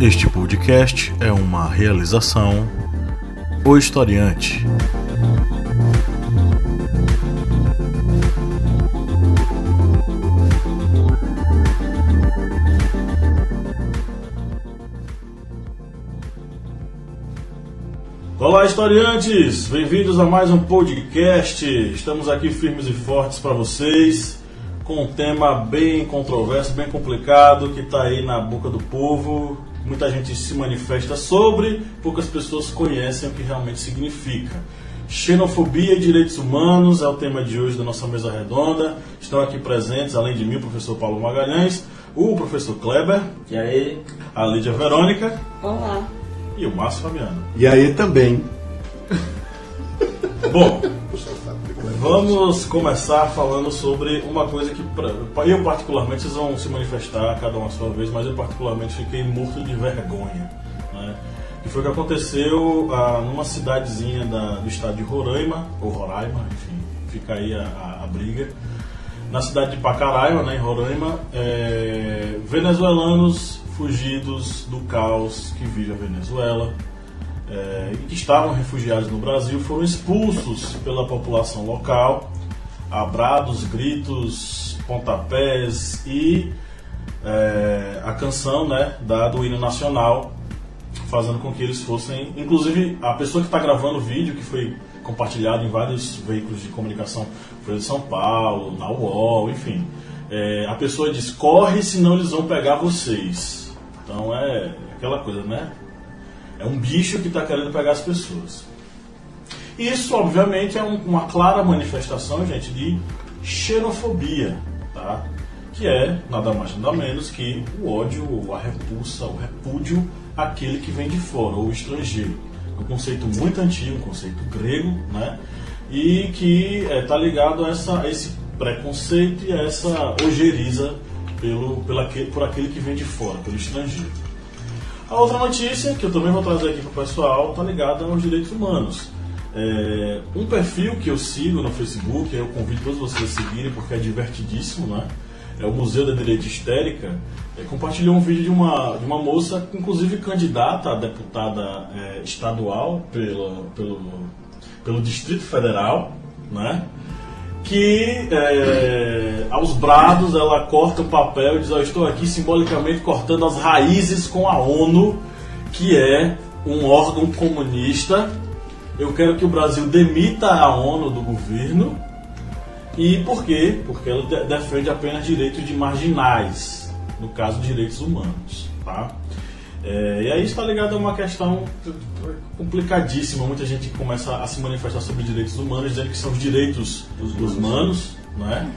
Este 0.00 0.28
podcast 0.28 1.14
é 1.20 1.32
uma 1.32 1.68
realização 1.68 2.68
O 3.64 3.76
Historiante. 3.76 4.66
Olá, 18.38 18.64
historiantes! 18.64 19.68
Bem-vindos 19.68 20.18
a 20.18 20.24
mais 20.24 20.50
um 20.50 20.58
podcast. 20.58 21.66
Estamos 21.92 22.28
aqui 22.28 22.50
firmes 22.50 22.86
e 22.86 22.92
fortes 22.92 23.38
para 23.38 23.54
vocês 23.54 24.42
com 24.84 25.02
um 25.02 25.12
tema 25.12 25.54
bem 25.54 26.04
controverso, 26.04 26.74
bem 26.74 26.88
complicado, 26.88 27.70
que 27.70 27.80
está 27.80 28.02
aí 28.02 28.24
na 28.24 28.38
boca 28.38 28.68
do 28.68 28.78
povo. 28.78 29.73
Muita 29.84 30.10
gente 30.10 30.34
se 30.34 30.54
manifesta 30.54 31.14
sobre, 31.16 31.82
poucas 32.02 32.26
pessoas 32.26 32.70
conhecem 32.70 33.28
o 33.28 33.32
que 33.32 33.42
realmente 33.42 33.78
significa. 33.78 34.56
Xenofobia 35.08 35.94
e 35.94 36.00
direitos 36.00 36.38
humanos 36.38 37.02
é 37.02 37.06
o 37.06 37.14
tema 37.14 37.44
de 37.44 37.60
hoje 37.60 37.76
da 37.76 37.84
nossa 37.84 38.06
mesa 38.06 38.32
redonda. 38.32 38.96
Estão 39.20 39.40
aqui 39.42 39.58
presentes, 39.58 40.14
além 40.16 40.34
de 40.34 40.44
mim, 40.44 40.56
o 40.56 40.60
professor 40.60 40.96
Paulo 40.96 41.20
Magalhães, 41.20 41.84
o 42.16 42.34
professor 42.34 42.76
Kleber, 42.76 43.20
E 43.50 43.56
aí? 43.56 43.98
a 44.34 44.46
Lídia 44.46 44.72
Verônica 44.72 45.38
Olá. 45.62 46.08
e 46.56 46.64
o 46.64 46.74
Márcio 46.74 47.02
Fabiano. 47.02 47.44
E 47.54 47.66
aí 47.66 47.92
também. 47.92 48.42
Bom, 50.50 50.80
vamos 52.08 52.66
começar 52.66 53.26
falando 53.28 53.70
sobre 53.70 54.20
uma 54.28 54.46
coisa 54.46 54.74
que 54.74 54.82
pra- 54.82 55.44
eu 55.46 55.62
particularmente, 55.64 56.22
vocês 56.22 56.34
vão 56.34 56.56
se 56.58 56.68
manifestar 56.68 57.38
cada 57.40 57.56
um 57.58 57.64
a 57.66 57.70
sua 57.70 57.88
vez, 57.90 58.10
mas 58.10 58.26
eu 58.26 58.34
particularmente 58.34 58.94
fiquei 58.94 59.22
morto 59.22 59.62
de 59.64 59.74
vergonha. 59.74 60.50
Né? 60.92 61.16
Que 61.62 61.68
foi 61.70 61.80
o 61.80 61.84
que 61.86 61.90
aconteceu 61.90 62.88
ah, 62.92 63.22
numa 63.24 63.44
cidadezinha 63.44 64.24
da- 64.26 64.56
do 64.56 64.68
estado 64.68 64.96
de 64.96 65.02
Roraima, 65.02 65.66
ou 65.80 65.88
Roraima, 65.90 66.40
enfim, 66.52 66.78
fica 67.08 67.34
aí 67.34 67.54
a, 67.54 67.62
a- 67.62 68.04
a 68.04 68.06
briga. 68.06 68.48
Na 69.32 69.40
cidade 69.40 69.72
de 69.72 69.78
Pacaraima, 69.78 70.42
né, 70.42 70.56
em 70.56 70.58
Roraima, 70.58 71.18
é, 71.32 72.38
venezuelanos 72.46 73.60
fugidos 73.76 74.66
do 74.70 74.80
caos 74.82 75.52
que 75.58 75.64
vive 75.64 75.92
a 75.92 75.96
Venezuela 75.96 76.72
é, 77.50 77.92
que 78.08 78.14
estavam 78.14 78.54
refugiados 78.54 79.10
no 79.10 79.18
Brasil 79.18 79.60
foram 79.60 79.84
expulsos 79.84 80.74
pela 80.84 81.06
população 81.06 81.64
local, 81.64 82.32
a 82.90 83.04
brados, 83.04 83.64
gritos, 83.64 84.78
pontapés 84.86 86.04
e 86.06 86.52
é, 87.24 88.02
a 88.04 88.12
canção 88.12 88.68
né, 88.68 88.96
da, 89.00 89.28
do 89.28 89.44
hino 89.44 89.58
nacional, 89.58 90.32
fazendo 91.08 91.38
com 91.38 91.52
que 91.52 91.62
eles 91.62 91.82
fossem. 91.82 92.32
Inclusive, 92.36 92.98
a 93.02 93.14
pessoa 93.14 93.42
que 93.42 93.48
está 93.48 93.58
gravando 93.58 93.98
o 93.98 94.00
vídeo, 94.00 94.34
que 94.34 94.42
foi 94.42 94.76
compartilhado 95.02 95.64
em 95.64 95.68
vários 95.68 96.16
veículos 96.16 96.62
de 96.62 96.68
comunicação, 96.68 97.26
foi 97.64 97.76
de 97.76 97.82
São 97.82 98.00
Paulo, 98.00 98.76
na 98.78 98.90
UOL, 98.90 99.50
enfim. 99.50 99.86
é, 100.30 100.66
a 100.66 100.74
pessoa 100.74 101.12
diz: 101.12 101.30
corre, 101.30 101.82
senão 101.82 102.14
eles 102.14 102.30
vão 102.30 102.46
pegar 102.46 102.76
vocês. 102.76 103.76
Então 104.02 104.34
é 104.34 104.74
aquela 104.96 105.18
coisa, 105.20 105.42
né? 105.42 105.72
É 106.64 106.66
um 106.66 106.78
bicho 106.78 107.18
que 107.18 107.28
está 107.28 107.44
querendo 107.44 107.70
pegar 107.72 107.92
as 107.92 108.00
pessoas. 108.00 108.64
Isso, 109.78 110.14
obviamente, 110.14 110.78
é 110.78 110.82
um- 110.82 110.96
uma 111.04 111.26
clara 111.26 111.62
manifestação, 111.62 112.46
gente, 112.46 112.70
de 112.70 112.98
xenofobia, 113.42 114.56
tá? 114.94 115.26
Que 115.72 115.86
é 115.86 116.18
nada 116.30 116.52
mais 116.54 116.76
nada 116.78 116.96
menos 116.96 117.30
que 117.30 117.64
o 117.80 117.90
ódio, 117.92 118.52
a 118.54 118.58
repulsa, 118.60 119.24
o 119.26 119.36
repúdio 119.36 120.08
àquele 120.36 120.78
que 120.78 120.90
vem 120.90 121.08
de 121.08 121.18
fora, 121.18 121.56
ou 121.56 121.70
estrangeiro. 121.70 122.38
É 122.78 122.80
um 122.80 122.84
conceito 122.84 123.26
muito 123.26 123.60
antigo, 123.60 123.96
um 123.96 124.00
conceito 124.00 124.42
grego, 124.50 124.88
né? 125.12 125.38
E 125.90 126.30
que 126.34 126.86
está 126.90 127.16
ligado 127.16 127.64
a, 127.64 127.70
essa, 127.70 128.00
a 128.00 128.08
esse 128.08 128.30
preconceito 128.58 129.44
e 129.44 129.52
a 129.52 129.62
essa 129.64 130.14
ojeriza 130.24 130.94
pelo, 131.40 131.78
pela, 131.84 132.08
por 132.32 132.42
aquele 132.44 132.68
que 132.68 132.78
vem 132.80 132.94
de 132.94 133.04
fora, 133.04 133.38
pelo 133.40 133.56
estrangeiro. 133.56 134.10
A 135.08 135.16
outra 135.16 135.38
notícia 135.38 135.94
que 135.94 136.04
eu 136.04 136.10
também 136.12 136.32
vou 136.32 136.42
trazer 136.42 136.70
aqui 136.70 136.80
para 136.80 136.90
o 136.90 137.06
pessoal 137.06 137.50
está 137.50 137.62
ligada 137.62 138.04
aos 138.04 138.22
direitos 138.22 138.50
humanos. 138.50 139.10
É, 139.54 140.20
um 140.34 140.46
perfil 140.46 140.96
que 140.96 141.10
eu 141.10 141.18
sigo 141.18 141.62
no 141.62 141.70
Facebook, 141.70 142.34
eu 142.34 142.48
convido 142.48 142.80
todos 142.82 142.98
vocês 142.98 143.38
a 143.38 143.42
seguirem 143.42 143.70
porque 143.70 143.94
é 143.94 143.98
divertidíssimo, 143.98 144.88
né? 144.96 145.06
É 145.60 145.66
o 145.66 145.72
Museu 145.72 146.06
da 146.06 146.14
Direito 146.14 146.46
Histérica. 146.46 147.16
é, 147.56 147.62
compartilhou 147.64 148.16
um 148.16 148.20
vídeo 148.20 148.44
de 148.44 148.50
uma, 148.50 148.96
de 148.96 149.04
uma 149.04 149.22
moça, 149.22 149.68
inclusive 149.74 150.16
candidata 150.16 150.90
a 150.90 150.94
deputada 150.96 151.90
é, 151.94 152.22
estadual 152.24 153.06
pelo, 153.12 153.66
pelo, 153.76 154.00
pelo 154.84 155.02
Distrito 155.02 155.42
Federal, 155.42 156.12
né? 156.50 156.82
Que 157.64 158.28
é, 158.30 159.46
aos 159.50 159.72
brados 159.72 160.34
ela 160.34 160.66
corta 160.66 161.02
o 161.02 161.06
papel 161.06 161.56
e 161.56 161.58
diz: 161.60 161.72
"Ó, 161.72 161.80
Estou 161.80 162.06
aqui 162.06 162.26
simbolicamente 162.26 163.00
cortando 163.00 163.44
as 163.46 163.56
raízes 163.58 164.26
com 164.26 164.46
a 164.48 164.58
ONU, 164.58 165.18
que 165.72 165.96
é 165.96 166.36
um 166.66 166.86
órgão 166.86 167.26
comunista. 167.32 168.30
Eu 168.98 169.12
quero 169.12 169.36
que 169.36 169.44
o 169.44 169.48
Brasil 169.48 169.86
demita 169.88 170.46
a 170.48 170.74
ONU 170.76 171.10
do 171.10 171.20
governo. 171.22 171.98
E 172.96 173.18
por 173.24 173.44
quê? 173.44 173.80
Porque 173.84 174.08
ela 174.08 174.22
de- 174.26 174.44
defende 174.44 174.88
apenas 174.88 175.26
direitos 175.26 175.66
de 175.66 175.74
marginais, 175.74 176.94
no 177.20 177.28
caso, 177.30 177.58
direitos 177.60 178.00
humanos. 178.00 178.68
Tá? 178.84 179.10
É, 179.84 180.22
e 180.22 180.32
aí 180.32 180.44
está 180.44 180.64
ligado 180.64 180.94
a 180.94 180.98
uma 180.98 181.14
questão 181.14 181.64
complicadíssima. 182.56 183.46
Muita 183.46 183.66
gente 183.66 183.90
começa 183.90 184.34
a 184.36 184.46
se 184.46 184.58
manifestar 184.60 185.02
sobre 185.02 185.22
direitos 185.22 185.58
humanos, 185.58 185.90
dizendo 185.90 186.08
que 186.08 186.16
são 186.16 186.32
os 186.32 186.38
direitos 186.38 187.04
dos 187.18 187.54
humanos, 187.54 188.16
né? 188.38 188.72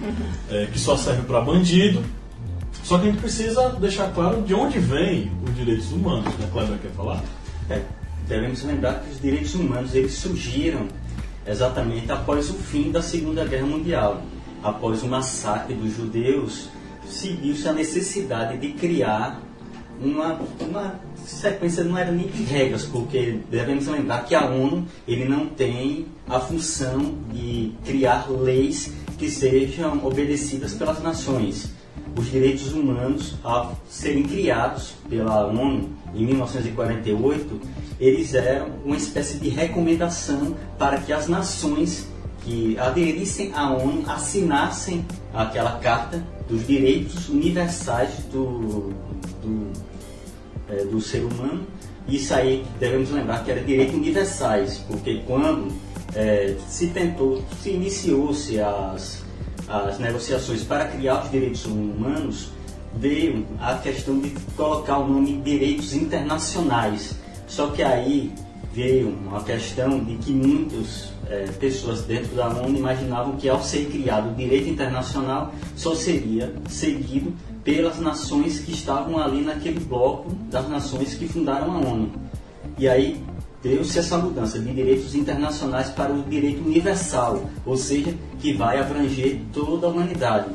É, 0.51 0.65
que 0.65 0.77
só 0.77 0.97
serve 0.97 1.21
para 1.21 1.39
bandido. 1.39 2.03
Só 2.83 2.97
que 2.97 3.07
a 3.07 3.11
gente 3.11 3.21
precisa 3.21 3.69
deixar 3.79 4.13
claro 4.13 4.41
de 4.41 4.53
onde 4.53 4.79
vem 4.79 5.31
os 5.45 5.55
direitos 5.55 5.91
humanos. 5.93 6.25
Né? 6.37 6.49
Cleber 6.51 6.77
quer 6.77 6.91
falar? 6.91 7.23
É, 7.69 7.81
devemos 8.27 8.63
lembrar 8.63 9.01
que 9.01 9.11
os 9.11 9.21
direitos 9.21 9.55
humanos 9.55 9.95
eles 9.95 10.13
surgiram 10.13 10.87
exatamente 11.45 12.11
após 12.11 12.49
o 12.49 12.53
fim 12.53 12.91
da 12.91 13.01
Segunda 13.01 13.45
Guerra 13.45 13.65
Mundial. 13.65 14.21
Após 14.61 15.03
o 15.03 15.07
massacre 15.07 15.73
dos 15.73 15.95
judeus, 15.95 16.69
seguiu-se 17.05 17.67
a 17.67 17.73
necessidade 17.73 18.57
de 18.57 18.73
criar 18.73 19.46
uma, 20.01 20.39
uma 20.59 20.99
sequência, 21.25 21.83
não 21.83 21.97
era 21.97 22.11
nem 22.11 22.27
de 22.27 22.43
regras, 22.43 22.83
porque 22.85 23.39
devemos 23.49 23.87
lembrar 23.87 24.25
que 24.25 24.35
a 24.35 24.45
ONU 24.45 24.85
ele 25.07 25.25
não 25.25 25.47
tem 25.47 26.05
a 26.27 26.39
função 26.39 27.15
de 27.31 27.73
criar 27.85 28.29
leis 28.29 28.91
que 29.17 29.29
sejam 29.29 30.05
obedecidas 30.05 30.73
pelas 30.73 31.01
nações. 31.01 31.71
Os 32.15 32.31
direitos 32.31 32.73
humanos, 32.73 33.35
ao 33.43 33.77
serem 33.87 34.23
criados 34.23 34.93
pela 35.09 35.45
ONU 35.47 35.89
em 36.15 36.25
1948, 36.25 37.59
eles 37.99 38.33
eram 38.33 38.69
uma 38.83 38.95
espécie 38.95 39.37
de 39.37 39.49
recomendação 39.49 40.55
para 40.77 40.99
que 40.99 41.13
as 41.13 41.27
nações 41.27 42.07
que 42.41 42.77
aderissem 42.79 43.51
à 43.53 43.71
ONU 43.71 44.03
assinassem 44.07 45.05
aquela 45.33 45.79
carta 45.79 46.23
dos 46.47 46.65
direitos 46.65 47.27
universais 47.29 48.23
do, 48.31 48.93
do, 49.41 49.71
eh, 50.69 50.83
do 50.85 51.01
ser 51.01 51.23
humano. 51.23 51.65
Isso 52.07 52.33
aí 52.33 52.65
devemos 52.79 53.09
lembrar 53.11 53.43
que 53.43 53.51
era 53.51 53.61
direitos 53.61 53.95
universais, 53.95 54.77
porque 54.87 55.21
quando 55.25 55.73
eh, 56.15 56.55
se 56.67 56.87
tentou, 56.87 57.43
se 57.61 57.71
iniciou-se 57.71 58.59
as, 58.59 59.23
as 59.67 59.99
negociações 59.99 60.63
para 60.63 60.85
criar 60.85 61.23
os 61.23 61.31
direitos 61.31 61.65
humanos, 61.65 62.51
veio 62.95 63.45
a 63.59 63.75
questão 63.75 64.19
de 64.19 64.29
colocar 64.55 64.99
o 64.99 65.07
nome 65.07 65.41
direitos 65.41 65.93
internacionais. 65.93 67.15
Só 67.47 67.67
que 67.67 67.83
aí 67.83 68.33
veio 68.73 69.09
uma 69.09 69.43
questão 69.43 70.03
de 70.03 70.15
que 70.17 70.31
muitas 70.31 71.11
eh, 71.29 71.47
pessoas 71.59 72.01
dentro 72.03 72.35
da 72.35 72.47
ONU 72.47 72.77
imaginavam 72.77 73.35
que 73.35 73.49
ao 73.49 73.61
ser 73.61 73.85
criado 73.87 74.31
o 74.31 74.35
direito 74.35 74.69
internacional 74.69 75.53
só 75.75 75.93
seria 75.95 76.53
seguido 76.69 77.33
pelas 77.63 77.99
nações 77.99 78.59
que 78.59 78.71
estavam 78.71 79.19
ali 79.19 79.41
naquele 79.41 79.79
bloco 79.79 80.33
das 80.49 80.69
nações 80.69 81.15
que 81.15 81.27
fundaram 81.27 81.71
a 81.71 81.77
ONU. 81.79 82.11
E 82.77 82.87
aí 82.87 83.21
deu-se 83.61 83.99
essa 83.99 84.17
mudança 84.17 84.59
de 84.59 84.73
direitos 84.73 85.15
internacionais 85.15 85.89
para 85.89 86.13
o 86.13 86.23
direito 86.23 86.63
universal, 86.63 87.43
ou 87.65 87.75
seja, 87.75 88.13
que 88.39 88.53
vai 88.53 88.79
abranger 88.79 89.41
toda 89.51 89.87
a 89.87 89.89
humanidade. 89.89 90.49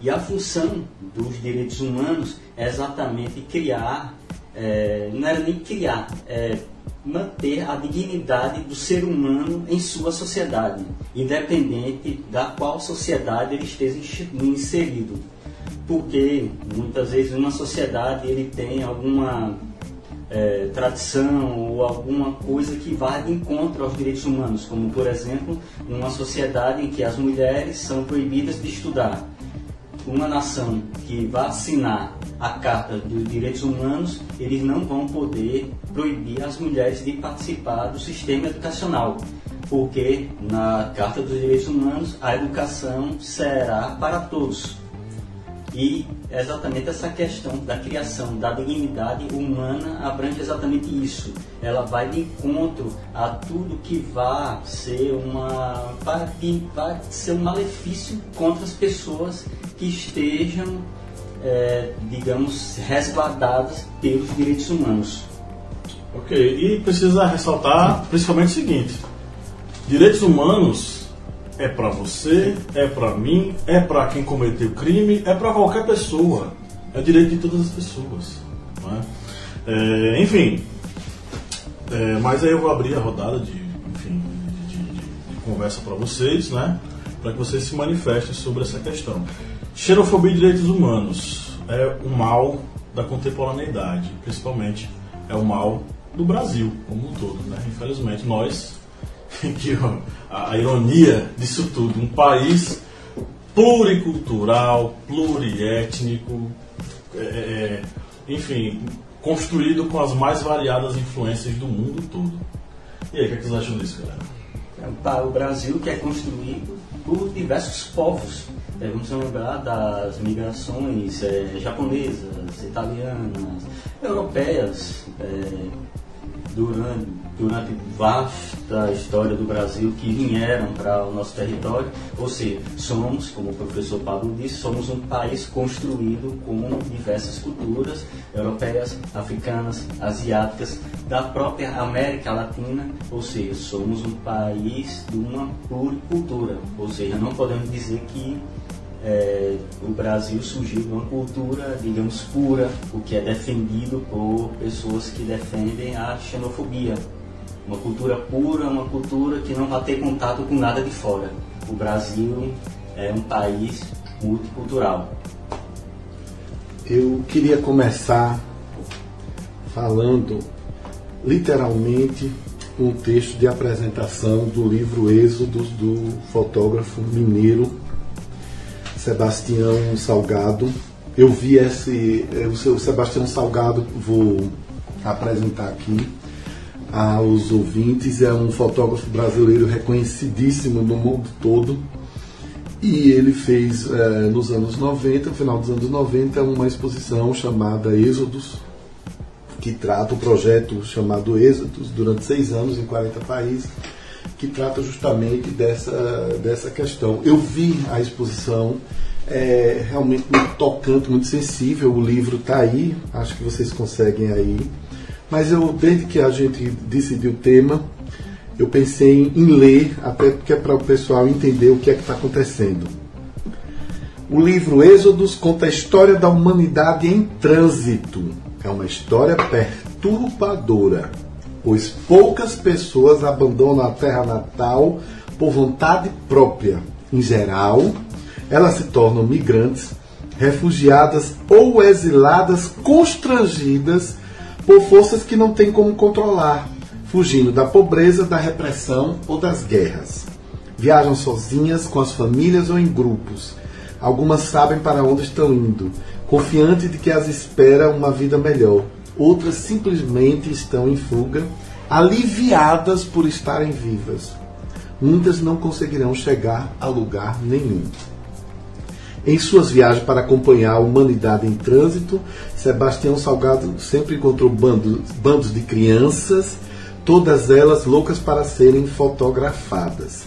E 0.00 0.08
a 0.08 0.18
função 0.18 0.84
dos 1.14 1.40
direitos 1.42 1.80
humanos 1.80 2.36
é 2.56 2.68
exatamente 2.68 3.40
criar, 3.42 4.14
eh, 4.54 5.10
não 5.12 5.26
era 5.26 5.40
nem 5.40 5.58
criar, 5.58 6.08
é 6.26 6.58
manter 7.04 7.68
a 7.68 7.76
dignidade 7.76 8.60
do 8.62 8.74
ser 8.74 9.04
humano 9.04 9.64
em 9.68 9.78
sua 9.78 10.10
sociedade, 10.10 10.84
independente 11.14 12.24
da 12.30 12.46
qual 12.46 12.80
sociedade 12.80 13.54
ele 13.54 13.64
esteja 13.64 13.98
inserido. 14.32 15.18
Porque 15.86 16.48
muitas 16.74 17.10
vezes 17.10 17.34
uma 17.34 17.50
sociedade 17.50 18.26
ele 18.26 18.50
tem 18.50 18.82
alguma 18.82 19.54
é, 20.30 20.70
tradição 20.72 21.68
ou 21.68 21.82
alguma 21.84 22.32
coisa 22.32 22.74
que 22.76 22.94
vá 22.94 23.18
de 23.18 23.32
encontro 23.32 23.84
aos 23.84 23.96
direitos 23.96 24.24
humanos, 24.24 24.64
como 24.64 24.90
por 24.90 25.06
exemplo, 25.06 25.58
numa 25.86 26.10
sociedade 26.10 26.82
em 26.82 26.90
que 26.90 27.04
as 27.04 27.16
mulheres 27.18 27.78
são 27.78 28.04
proibidas 28.04 28.60
de 28.62 28.68
estudar. 28.68 29.28
Uma 30.06 30.28
nação 30.28 30.82
que 31.06 31.24
vai 31.26 31.46
assinar 31.46 32.14
a 32.38 32.50
Carta 32.50 32.98
dos 32.98 33.24
Direitos 33.24 33.62
Humanos, 33.62 34.20
eles 34.38 34.62
não 34.62 34.84
vão 34.84 35.06
poder 35.06 35.72
proibir 35.94 36.42
as 36.44 36.58
mulheres 36.58 37.02
de 37.02 37.12
participar 37.12 37.86
do 37.86 37.98
sistema 37.98 38.48
educacional, 38.48 39.16
porque 39.68 40.28
na 40.40 40.92
Carta 40.94 41.22
dos 41.22 41.40
Direitos 41.40 41.68
Humanos 41.68 42.18
a 42.20 42.36
educação 42.36 43.18
será 43.18 43.96
para 43.98 44.20
todos. 44.20 44.76
E 45.74 46.06
exatamente 46.30 46.88
essa 46.88 47.08
questão 47.08 47.56
da 47.58 47.78
criação 47.78 48.36
da 48.38 48.52
dignidade 48.52 49.26
humana 49.32 50.00
abrange 50.02 50.40
exatamente 50.40 50.86
isso. 50.86 51.32
Ela 51.62 51.82
vai 51.82 52.08
de 52.08 52.20
encontro 52.20 52.92
a 53.14 53.28
tudo 53.28 53.78
que 53.82 53.98
vai 54.12 54.58
ser 54.64 55.12
uma 55.12 55.94
vai 56.02 56.28
ser 57.10 57.32
um 57.32 57.38
malefício 57.38 58.20
contra 58.36 58.64
as 58.64 58.72
pessoas 58.72 59.46
que 59.76 59.86
estejam, 59.86 60.78
é, 61.42 61.92
digamos, 62.10 62.76
resguardadas 62.86 63.86
pelos 64.00 64.34
direitos 64.36 64.70
humanos. 64.70 65.24
Ok, 66.14 66.36
e 66.36 66.80
precisa 66.80 67.26
ressaltar 67.26 68.04
principalmente 68.08 68.48
o 68.48 68.54
seguinte: 68.54 68.94
direitos 69.88 70.22
humanos 70.22 71.03
é 71.58 71.68
para 71.68 71.88
você, 71.90 72.56
é 72.74 72.86
para 72.86 73.16
mim, 73.16 73.54
é 73.66 73.80
para 73.80 74.06
quem 74.08 74.24
cometeu 74.24 74.70
crime, 74.70 75.22
é 75.24 75.34
para 75.34 75.52
qualquer 75.52 75.86
pessoa. 75.86 76.52
É 76.92 77.00
direito 77.00 77.30
de 77.30 77.38
todas 77.38 77.60
as 77.60 77.70
pessoas. 77.70 78.38
É? 79.66 79.72
É, 79.72 80.22
enfim, 80.22 80.62
é, 81.90 82.18
mas 82.20 82.44
aí 82.44 82.50
eu 82.50 82.60
vou 82.60 82.70
abrir 82.70 82.94
a 82.94 83.00
rodada 83.00 83.38
de, 83.38 83.52
enfim, 83.94 84.22
de, 84.68 84.76
de, 84.76 84.82
de 84.84 85.40
conversa 85.44 85.80
para 85.80 85.94
vocês, 85.94 86.50
né? 86.50 86.78
Para 87.22 87.32
que 87.32 87.38
vocês 87.38 87.64
se 87.64 87.74
manifestem 87.74 88.34
sobre 88.34 88.62
essa 88.62 88.78
questão. 88.78 89.24
Xenofobia 89.74 90.32
e 90.32 90.34
direitos 90.34 90.64
humanos 90.66 91.58
é 91.68 91.96
um 92.04 92.10
mal 92.10 92.60
da 92.94 93.02
contemporaneidade, 93.04 94.10
principalmente 94.22 94.88
é 95.28 95.34
o 95.34 95.44
mal 95.44 95.82
do 96.14 96.24
Brasil 96.24 96.72
como 96.88 97.08
um 97.08 97.12
todo, 97.14 97.42
né? 97.48 97.56
Infelizmente 97.66 98.24
nós 98.24 98.74
que 99.58 99.78
a, 100.30 100.50
a 100.50 100.58
ironia 100.58 101.30
disso 101.36 101.70
tudo, 101.74 102.00
um 102.00 102.08
país 102.08 102.82
pluricultural, 103.54 104.96
pluriétnico, 105.06 106.50
é, 107.14 107.20
é, 107.20 107.82
enfim, 108.28 108.80
construído 109.22 109.86
com 109.86 110.00
as 110.00 110.12
mais 110.12 110.42
variadas 110.42 110.96
influências 110.96 111.54
do 111.54 111.66
mundo 111.66 112.02
todo. 112.10 112.32
E 113.12 113.20
aí, 113.20 113.26
o 113.26 113.28
que, 113.28 113.34
é 113.34 113.36
que 113.36 113.42
vocês 113.44 113.54
acham 113.54 113.78
disso, 113.78 114.02
galera? 114.02 114.34
É 114.82 115.22
o 115.22 115.30
Brasil 115.30 115.78
que 115.78 115.88
é 115.88 115.96
construído 115.96 116.78
por 117.04 117.30
diversos 117.30 117.84
povos. 117.94 118.44
É, 118.80 118.88
vamos 118.88 119.08
lembrar 119.08 119.58
das 119.58 120.18
migrações 120.18 121.22
é, 121.22 121.58
japonesas, 121.60 122.64
italianas, 122.64 123.62
europeias, 124.02 125.04
é, 125.20 125.68
durante, 126.54 127.06
durante 127.38 127.72
vasta 127.96 128.92
história 128.92 129.36
do 129.36 129.44
Brasil 129.44 129.92
que 129.98 130.12
vieram 130.12 130.72
para 130.74 131.04
o 131.04 131.12
nosso 131.12 131.34
território, 131.34 131.90
ou 132.18 132.28
seja, 132.28 132.60
somos, 132.76 133.30
como 133.30 133.50
o 133.50 133.54
professor 133.54 134.00
Pablo 134.00 134.34
disse, 134.36 134.56
somos 134.56 134.88
um 134.88 135.00
país 135.00 135.46
construído 135.46 136.40
com 136.44 136.78
diversas 136.88 137.38
culturas 137.38 138.04
europeias, 138.34 138.98
africanas, 139.14 139.86
asiáticas, 140.00 140.78
da 141.08 141.22
própria 141.22 141.70
América 141.80 142.32
Latina, 142.32 142.88
ou 143.10 143.20
seja, 143.20 143.54
somos 143.54 144.04
um 144.04 144.12
país 144.16 145.04
de 145.10 145.18
uma 145.18 145.50
pluricultura, 145.68 146.58
ou 146.78 146.88
seja, 146.88 147.16
não 147.16 147.34
podemos 147.34 147.70
dizer 147.70 148.00
que 148.08 148.38
é, 149.04 149.58
o 149.82 149.90
Brasil 149.90 150.42
surgiu 150.42 150.80
de 150.80 150.88
uma 150.88 151.04
cultura, 151.04 151.78
digamos, 151.82 152.22
pura, 152.22 152.70
o 152.92 153.00
que 153.00 153.14
é 153.14 153.20
defendido 153.20 154.02
por 154.10 154.50
pessoas 154.58 155.10
que 155.10 155.22
defendem 155.22 155.94
a 155.94 156.16
xenofobia. 156.16 156.94
Uma 157.66 157.76
cultura 157.76 158.16
pura, 158.16 158.66
uma 158.66 158.86
cultura 158.86 159.40
que 159.42 159.52
não 159.52 159.66
vai 159.66 159.84
ter 159.84 160.00
contato 160.00 160.42
com 160.42 160.54
nada 160.54 160.82
de 160.82 160.90
fora. 160.90 161.30
O 161.68 161.74
Brasil 161.74 162.52
é 162.96 163.12
um 163.12 163.20
país 163.20 163.82
multicultural. 164.22 165.12
Eu 166.86 167.22
queria 167.28 167.58
começar 167.58 168.40
falando 169.74 170.38
literalmente 171.22 172.30
um 172.78 172.92
texto 172.92 173.38
de 173.38 173.46
apresentação 173.46 174.46
do 174.46 174.66
livro 174.66 175.10
Êxodos 175.10 175.68
do 175.70 176.10
fotógrafo 176.30 177.00
mineiro 177.00 177.83
Sebastião 179.04 179.94
Salgado. 179.98 180.72
Eu 181.14 181.28
vi 181.28 181.56
esse, 181.56 182.24
o 182.66 182.78
Sebastião 182.78 183.26
Salgado, 183.26 183.86
vou 183.94 184.50
apresentar 185.04 185.68
aqui 185.68 186.08
aos 186.90 187.52
ouvintes. 187.52 188.22
É 188.22 188.32
um 188.32 188.50
fotógrafo 188.50 189.06
brasileiro 189.10 189.66
reconhecidíssimo 189.66 190.80
no 190.80 190.96
mundo 190.96 191.28
todo. 191.42 191.78
E 192.80 193.10
ele 193.10 193.34
fez 193.34 193.90
é, 193.90 194.20
nos 194.30 194.50
anos 194.50 194.78
90, 194.78 195.28
no 195.28 195.34
final 195.36 195.58
dos 195.58 195.68
anos 195.68 195.90
90, 195.90 196.42
uma 196.42 196.66
exposição 196.66 197.34
chamada 197.34 197.94
Êxodos, 197.94 198.54
que 199.60 199.72
trata 199.72 200.14
o 200.14 200.18
projeto 200.18 200.82
chamado 200.82 201.38
Êxodos 201.38 201.90
durante 201.90 202.24
seis 202.24 202.52
anos 202.52 202.78
em 202.78 202.86
40 202.86 203.20
países 203.20 203.68
que 204.44 204.48
trata 204.48 204.82
justamente 204.82 205.48
dessa, 205.50 206.38
dessa 206.42 206.70
questão. 206.70 207.20
Eu 207.24 207.38
vi 207.38 207.78
a 207.90 208.00
exposição, 208.00 208.76
é 209.26 209.86
realmente 209.88 210.24
muito 210.30 210.54
tocante, 210.56 211.10
muito 211.10 211.26
sensível. 211.26 211.92
O 211.94 212.00
livro 212.00 212.36
está 212.36 212.58
aí, 212.58 212.94
acho 213.12 213.36
que 213.36 213.42
vocês 213.42 213.72
conseguem 213.72 214.32
aí. 214.32 214.60
Mas 215.30 215.50
eu, 215.50 215.72
desde 215.72 216.04
que 216.06 216.20
a 216.20 216.28
gente 216.30 216.64
decidiu 216.64 217.30
o 217.30 217.34
tema, 217.34 217.82
eu 218.58 218.68
pensei 218.68 219.32
em 219.34 219.46
ler, 219.46 219.96
até 220.02 220.30
porque 220.30 220.52
é 220.52 220.56
para 220.56 220.74
o 220.74 220.84
pessoal 220.84 221.26
entender 221.26 221.70
o 221.70 221.78
que 221.78 221.90
é 221.90 221.94
que 221.94 222.00
está 222.00 222.12
acontecendo. 222.12 222.86
O 224.30 224.40
livro 224.40 224.82
Êxodos 224.82 225.34
conta 225.34 225.66
a 225.66 225.68
história 225.68 226.16
da 226.16 226.28
humanidade 226.28 227.06
em 227.06 227.24
trânsito. 227.40 228.30
É 228.62 228.68
uma 228.68 228.84
história 228.84 229.36
perturbadora 229.36 231.23
pois 231.64 231.88
poucas 231.88 232.54
pessoas 232.54 233.24
abandonam 233.24 233.86
a 233.86 233.90
terra 233.90 234.24
natal 234.24 235.00
por 235.38 235.50
vontade 235.50 236.10
própria. 236.28 236.78
Em 237.10 237.22
geral, 237.22 237.82
elas 238.50 238.74
se 238.74 238.84
tornam 238.84 239.22
migrantes, 239.22 239.92
refugiadas 240.36 241.34
ou 241.48 241.82
exiladas 241.82 242.70
constrangidas 242.82 244.16
por 244.66 244.82
forças 244.82 245.22
que 245.22 245.36
não 245.36 245.54
têm 245.54 245.72
como 245.72 245.94
controlar, 245.94 246.68
fugindo 247.06 247.50
da 247.50 247.64
pobreza, 247.64 248.24
da 248.24 248.36
repressão 248.36 249.16
ou 249.26 249.38
das 249.38 249.62
guerras. 249.62 250.26
Viajam 250.76 251.14
sozinhas, 251.14 251.86
com 251.86 252.00
as 252.00 252.12
famílias 252.12 252.68
ou 252.68 252.78
em 252.78 252.86
grupos. 252.86 253.54
Algumas 254.00 254.40
sabem 254.42 254.80
para 254.80 255.02
onde 255.02 255.22
estão 255.22 255.52
indo, 255.52 255.90
confiantes 256.26 256.90
de 256.90 256.98
que 256.98 257.10
as 257.10 257.26
espera 257.26 257.88
uma 257.88 258.10
vida 258.10 258.36
melhor 258.36 258.84
outras 259.18 259.54
simplesmente 259.54 260.50
estão 260.50 260.88
em 260.88 260.96
fuga, 260.96 261.44
aliviadas 261.88 263.04
por 263.04 263.26
estarem 263.26 263.70
vivas. 263.70 264.32
Muitas 265.00 265.40
não 265.40 265.56
conseguirão 265.56 266.14
chegar 266.14 266.74
a 266.80 266.86
lugar 266.86 267.42
nenhum. 267.42 267.82
Em 269.26 269.38
suas 269.38 269.70
viagens 269.70 270.04
para 270.04 270.20
acompanhar 270.20 270.72
a 270.72 270.78
humanidade 270.78 271.46
em 271.46 271.54
trânsito, 271.54 272.20
Sebastião 272.54 273.16
Salgado 273.16 273.74
sempre 273.78 274.16
encontrou 274.16 274.50
bandos, 274.50 275.00
bandos 275.12 275.52
de 275.52 275.60
crianças, 275.60 276.56
todas 277.04 277.50
elas 277.50 277.86
loucas 277.86 278.18
para 278.18 278.44
serem 278.44 278.86
fotografadas. 278.86 280.24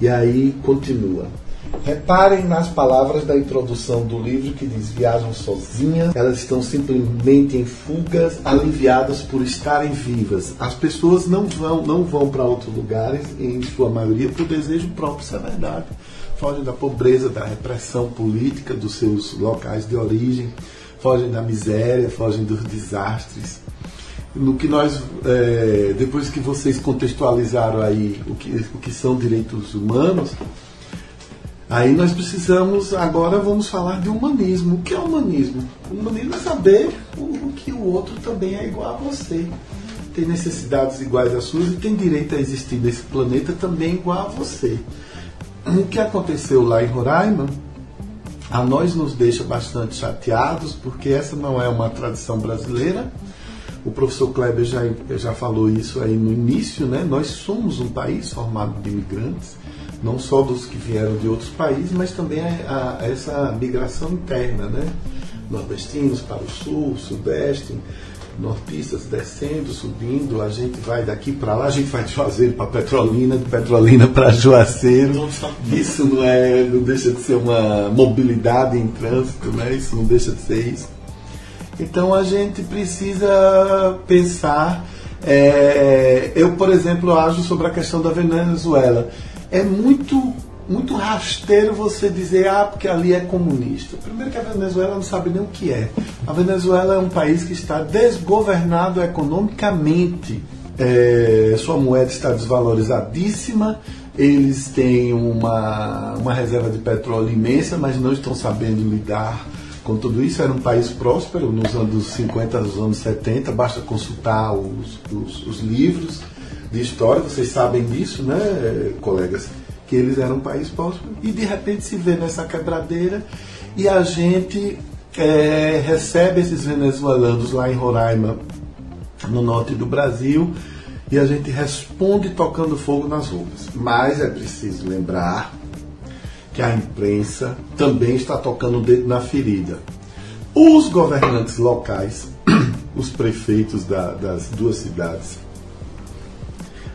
E 0.00 0.08
aí 0.08 0.54
continua. 0.62 1.26
Reparem 1.82 2.44
nas 2.44 2.68
palavras 2.68 3.24
da 3.24 3.36
introdução 3.36 4.06
do 4.06 4.18
livro 4.18 4.52
que 4.52 4.66
diz: 4.66 4.90
viajam 4.90 5.32
sozinhas, 5.32 6.14
elas 6.14 6.38
estão 6.38 6.62
simplesmente 6.62 7.56
em 7.56 7.64
fugas, 7.64 8.38
aliviadas 8.44 9.22
por 9.22 9.42
estarem 9.42 9.92
vivas. 9.92 10.54
As 10.58 10.74
pessoas 10.74 11.26
não 11.26 11.46
vão, 11.46 11.82
não 11.82 12.04
vão 12.04 12.28
para 12.28 12.44
outros 12.44 12.74
lugares, 12.74 13.26
em 13.38 13.62
sua 13.62 13.90
maioria, 13.90 14.28
por 14.28 14.46
desejo 14.46 14.88
próprio, 14.88 15.24
isso 15.24 15.36
é 15.36 15.38
verdade. 15.38 15.86
Fogem 16.36 16.64
da 16.64 16.72
pobreza, 16.72 17.28
da 17.28 17.44
repressão 17.44 18.08
política 18.08 18.74
dos 18.74 18.94
seus 18.94 19.38
locais 19.38 19.88
de 19.88 19.96
origem, 19.96 20.52
fogem 20.98 21.30
da 21.30 21.42
miséria, 21.42 22.08
fogem 22.10 22.44
dos 22.44 22.62
desastres 22.64 23.64
no 24.34 24.54
que 24.56 24.66
nós, 24.66 25.00
é, 25.24 25.94
depois 25.96 26.28
que 26.28 26.40
vocês 26.40 26.78
contextualizaram 26.78 27.80
aí 27.80 28.20
o 28.26 28.34
que, 28.34 28.50
o 28.74 28.78
que 28.78 28.90
são 28.90 29.16
direitos 29.16 29.74
humanos, 29.74 30.32
Aí 31.68 31.94
nós 31.94 32.12
precisamos, 32.12 32.92
agora 32.92 33.38
vamos 33.38 33.68
falar 33.68 34.00
de 34.00 34.08
humanismo. 34.08 34.76
O 34.76 34.82
que 34.82 34.92
é 34.92 34.98
humanismo? 34.98 35.66
Humanismo 35.90 36.34
é 36.34 36.38
saber 36.38 36.94
o, 37.16 37.52
que 37.52 37.72
o 37.72 37.82
outro 37.84 38.14
também 38.16 38.54
é 38.54 38.66
igual 38.66 38.94
a 38.94 38.98
você. 38.98 39.48
Tem 40.14 40.26
necessidades 40.26 41.00
iguais 41.00 41.34
às 41.34 41.44
suas 41.44 41.68
e 41.68 41.76
tem 41.76 41.96
direito 41.96 42.34
a 42.34 42.38
existir 42.38 42.76
nesse 42.76 43.02
planeta 43.02 43.52
também 43.52 43.94
igual 43.94 44.26
a 44.26 44.30
você. 44.30 44.78
O 45.66 45.84
que 45.84 45.98
aconteceu 45.98 46.62
lá 46.62 46.84
em 46.84 46.86
Roraima, 46.86 47.46
a 48.50 48.62
nós 48.62 48.94
nos 48.94 49.14
deixa 49.14 49.42
bastante 49.42 49.96
chateados, 49.96 50.74
porque 50.74 51.08
essa 51.08 51.34
não 51.34 51.60
é 51.60 51.68
uma 51.68 51.88
tradição 51.88 52.38
brasileira. 52.38 53.10
O 53.84 53.90
professor 53.90 54.28
Kleber 54.32 54.64
já, 54.64 54.82
já 55.16 55.32
falou 55.32 55.70
isso 55.70 56.00
aí 56.02 56.14
no 56.14 56.30
início, 56.30 56.86
né? 56.86 57.04
Nós 57.08 57.28
somos 57.28 57.80
um 57.80 57.88
país 57.88 58.32
formado 58.32 58.80
de 58.82 58.90
imigrantes 58.90 59.56
não 60.04 60.18
só 60.18 60.42
dos 60.42 60.66
que 60.66 60.76
vieram 60.76 61.16
de 61.16 61.26
outros 61.26 61.48
países, 61.48 61.90
mas 61.90 62.12
também 62.12 62.40
a, 62.40 62.98
a 63.00 63.08
essa 63.08 63.56
migração 63.58 64.10
interna, 64.12 64.66
né? 64.66 64.86
Nordestinos 65.50 66.20
para 66.20 66.36
o 66.36 66.48
sul, 66.48 66.94
sudeste, 66.98 67.74
nortistas 68.38 69.04
descendo, 69.04 69.72
subindo, 69.72 70.42
a 70.42 70.50
gente 70.50 70.78
vai 70.80 71.04
daqui 71.04 71.32
para 71.32 71.54
lá, 71.54 71.66
a 71.66 71.70
gente 71.70 71.88
vai 71.88 72.04
de 72.04 72.12
Juazeiro 72.12 72.52
para 72.52 72.66
Petrolina, 72.66 73.38
de 73.38 73.44
Petrolina 73.44 74.06
para 74.06 74.30
Juazeiro. 74.30 75.26
Isso 75.72 76.04
não 76.04 76.22
é, 76.22 76.64
não 76.64 76.82
deixa 76.82 77.10
de 77.10 77.20
ser 77.20 77.36
uma 77.36 77.88
mobilidade 77.88 78.76
em 78.76 78.88
trânsito, 78.88 79.50
né? 79.52 79.72
Isso 79.72 79.96
não 79.96 80.04
deixa 80.04 80.32
de 80.32 80.40
ser 80.40 80.68
isso. 80.68 80.88
Então 81.80 82.12
a 82.12 82.22
gente 82.22 82.62
precisa 82.62 83.98
pensar. 84.06 84.84
É, 85.26 86.32
eu, 86.36 86.52
por 86.52 86.70
exemplo, 86.70 87.18
ajo 87.18 87.42
sobre 87.42 87.66
a 87.66 87.70
questão 87.70 88.02
da 88.02 88.10
Venezuela 88.10 89.10
é 89.54 89.62
muito 89.62 90.34
muito 90.68 90.96
rasteiro 90.96 91.74
você 91.74 92.08
dizer, 92.08 92.48
ah, 92.48 92.64
porque 92.64 92.88
ali 92.88 93.12
é 93.12 93.20
comunista. 93.20 93.98
Primeiro 94.02 94.30
que 94.30 94.38
a 94.38 94.42
Venezuela 94.42 94.94
não 94.94 95.02
sabe 95.02 95.28
nem 95.28 95.42
o 95.42 95.46
que 95.46 95.70
é. 95.70 95.90
A 96.26 96.32
Venezuela 96.32 96.94
é 96.94 96.98
um 96.98 97.10
país 97.10 97.44
que 97.44 97.52
está 97.52 97.82
desgovernado 97.82 99.02
economicamente. 99.02 100.42
É, 100.78 101.54
sua 101.58 101.76
moeda 101.76 102.10
está 102.10 102.32
desvalorizadíssima, 102.32 103.78
eles 104.18 104.68
têm 104.68 105.12
uma, 105.12 106.14
uma 106.14 106.34
reserva 106.34 106.70
de 106.70 106.78
petróleo 106.78 107.30
imensa, 107.30 107.76
mas 107.76 108.00
não 108.00 108.12
estão 108.12 108.34
sabendo 108.34 108.82
lidar 108.88 109.46
com 109.84 109.96
tudo 109.96 110.24
isso. 110.24 110.42
Era 110.42 110.50
um 110.50 110.60
país 110.60 110.88
próspero 110.88 111.52
nos 111.52 111.74
anos 111.76 112.06
50, 112.06 112.60
nos 112.60 112.76
anos 112.78 112.96
70, 112.96 113.52
basta 113.52 113.82
consultar 113.82 114.52
os, 114.54 114.98
os, 115.12 115.46
os 115.46 115.60
livros 115.60 116.22
de 116.74 116.80
história, 116.80 117.22
vocês 117.22 117.48
sabem 117.48 117.84
disso, 117.84 118.22
né, 118.22 118.92
colegas? 119.00 119.48
Que 119.86 119.96
eles 119.96 120.18
eram 120.18 120.36
um 120.36 120.40
país 120.40 120.68
próspero 120.68 121.12
e 121.22 121.30
de 121.30 121.44
repente 121.44 121.84
se 121.84 121.96
vê 121.96 122.16
nessa 122.16 122.44
quebradeira 122.44 123.24
e 123.76 123.88
a 123.88 124.02
gente 124.02 124.78
é, 125.16 125.82
recebe 125.84 126.40
esses 126.40 126.64
venezuelanos 126.64 127.52
lá 127.52 127.70
em 127.70 127.74
Roraima, 127.74 128.36
no 129.28 129.40
norte 129.40 129.74
do 129.74 129.86
Brasil, 129.86 130.52
e 131.10 131.18
a 131.18 131.24
gente 131.24 131.50
responde 131.50 132.30
tocando 132.30 132.76
fogo 132.76 133.06
nas 133.06 133.28
ruas. 133.28 133.68
Mas 133.74 134.20
é 134.20 134.28
preciso 134.28 134.88
lembrar 134.88 135.54
que 136.52 136.60
a 136.60 136.74
imprensa 136.74 137.56
também 137.76 138.16
está 138.16 138.36
tocando 138.36 138.78
o 138.78 138.82
dedo 138.82 139.06
na 139.06 139.20
ferida. 139.20 139.78
Os 140.54 140.88
governantes 140.88 141.58
locais, 141.58 142.28
os 142.94 143.10
prefeitos 143.10 143.84
da, 143.84 144.14
das 144.14 144.48
duas 144.48 144.76
cidades, 144.76 145.38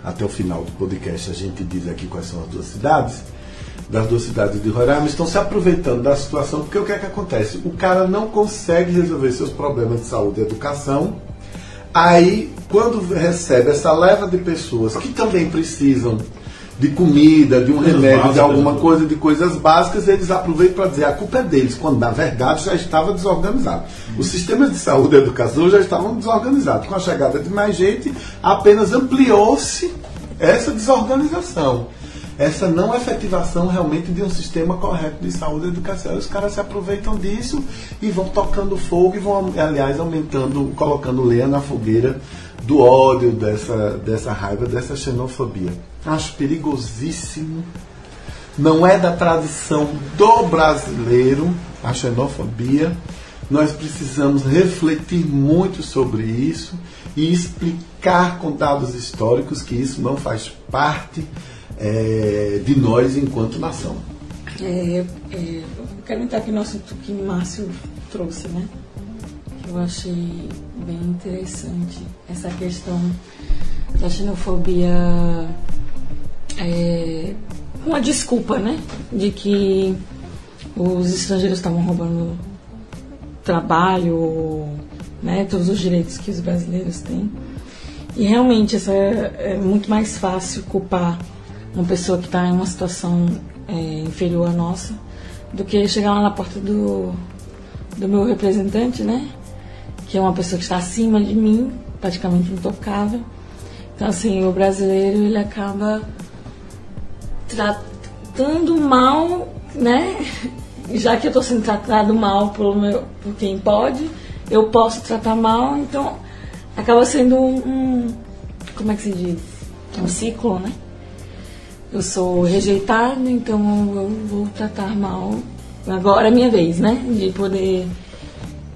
até 0.03 0.23
o 0.23 0.29
final 0.29 0.63
do 0.63 0.71
podcast 0.73 1.31
a 1.31 1.33
gente 1.33 1.63
diz 1.63 1.87
aqui 1.87 2.07
quais 2.07 2.27
são 2.27 2.41
as 2.41 2.47
duas 2.47 2.65
cidades, 2.65 3.23
das 3.89 4.07
duas 4.07 4.23
cidades 4.23 4.61
de 4.61 4.69
Roraima, 4.69 5.07
estão 5.07 5.25
se 5.25 5.37
aproveitando 5.37 6.03
da 6.03 6.15
situação, 6.15 6.61
porque 6.61 6.77
o 6.77 6.85
que 6.85 6.91
é 6.91 6.99
que 6.99 7.07
acontece? 7.07 7.59
O 7.65 7.71
cara 7.71 8.07
não 8.07 8.27
consegue 8.27 8.91
resolver 8.91 9.31
seus 9.31 9.49
problemas 9.49 10.01
de 10.01 10.05
saúde 10.07 10.39
e 10.39 10.43
educação, 10.43 11.15
aí 11.93 12.53
quando 12.69 13.01
recebe 13.13 13.71
essa 13.71 13.91
leva 13.91 14.27
de 14.27 14.37
pessoas 14.37 14.95
que 14.95 15.09
também 15.09 15.49
precisam 15.49 16.19
de 16.79 16.87
comida, 16.89 17.61
de 17.61 17.71
um 17.71 17.75
coisas 17.75 17.93
remédio, 17.95 18.17
básicas, 18.17 18.33
de 18.33 18.39
alguma 18.39 18.73
né? 18.73 18.79
coisa, 18.79 19.05
de 19.05 19.15
coisas 19.15 19.55
básicas, 19.57 20.07
eles 20.07 20.31
aproveitam 20.31 20.75
para 20.75 20.87
dizer 20.87 21.05
a 21.05 21.11
culpa 21.11 21.39
é 21.39 21.43
deles, 21.43 21.75
quando 21.75 21.99
na 21.99 22.09
verdade 22.09 22.63
já 22.63 22.73
estava 22.73 23.11
desorganizado. 23.11 23.83
Os 24.17 24.27
sistemas 24.27 24.71
de 24.71 24.77
saúde 24.77 25.15
e 25.15 25.19
educação 25.19 25.69
já 25.69 25.79
estavam 25.79 26.15
desorganizados. 26.15 26.87
Com 26.87 26.95
a 26.95 26.99
chegada 26.99 27.37
de 27.39 27.49
mais 27.49 27.75
gente, 27.75 28.13
apenas 28.41 28.93
ampliou-se 28.93 29.93
essa 30.39 30.71
desorganização. 30.71 31.87
Essa 32.37 32.69
não 32.69 32.95
efetivação 32.95 33.67
realmente 33.67 34.13
de 34.13 34.23
um 34.23 34.29
sistema 34.29 34.77
correto 34.77 35.17
de 35.21 35.29
saúde 35.29 35.65
e 35.65 35.69
educação. 35.71 36.15
Os 36.15 36.25
caras 36.25 36.53
se 36.53 36.61
aproveitam 36.61 37.17
disso 37.17 37.61
e 38.01 38.09
vão 38.09 38.29
tocando 38.29 38.77
fogo 38.77 39.17
e 39.17 39.19
vão, 39.19 39.53
aliás, 39.57 39.99
aumentando, 39.99 40.71
colocando 40.73 41.21
lenha 41.25 41.47
na 41.47 41.59
fogueira 41.59 42.21
do 42.69 42.79
ódio, 42.79 43.31
dessa, 43.31 43.97
dessa 43.97 44.31
raiva, 44.31 44.67
dessa 44.67 44.95
xenofobia. 44.95 45.73
Acho 46.05 46.35
perigosíssimo. 46.35 47.65
Não 48.55 48.85
é 48.85 48.99
da 48.99 49.11
tradição 49.11 49.89
do 50.15 50.43
brasileiro 50.43 51.51
a 51.83 51.91
xenofobia. 51.95 52.95
Nós 53.49 53.71
precisamos 53.71 54.43
refletir 54.43 55.25
muito 55.25 55.81
sobre 55.81 56.21
isso 56.21 56.75
e 57.17 57.33
explicar 57.33 58.37
com 58.37 58.51
dados 58.51 58.93
históricos 58.93 59.63
que 59.63 59.73
isso 59.73 59.99
não 59.99 60.15
faz 60.15 60.49
parte 60.69 61.25
é, 61.79 62.61
de 62.63 62.79
nós 62.79 63.17
enquanto 63.17 63.57
nação. 63.57 63.95
É, 64.61 65.05
é, 65.31 65.63
eu 65.75 65.87
quero 66.05 66.21
entrar 66.21 66.37
aqui 66.37 66.51
no 66.51 66.61
assunto 66.61 66.93
que 67.01 67.11
Márcio 67.13 67.67
trouxe, 68.11 68.47
né? 68.47 68.67
Eu 69.69 69.77
achei 69.77 70.49
bem 70.83 70.99
interessante 71.03 72.01
essa 72.27 72.49
questão 72.49 72.99
da 73.99 74.09
xenofobia 74.09 75.47
é, 76.57 77.35
uma 77.85 78.01
desculpa, 78.01 78.57
né? 78.57 78.79
De 79.11 79.29
que 79.29 79.95
os 80.75 81.13
estrangeiros 81.13 81.59
estavam 81.59 81.83
roubando 81.83 82.35
trabalho, 83.43 84.67
né? 85.21 85.45
Todos 85.45 85.69
os 85.69 85.77
direitos 85.77 86.17
que 86.17 86.31
os 86.31 86.39
brasileiros 86.39 87.01
têm. 87.01 87.31
E 88.17 88.23
realmente 88.23 88.75
essa 88.75 88.91
é, 88.91 89.53
é 89.53 89.55
muito 89.55 89.87
mais 89.87 90.17
fácil 90.17 90.63
culpar 90.63 91.19
uma 91.75 91.85
pessoa 91.85 92.17
que 92.17 92.25
está 92.25 92.47
em 92.47 92.53
uma 92.53 92.65
situação 92.65 93.27
é, 93.67 93.99
inferior 93.99 94.49
à 94.49 94.51
nossa 94.51 94.95
do 95.53 95.63
que 95.63 95.87
chegar 95.87 96.15
lá 96.15 96.23
na 96.23 96.31
porta 96.31 96.59
do, 96.59 97.13
do 97.97 98.07
meu 98.07 98.23
representante, 98.25 99.03
né? 99.03 99.29
Que 100.09 100.17
é 100.17 100.21
uma 100.21 100.33
pessoa 100.33 100.57
que 100.57 100.63
está 100.63 100.77
acima 100.77 101.21
de 101.21 101.35
mim, 101.35 101.71
praticamente 102.01 102.51
intocável. 102.51 103.21
Então, 103.95 104.07
assim, 104.07 104.43
o 104.43 104.51
brasileiro 104.51 105.19
ele 105.19 105.37
acaba 105.37 106.01
tratando 107.47 108.75
mal, 108.81 109.47
né? 109.75 110.17
Já 110.95 111.15
que 111.15 111.27
eu 111.27 111.29
estou 111.29 111.43
sendo 111.43 111.63
tratado 111.63 112.11
mal 112.15 112.49
por, 112.49 112.75
meu, 112.75 113.03
por 113.21 113.35
quem 113.35 113.59
pode, 113.59 114.09
eu 114.49 114.69
posso 114.69 115.01
tratar 115.01 115.35
mal, 115.35 115.77
então 115.77 116.17
acaba 116.75 117.05
sendo 117.05 117.35
um, 117.35 117.57
um 117.57 118.07
como 118.75 118.91
é 118.91 118.95
que 118.95 119.03
se 119.03 119.11
diz? 119.11 119.39
Um 120.01 120.07
ciclo, 120.07 120.57
né? 120.57 120.71
Eu 121.93 122.01
sou 122.01 122.41
rejeitado, 122.41 123.29
então 123.29 123.59
eu 123.95 124.09
vou 124.27 124.47
tratar 124.55 124.95
mal. 124.95 125.35
Agora 125.87 126.29
é 126.29 126.31
minha 126.31 126.49
vez, 126.49 126.79
né? 126.79 126.95
De 126.95 127.31
poder, 127.31 127.85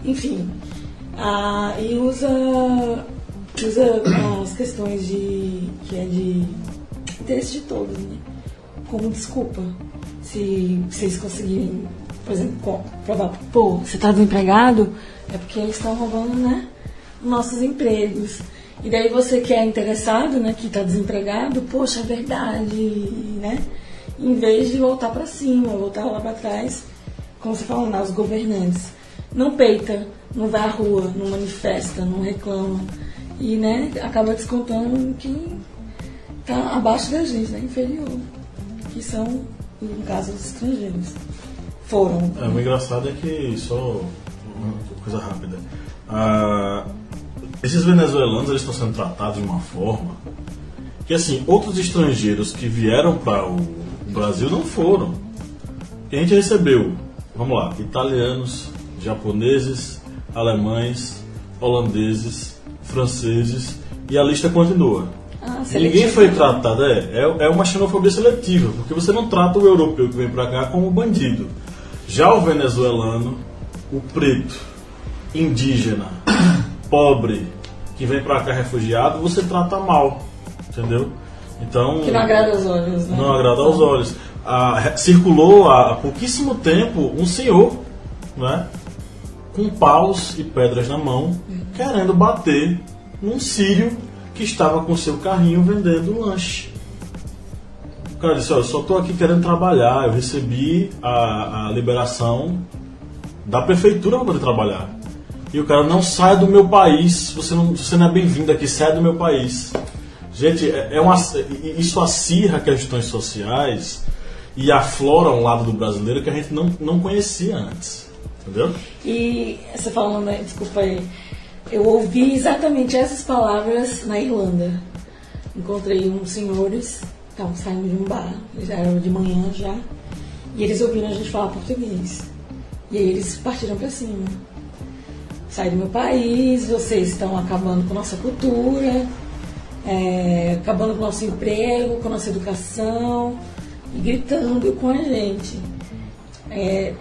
enfim, 0.05 0.47
ah, 1.17 1.75
e 1.79 1.96
usa, 1.96 2.29
usa 3.55 4.03
as 4.41 4.53
questões 4.53 5.08
de 5.08 5.70
que 5.86 5.96
é 5.96 6.05
de 6.05 6.46
interesse 7.22 7.53
de 7.53 7.62
todos, 7.62 7.98
né? 7.98 8.17
Como 8.89 9.10
desculpa. 9.10 9.62
Se 10.22 10.84
vocês 10.89 11.17
conseguirem, 11.17 11.88
por 12.25 12.34
exemplo, 12.34 12.84
provar, 13.05 13.38
pô, 13.51 13.77
você 13.77 13.98
está 13.98 14.12
desempregado, 14.12 14.93
é 15.34 15.38
porque 15.38 15.60
eles 15.60 15.75
estão 15.75 15.96
roubando, 15.96 16.36
né? 16.36 16.67
Nossos 17.22 17.62
empregos. 17.62 18.39
E 18.84 18.89
daí 18.89 19.10
você 19.10 19.39
que 19.39 19.53
é 19.53 19.63
interessado, 19.63 20.39
né, 20.39 20.53
que 20.58 20.67
está 20.67 20.84
desempregado, 20.84 21.62
poxa, 21.63 22.01
é 22.01 22.03
verdade, 22.03 22.75
né? 23.39 23.60
Em 24.20 24.36
vez 24.36 24.72
de 24.72 24.77
voltar 24.77 25.10
para 25.10 25.25
cima, 25.25 25.70
voltar 25.70 26.03
lá 26.05 26.20
para 26.20 26.34
trás, 26.34 26.84
como 27.39 27.55
você 27.55 27.63
falou, 27.63 27.89
né, 27.89 28.01
os 28.01 28.12
governantes. 28.12 28.91
Não 29.34 29.55
peita 29.55 30.08
não 30.35 30.47
vai 30.47 30.61
à 30.61 30.69
rua, 30.69 31.11
não 31.15 31.29
manifesta, 31.29 32.05
não 32.05 32.21
reclama. 32.21 32.79
E 33.39 33.55
né, 33.55 33.91
acaba 34.01 34.33
descontando 34.33 35.13
quem 35.15 35.59
está 36.39 36.75
abaixo 36.75 37.11
da 37.11 37.23
gente, 37.23 37.51
né, 37.51 37.59
inferior. 37.59 38.19
Que 38.91 39.01
são, 39.01 39.41
no 39.81 40.03
caso, 40.05 40.31
os 40.31 40.45
estrangeiros. 40.45 41.13
Foram. 41.85 42.31
É, 42.41 42.47
o 42.47 42.59
engraçado 42.59 43.09
é 43.09 43.11
que, 43.11 43.55
só 43.57 44.01
uma 44.55 44.73
coisa 45.03 45.19
rápida, 45.19 45.57
ah, 46.09 46.85
esses 47.61 47.83
venezuelanos 47.83 48.49
eles 48.49 48.61
estão 48.61 48.73
sendo 48.73 48.93
tratados 48.93 49.37
de 49.37 49.43
uma 49.47 49.59
forma 49.59 50.15
que, 51.05 51.13
assim, 51.13 51.43
outros 51.47 51.77
estrangeiros 51.77 52.53
que 52.53 52.67
vieram 52.67 53.17
para 53.17 53.45
o 53.45 53.57
Brasil 54.07 54.49
não 54.49 54.63
foram. 54.63 55.13
E 56.11 56.15
a 56.15 56.19
gente 56.19 56.33
recebeu, 56.33 56.93
vamos 57.35 57.57
lá, 57.57 57.73
italianos, 57.79 58.69
japoneses, 59.01 60.01
alemães, 60.35 61.23
holandeses, 61.59 62.59
franceses 62.81 63.79
e 64.09 64.17
a 64.17 64.23
lista 64.23 64.49
continua. 64.49 65.07
Ah, 65.41 65.61
Ninguém 65.73 66.09
foi 66.09 66.31
tratado, 66.31 66.85
é, 66.85 66.99
é, 67.11 67.45
é 67.45 67.49
uma 67.49 67.65
xenofobia 67.65 68.11
seletiva, 68.11 68.71
porque 68.77 68.93
você 68.93 69.11
não 69.11 69.27
trata 69.27 69.59
o 69.59 69.65
europeu 69.65 70.09
que 70.09 70.15
vem 70.15 70.29
pra 70.29 70.47
cá 70.49 70.65
como 70.67 70.89
bandido. 70.89 71.47
Já 72.07 72.33
o 72.33 72.41
venezuelano, 72.41 73.37
o 73.91 73.99
preto, 73.99 74.55
indígena, 75.35 76.07
pobre, 76.89 77.47
que 77.97 78.05
vem 78.05 78.23
pra 78.23 78.41
cá 78.41 78.53
refugiado, 78.53 79.19
você 79.19 79.41
trata 79.43 79.79
mal, 79.79 80.21
entendeu? 80.69 81.09
Então 81.61 82.01
Que 82.01 82.11
não 82.11 82.21
agrada 82.21 82.51
aos 82.51 82.65
olhos, 82.65 83.07
né? 83.07 83.17
não 83.17 83.33
agrada 83.33 83.61
aos 83.61 83.79
olhos. 83.79 84.15
Ah, 84.45 84.93
circulou 84.97 85.69
há 85.71 85.95
pouquíssimo 85.95 86.55
tempo 86.55 87.13
um 87.17 87.25
senhor, 87.25 87.73
né, 88.35 88.67
com 89.53 89.69
paus 89.69 90.38
e 90.38 90.43
pedras 90.43 90.88
na 90.88 90.98
mão, 90.98 91.39
querendo 91.75 92.13
bater 92.13 92.79
num 93.22 93.39
sírio 93.39 93.95
que 94.33 94.43
estava 94.43 94.83
com 94.83 94.98
seu 94.98 95.17
carrinho 95.17 95.62
vendendo 95.62 96.19
lanche. 96.19 96.69
O 98.12 98.17
cara 98.17 98.36
disse: 98.36 98.51
Olha, 98.51 98.62
eu 98.62 98.65
só 98.65 98.79
estou 98.81 98.98
aqui 98.98 99.13
querendo 99.13 99.41
trabalhar. 99.41 100.07
Eu 100.07 100.13
recebi 100.13 100.89
a, 101.01 101.67
a 101.67 101.72
liberação 101.72 102.60
da 103.45 103.62
prefeitura 103.62 104.17
para 104.17 104.25
poder 104.25 104.39
trabalhar. 104.39 104.89
E 105.53 105.60
o 105.60 105.65
cara 105.65 105.83
não 105.83 106.01
sai 106.01 106.38
do 106.38 106.48
meu 106.48 106.67
país. 106.67 107.31
Você 107.36 107.53
não, 107.53 107.75
você 107.75 107.95
não 107.95 108.07
é 108.07 108.12
bem-vindo 108.12 108.51
aqui. 108.51 108.67
Sai 108.67 108.93
do 108.93 109.01
meu 109.01 109.15
país. 109.15 109.72
Gente, 110.33 110.69
é, 110.69 110.95
é 110.95 111.01
uma, 111.01 111.15
isso 111.77 112.01
acirra 112.01 112.60
questões 112.60 113.05
sociais 113.05 114.03
e 114.55 114.72
aflora 114.72 115.29
um 115.29 115.43
lado 115.43 115.63
do 115.63 115.74
brasileiro 115.74 116.24
que 116.24 116.29
a 116.29 116.33
gente 116.33 116.53
não, 116.53 116.72
não 116.79 117.00
conhecia 117.00 117.55
antes. 117.55 118.12
Entendeu? 118.45 118.73
E 119.05 119.59
você 119.75 119.89
falando, 119.89 120.25
né, 120.25 120.41
desculpa 120.43 120.81
aí, 120.81 121.01
eu 121.71 121.85
ouvi 121.85 122.35
exatamente 122.35 122.95
essas 122.95 123.23
palavras 123.23 124.05
na 124.05 124.19
Irlanda. 124.19 124.79
Encontrei 125.55 126.09
uns 126.09 126.31
senhores, 126.31 127.01
estavam 127.29 127.55
saindo 127.55 127.88
de 127.88 128.03
um 128.03 128.05
bar, 128.05 128.33
já 128.59 128.75
era 128.75 129.00
de 129.00 129.09
manhã 129.09 129.51
já, 129.53 129.75
e 130.55 130.63
eles 130.63 130.81
ouviram 130.81 131.07
a 131.07 131.13
gente 131.13 131.29
falar 131.29 131.47
português. 131.47 132.21
E 132.91 132.97
aí 132.97 133.09
eles 133.09 133.38
partiram 133.38 133.75
pra 133.75 133.89
cima. 133.89 134.25
Sai 135.50 135.69
do 135.69 135.77
meu 135.77 135.88
país, 135.88 136.67
vocês 136.67 137.09
estão 137.09 137.38
acabando 137.38 137.88
com 137.88 137.93
nossa 137.93 138.17
cultura, 138.17 139.07
é, 139.85 140.57
acabando 140.62 140.95
com 140.95 141.01
nosso 141.01 141.25
emprego, 141.25 142.01
com 142.01 142.09
nossa 142.09 142.29
educação, 142.29 143.39
e 143.95 144.00
gritando 144.00 144.73
com 144.73 144.89
a 144.89 144.97
gente. 144.97 145.59
É, 146.50 146.93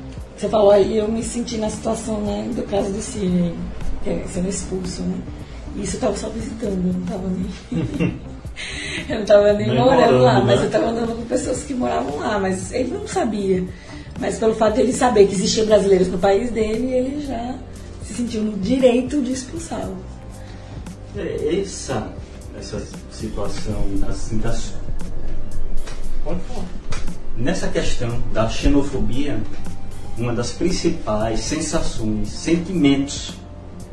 você 0.42 0.48
falou 0.48 0.72
aí, 0.72 0.98
eu 0.98 1.06
me 1.06 1.22
senti 1.22 1.56
na 1.56 1.70
situação 1.70 2.20
né, 2.20 2.50
do 2.52 2.64
caso 2.64 2.92
do 2.92 3.00
Cine, 3.00 3.54
é 4.04 4.24
sendo 4.26 4.48
expulso, 4.48 5.02
né? 5.02 5.16
E 5.76 5.84
isso 5.84 5.94
eu 5.96 6.00
tava 6.00 6.16
só 6.16 6.28
visitando, 6.30 6.84
eu 6.84 6.92
não 6.94 7.06
tava 7.06 7.28
nem. 7.28 7.48
eu 9.08 9.18
não 9.20 9.24
tava 9.24 9.52
nem, 9.52 9.68
Nem 9.68 9.78
morando 9.78 10.18
lá, 10.18 10.32
morando, 10.32 10.46
mas 10.46 10.60
né? 10.60 10.66
eu 10.66 10.70
tava 10.72 10.86
andando 10.86 11.16
com 11.16 11.24
pessoas 11.26 11.62
que 11.62 11.72
moravam 11.74 12.18
lá, 12.18 12.40
mas 12.40 12.72
ele 12.72 12.92
não 12.92 13.06
sabia. 13.06 13.64
Mas 14.18 14.38
pelo 14.38 14.52
fato 14.56 14.74
dele 14.74 14.92
saber 14.92 15.28
que 15.28 15.32
existiam 15.34 15.64
brasileiros 15.66 16.08
no 16.08 16.18
país 16.18 16.50
dele, 16.50 16.92
ele 16.92 17.24
já 17.24 17.54
se 18.04 18.12
sentiu 18.12 18.42
no 18.42 18.58
direito 18.58 19.22
de 19.22 19.30
expulsá-lo. 19.30 19.96
É, 21.16 21.60
Essa, 21.60 22.12
essa 22.58 22.82
situação 23.12 23.84
assim, 24.08 24.38
das, 24.38 24.72
Pode 26.24 26.40
falar. 26.40 26.66
nessa 27.36 27.68
questão 27.68 28.20
da 28.32 28.48
xenofobia, 28.48 29.40
uma 30.18 30.32
das 30.32 30.52
principais 30.52 31.40
sensações, 31.40 32.28
sentimentos 32.28 33.32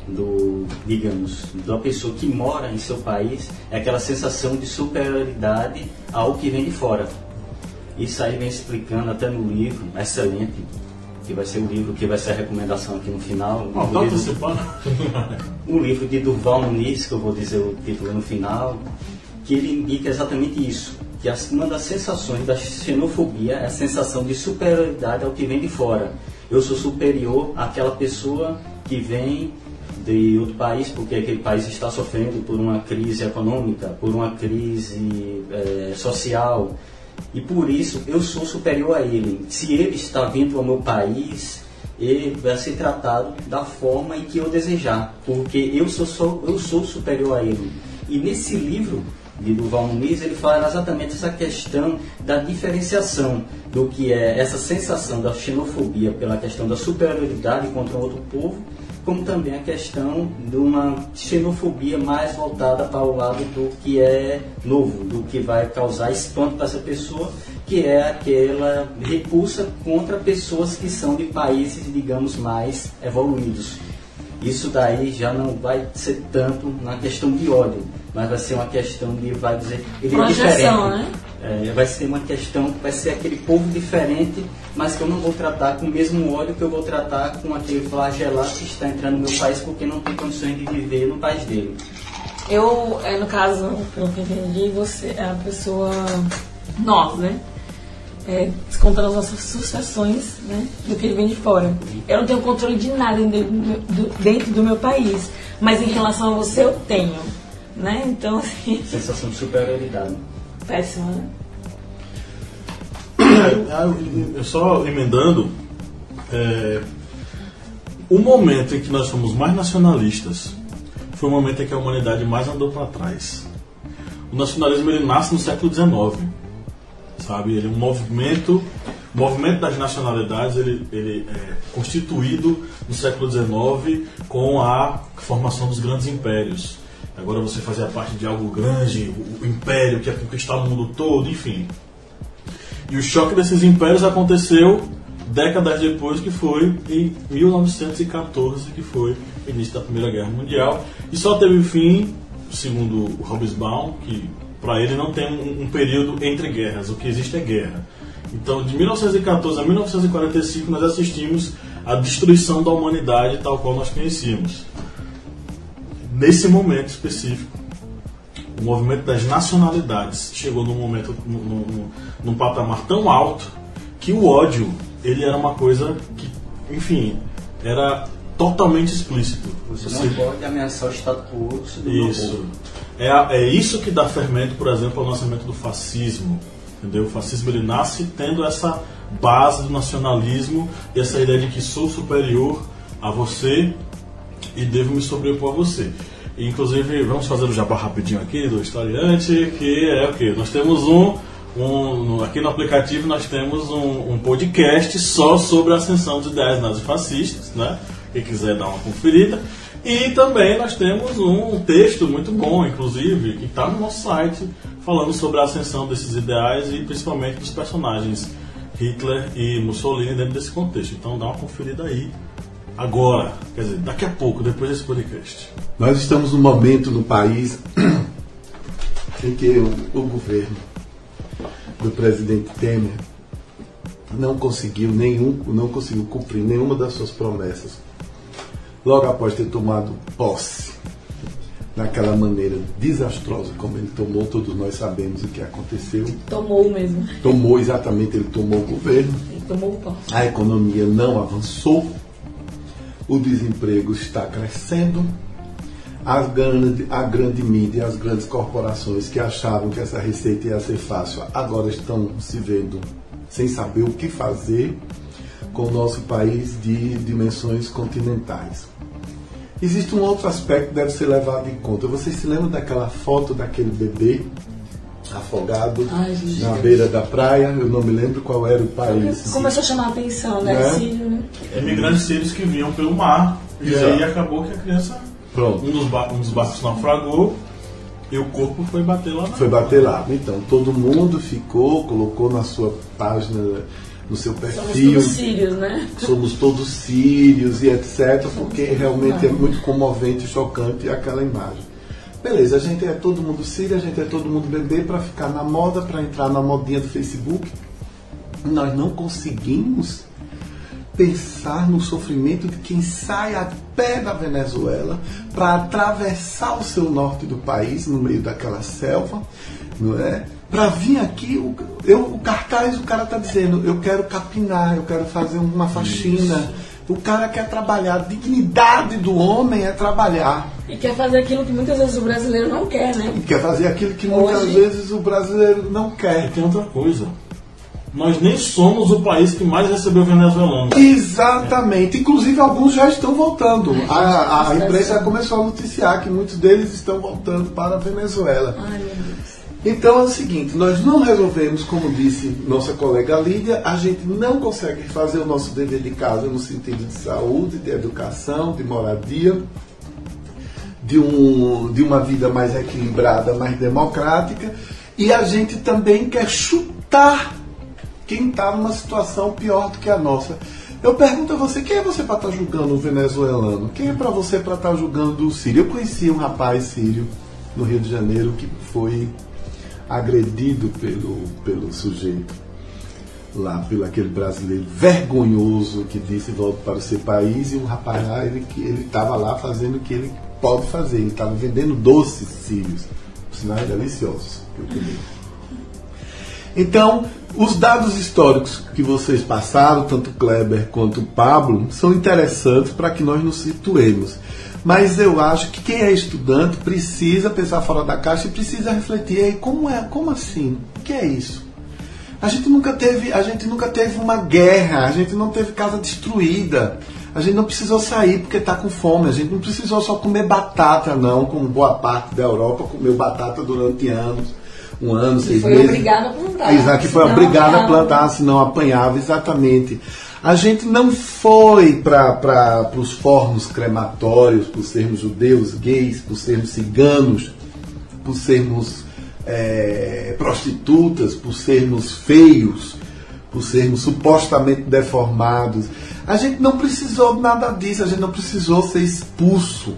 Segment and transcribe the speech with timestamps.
[0.06, 6.34] do, digamos, da pessoa que mora em seu país é aquela sensação de superioridade ao
[6.34, 7.08] que vem de fora.
[7.98, 10.54] Isso aí vem explicando até no livro, excelente,
[11.26, 13.70] que vai ser o livro que vai ser a recomendação aqui no final.
[13.74, 14.16] Não, o tá livro-
[15.68, 18.78] um livro de Durval Muniz, que eu vou dizer o título no final,
[19.44, 24.34] que ele indica exatamente isso, que uma das sensações da xenofobia é a sensação de
[24.34, 26.12] superioridade ao que vem de fora.
[26.50, 29.52] Eu sou superior àquela pessoa que vem
[30.04, 35.44] de outro país, porque aquele país está sofrendo por uma crise econômica, por uma crise
[35.50, 36.74] eh, social,
[37.34, 39.44] e por isso eu sou superior a ele.
[39.50, 41.60] Se ele está vindo ao meu país,
[41.98, 46.58] ele vai ser tratado da forma em que eu desejar, porque eu sou, sou- eu
[46.58, 47.70] sou superior a ele.
[48.08, 49.02] E nesse livro
[49.40, 55.20] de Duval Muniz, ele fala exatamente essa questão da diferenciação do que é essa sensação
[55.20, 58.58] da xenofobia pela questão da superioridade contra um outro povo,
[59.04, 64.40] como também a questão de uma xenofobia mais voltada para o lado do que é
[64.64, 67.32] novo, do que vai causar espanto para essa pessoa,
[67.66, 73.78] que é aquela repulsa contra pessoas que são de países, digamos, mais evoluídos.
[74.42, 77.82] Isso daí já não vai ser tanto na questão de ódio,
[78.14, 80.90] mas vai ser uma questão de, vai dizer, ele é Projeção, diferente.
[80.90, 81.12] né?
[81.42, 84.44] É, vai ser uma questão, vai ser aquele povo diferente,
[84.76, 87.54] mas que eu não vou tratar com o mesmo ódio que eu vou tratar com
[87.54, 91.16] aquele flagelado que está entrando no meu país porque não tem condições de viver no
[91.18, 91.76] país dele.
[92.48, 95.90] Eu, é, no caso, pelo que eu entendi, você é a pessoa.
[96.80, 97.38] Nós, né?
[98.28, 101.74] É, descontando as nossas sucessões né, do que vem de fora.
[102.06, 105.30] Eu não tenho controle de nada dentro do, dentro do meu país,
[105.60, 107.16] mas em relação a você eu tenho.
[107.76, 108.02] Né?
[108.06, 110.14] Então, assim, Sensação de superioridade.
[110.66, 111.24] péssimo, né?
[113.18, 115.50] Eu- eu só emendando,
[116.32, 116.82] é,
[118.08, 120.52] o momento em que nós fomos mais nacionalistas
[121.14, 123.44] foi o momento em que a humanidade mais andou para trás.
[124.32, 126.18] O nacionalismo ele nasce no século XIX,
[127.30, 127.56] sabe?
[127.56, 128.62] Ele é um movimento,
[129.14, 135.78] o movimento das nacionalidades ele, ele é constituído no século XIX com a formação dos
[135.78, 136.78] grandes impérios.
[137.16, 141.28] Agora você fazia parte de algo grande, o, império que ia conquistar o mundo todo,
[141.28, 141.68] enfim.
[142.90, 144.88] E o choque desses impérios aconteceu
[145.28, 149.12] décadas depois, que foi em 1914, que foi
[149.46, 150.84] o início da Primeira Guerra Mundial.
[151.12, 152.12] E só teve fim,
[152.50, 154.28] segundo Hobsbawm, que
[154.60, 157.86] para ele não tem um, um período entre guerras, o que existe é guerra.
[158.32, 164.64] Então, de 1914 a 1945, nós assistimos à destruição da humanidade tal qual nós conhecíamos.
[166.12, 167.58] Nesse momento específico,
[168.60, 171.90] o movimento das nacionalidades chegou num momento, num, num,
[172.22, 173.50] num patamar tão alto
[173.98, 174.70] que o ódio
[175.02, 176.28] ele era uma coisa que,
[176.70, 177.18] enfim,
[177.64, 178.06] era
[178.40, 179.50] totalmente explícito.
[179.70, 182.46] Você, você não pode ameaçar o Estado público do Isso.
[182.98, 186.40] É, é isso que dá fermento, por exemplo, ao nascimento do fascismo.
[186.78, 187.04] Entendeu?
[187.04, 188.82] O fascismo ele nasce tendo essa
[189.20, 192.62] base do nacionalismo e essa ideia de que sou superior
[193.02, 193.74] a você
[194.56, 195.90] e devo me sobrepor a você.
[196.38, 200.30] E, inclusive, vamos fazer o jabá rapidinho aqui do historiante, que é o que?
[200.30, 201.18] Nós temos um,
[201.58, 206.62] um, aqui no aplicativo nós temos um, um, podcast só sobre a ascensão dos ideias
[206.62, 207.78] nazifascistas, né?
[208.12, 209.40] Quem quiser dar uma conferida.
[209.84, 214.48] E também nós temos um texto muito bom, inclusive, que está no nosso site,
[214.84, 218.30] falando sobre a ascensão desses ideais e principalmente dos personagens
[218.78, 220.94] Hitler e Mussolini dentro desse contexto.
[220.94, 222.10] Então dá uma conferida aí
[222.76, 225.50] agora, quer dizer, daqui a pouco, depois desse podcast.
[225.78, 227.58] Nós estamos num momento no país
[229.22, 230.56] em que o, o governo
[231.82, 232.94] do presidente Temer
[234.12, 237.78] não conseguiu nenhum, não conseguiu cumprir nenhuma das suas promessas.
[238.84, 240.72] Logo após ter tomado posse,
[241.76, 246.06] naquela maneira desastrosa como ele tomou, todos nós sabemos o que aconteceu.
[246.28, 247.06] Tomou mesmo.
[247.22, 249.12] Tomou exatamente, ele tomou o governo.
[249.30, 250.14] Ele tomou posse.
[250.14, 251.86] A economia não avançou,
[253.06, 255.04] o desemprego está crescendo
[256.04, 260.78] a grande, a grande mídia, as grandes corporações que achavam que essa receita ia ser
[260.78, 262.80] fácil, agora estão se vendo
[263.28, 264.76] sem saber o que fazer
[265.52, 268.69] com o nosso país de dimensões continentais.
[269.62, 271.86] Existe um outro aspecto que deve ser levado em conta.
[271.86, 274.22] Vocês se lembram daquela foto daquele bebê
[275.12, 277.46] afogado Ai, na beira da praia?
[277.46, 279.30] Eu não me lembro qual era o país.
[279.32, 280.54] Começou a chamar a atenção, né?
[280.54, 280.70] né?
[280.70, 281.22] Sírio, né?
[281.56, 283.40] Imigrantes sírios que vinham pelo mar.
[283.60, 284.98] E aí acabou que a criança
[285.34, 285.64] Pronto.
[285.64, 287.36] Um dos, barcos, um dos barcos naufragou
[288.10, 289.26] e o corpo foi bater lá.
[289.26, 290.04] Foi bater lá.
[290.08, 293.62] Então, todo mundo ficou, colocou na sua página,
[294.10, 295.00] no seu perfil.
[295.00, 295.88] Somos todos sírios, né?
[295.98, 298.26] Somos todos sírios e etc.
[298.36, 301.70] porque realmente é muito comovente e chocante aquela imagem.
[302.22, 305.28] Beleza, a gente é todo mundo sírio, a gente é todo mundo bebê para ficar
[305.28, 307.50] na moda, para entrar na modinha do Facebook.
[308.44, 310.02] Nós não conseguimos
[310.96, 315.00] pensar no sofrimento de quem sai a pé da Venezuela
[315.32, 319.22] para atravessar o seu norte do país, no meio daquela selva,
[319.80, 320.26] não é?
[320.50, 324.82] Para vir aqui, o, eu, o cartaz, o cara está dizendo: eu quero capinar, eu
[324.82, 326.36] quero fazer uma faxina.
[326.36, 326.70] Isso.
[326.88, 327.94] O cara quer trabalhar.
[327.94, 330.50] A dignidade do homem é trabalhar.
[330.68, 333.12] E quer fazer aquilo que muitas vezes o brasileiro não quer, né?
[333.16, 334.54] E quer fazer aquilo que muitas Hoje...
[334.54, 336.26] vezes o brasileiro não quer.
[336.26, 337.06] E tem outra coisa
[337.92, 340.76] nós nem somos o país que mais recebeu venezuelanos.
[340.76, 341.98] Exatamente.
[341.98, 343.74] Inclusive, alguns já estão voltando.
[343.88, 348.56] A, a imprensa já começou a noticiar que muitos deles estão voltando para a Venezuela.
[348.58, 349.19] Ai, meu Deus.
[349.64, 354.40] Então é o seguinte, nós não resolvemos, como disse nossa colega Lídia, a gente não
[354.40, 359.42] consegue fazer o nosso dever de casa no sentido de saúde, de educação, de moradia,
[360.82, 364.54] de, um, de uma vida mais equilibrada, mais democrática,
[364.96, 367.36] e a gente também quer chutar
[368.06, 370.38] quem está numa situação pior do que a nossa.
[370.82, 373.68] Eu pergunto a você, quem é você para estar tá julgando o venezuelano?
[373.74, 375.64] Quem é para você para estar tá julgando o sírio?
[375.64, 377.06] Eu conheci um rapaz sírio
[377.54, 379.06] no Rio de Janeiro que foi
[379.90, 382.32] agredido pelo, pelo sujeito
[383.34, 388.06] lá, pelo aquele brasileiro vergonhoso que disse volta para o seu país e o rapaz
[388.06, 390.98] lá, ele estava lá fazendo o que ele pode fazer.
[390.98, 392.84] Ele estava vendendo doces sírios,
[393.32, 394.96] sinais deliciosos que eu comi.
[396.56, 397.04] Então,
[397.36, 403.22] os dados históricos que vocês passaram, tanto Kleber quanto Pablo, são interessantes para que nós
[403.22, 404.18] nos situemos.
[404.64, 409.24] Mas eu acho que quem é estudante precisa pensar fora da caixa e precisa refletir
[409.24, 410.58] aí como é, como assim?
[410.76, 411.42] O que é isso?
[412.20, 415.78] A gente nunca teve, a gente nunca teve uma guerra, a gente não teve casa
[415.78, 416.78] destruída.
[417.14, 420.26] A gente não precisou sair porque está com fome, a gente não precisou só comer
[420.26, 424.40] batata não, como boa parte da Europa comeu batata durante anos
[424.80, 425.66] um ano, seis foi meses.
[425.66, 426.54] Foi obrigado a plantar.
[426.54, 429.80] Exato, que foi obrigado a plantar, senão apanhava, exatamente.
[430.22, 437.32] A gente não foi para os fornos crematórios por sermos judeus, gays, por sermos ciganos,
[438.04, 438.84] por sermos
[439.24, 442.76] é, prostitutas, por sermos feios,
[443.32, 445.66] por sermos supostamente deformados.
[446.06, 449.74] A gente não precisou nada disso, a gente não precisou ser expulso,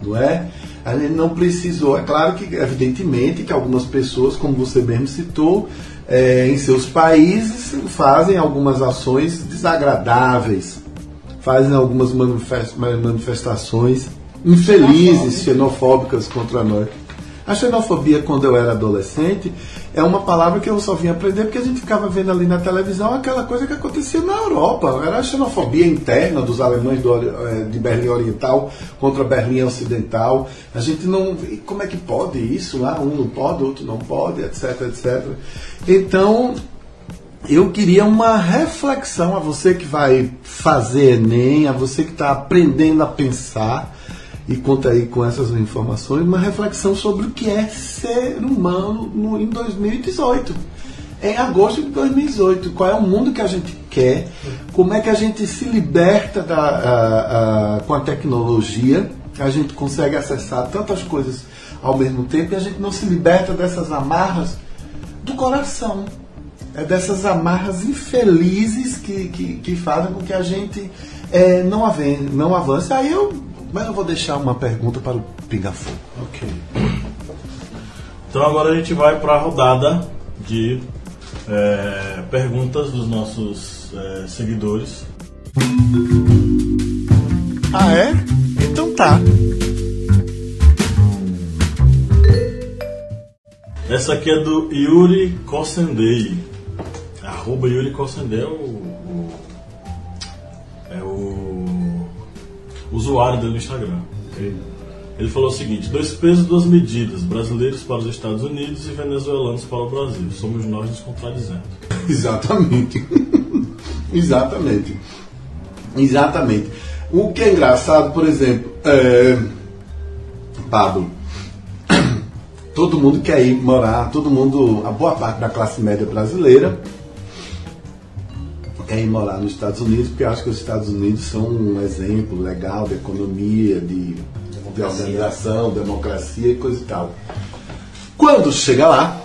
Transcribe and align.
não 0.00 0.16
é? 0.16 0.50
a 0.84 0.96
gente 0.96 1.14
não 1.14 1.30
precisou. 1.30 1.98
É 1.98 2.02
claro 2.02 2.34
que, 2.34 2.54
evidentemente, 2.54 3.42
que 3.42 3.52
algumas 3.52 3.84
pessoas, 3.84 4.36
como 4.36 4.54
você 4.54 4.82
mesmo 4.82 5.08
citou, 5.08 5.68
é, 6.08 6.48
em 6.48 6.58
seus 6.58 6.86
países 6.86 7.74
fazem 7.88 8.36
algumas 8.36 8.82
ações 8.82 9.42
desagradáveis, 9.42 10.78
fazem 11.40 11.74
algumas 11.74 12.12
manifestações 12.12 14.08
infelizes, 14.44 15.42
xenofóbicas 15.42 16.28
contra 16.28 16.62
nós. 16.62 16.88
A 17.46 17.54
xenofobia, 17.54 18.22
quando 18.22 18.44
eu 18.44 18.56
era 18.56 18.72
adolescente, 18.72 19.52
é 19.94 20.02
uma 20.02 20.22
palavra 20.22 20.58
que 20.58 20.68
eu 20.68 20.80
só 20.80 20.94
vim 20.94 21.08
aprender 21.08 21.44
porque 21.44 21.58
a 21.58 21.62
gente 21.62 21.80
ficava 21.80 22.08
vendo 22.08 22.30
ali 22.30 22.46
na 22.46 22.58
televisão 22.58 23.14
aquela 23.14 23.44
coisa 23.44 23.64
que 23.64 23.72
acontecia 23.72 24.20
na 24.20 24.32
Europa. 24.32 25.02
Era 25.06 25.18
a 25.18 25.22
xenofobia 25.22 25.86
interna 25.86 26.42
dos 26.42 26.60
alemães 26.60 27.00
do, 27.00 27.14
eh, 27.14 27.66
de 27.70 27.78
Berlim 27.78 28.08
Oriental 28.08 28.72
contra 28.98 29.22
Berlim 29.22 29.62
Ocidental. 29.62 30.48
A 30.74 30.80
gente 30.80 31.06
não. 31.06 31.36
Como 31.64 31.80
é 31.80 31.86
que 31.86 31.96
pode 31.96 32.38
isso? 32.38 32.78
lá? 32.78 33.00
um 33.00 33.14
não 33.14 33.28
pode, 33.28 33.62
outro 33.62 33.84
não 33.84 33.98
pode, 33.98 34.42
etc, 34.42 34.80
etc. 34.82 35.22
Então, 35.86 36.56
eu 37.48 37.70
queria 37.70 38.04
uma 38.04 38.36
reflexão 38.36 39.36
a 39.36 39.38
você 39.38 39.74
que 39.74 39.84
vai 39.84 40.28
fazer 40.42 41.12
Enem, 41.12 41.68
a 41.68 41.72
você 41.72 42.02
que 42.02 42.10
está 42.10 42.32
aprendendo 42.32 43.00
a 43.02 43.06
pensar 43.06 43.93
e 44.48 44.56
conta 44.56 44.90
aí 44.90 45.06
com 45.06 45.24
essas 45.24 45.50
informações, 45.50 46.22
uma 46.22 46.38
reflexão 46.38 46.94
sobre 46.94 47.26
o 47.26 47.30
que 47.30 47.48
é 47.48 47.66
ser 47.66 48.36
humano 48.38 49.10
no, 49.14 49.40
em 49.40 49.46
2018. 49.46 50.54
Em 51.22 51.36
agosto 51.38 51.80
de 51.80 51.88
2018, 51.88 52.70
qual 52.70 52.90
é 52.90 52.94
o 52.94 53.00
mundo 53.00 53.32
que 53.32 53.40
a 53.40 53.46
gente 53.46 53.74
quer, 53.88 54.28
como 54.74 54.92
é 54.92 55.00
que 55.00 55.08
a 55.08 55.14
gente 55.14 55.46
se 55.46 55.64
liberta 55.64 56.42
da, 56.42 56.56
a, 56.56 57.76
a, 57.76 57.80
com 57.80 57.94
a 57.94 58.00
tecnologia, 58.00 59.10
a 59.38 59.48
gente 59.48 59.72
consegue 59.72 60.16
acessar 60.16 60.68
tantas 60.68 61.02
coisas 61.02 61.44
ao 61.82 61.96
mesmo 61.96 62.24
tempo 62.24 62.52
e 62.52 62.56
a 62.56 62.60
gente 62.60 62.78
não 62.78 62.92
se 62.92 63.06
liberta 63.06 63.52
dessas 63.54 63.90
amarras 63.90 64.56
do 65.22 65.34
coração. 65.34 66.04
É 66.74 66.82
dessas 66.82 67.24
amarras 67.24 67.84
infelizes 67.84 68.96
que, 68.96 69.28
que, 69.28 69.54
que 69.56 69.76
fazem 69.76 70.12
com 70.12 70.20
que 70.20 70.32
a 70.32 70.42
gente 70.42 70.90
é, 71.30 71.62
não, 71.62 71.86
ave, 71.86 72.16
não 72.32 72.54
avance. 72.54 72.92
Aí 72.92 73.10
eu 73.10 73.32
mas 73.74 73.88
eu 73.88 73.92
vou 73.92 74.04
deixar 74.04 74.36
uma 74.36 74.54
pergunta 74.54 75.00
para 75.00 75.16
o 75.16 75.20
Pinga 75.48 75.72
Fogo. 75.72 75.98
Ok. 76.22 76.48
Então 78.30 78.40
agora 78.46 78.70
a 78.70 78.76
gente 78.76 78.94
vai 78.94 79.18
para 79.18 79.32
a 79.32 79.38
rodada 79.38 80.08
de 80.46 80.80
é, 81.48 82.22
perguntas 82.30 82.92
dos 82.92 83.08
nossos 83.08 83.92
é, 83.92 84.28
seguidores. 84.28 85.04
Ah, 87.72 87.92
é? 87.92 88.12
Então 88.62 88.94
tá. 88.94 89.18
Essa 93.90 94.12
aqui 94.12 94.30
é 94.30 94.38
do 94.38 94.72
Yuri 94.72 95.36
Kossendei. 95.46 96.38
Arroba 97.24 97.68
Yuri 97.68 97.90
Kossendei 97.90 98.40
é 98.40 98.46
o, 98.46 98.83
usuário 102.94 103.40
dele 103.40 103.52
no 103.52 103.56
Instagram. 103.56 103.98
Ele 105.18 105.28
falou 105.28 105.48
o 105.48 105.52
seguinte: 105.52 105.88
dois 105.88 106.12
pesos, 106.14 106.46
duas 106.46 106.64
medidas, 106.64 107.22
brasileiros 107.22 107.82
para 107.82 107.98
os 107.98 108.06
Estados 108.06 108.42
Unidos 108.42 108.86
e 108.86 108.92
venezuelanos 108.92 109.64
para 109.64 109.78
o 109.78 109.90
Brasil. 109.90 110.30
Somos 110.32 110.64
nós 110.64 110.90
nos 110.90 111.00
contradizendo. 111.00 111.62
Exatamente. 112.08 113.04
Exatamente. 114.12 114.96
Exatamente. 115.96 116.68
O 117.12 117.32
que 117.32 117.42
é 117.42 117.52
engraçado, 117.52 118.12
por 118.12 118.26
exemplo, 118.26 118.72
é... 118.84 119.38
Pablo, 120.68 121.08
todo 122.74 122.98
mundo 122.98 123.20
quer 123.20 123.46
ir 123.46 123.54
morar, 123.54 124.10
todo 124.10 124.28
mundo, 124.28 124.82
a 124.84 124.90
boa 124.90 125.12
parte 125.12 125.38
da 125.38 125.48
classe 125.48 125.80
média 125.80 126.06
brasileira 126.06 126.80
quer 128.86 129.00
ir 129.00 129.06
morar 129.06 129.38
nos 129.38 129.52
Estados 129.52 129.80
Unidos, 129.80 130.08
porque 130.08 130.24
acho 130.24 130.44
que 130.44 130.50
os 130.50 130.58
Estados 130.58 130.88
Unidos 130.88 131.24
são 131.24 131.48
um 131.48 131.82
exemplo 131.82 132.40
legal 132.40 132.86
de 132.86 132.94
economia, 132.94 133.80
de, 133.80 134.14
de 134.74 134.82
organização, 134.82 135.70
democracia 135.70 136.52
e 136.52 136.56
coisa 136.56 136.80
e 136.80 136.84
tal. 136.84 137.14
Quando 138.16 138.52
chega 138.52 138.86
lá, 138.86 139.20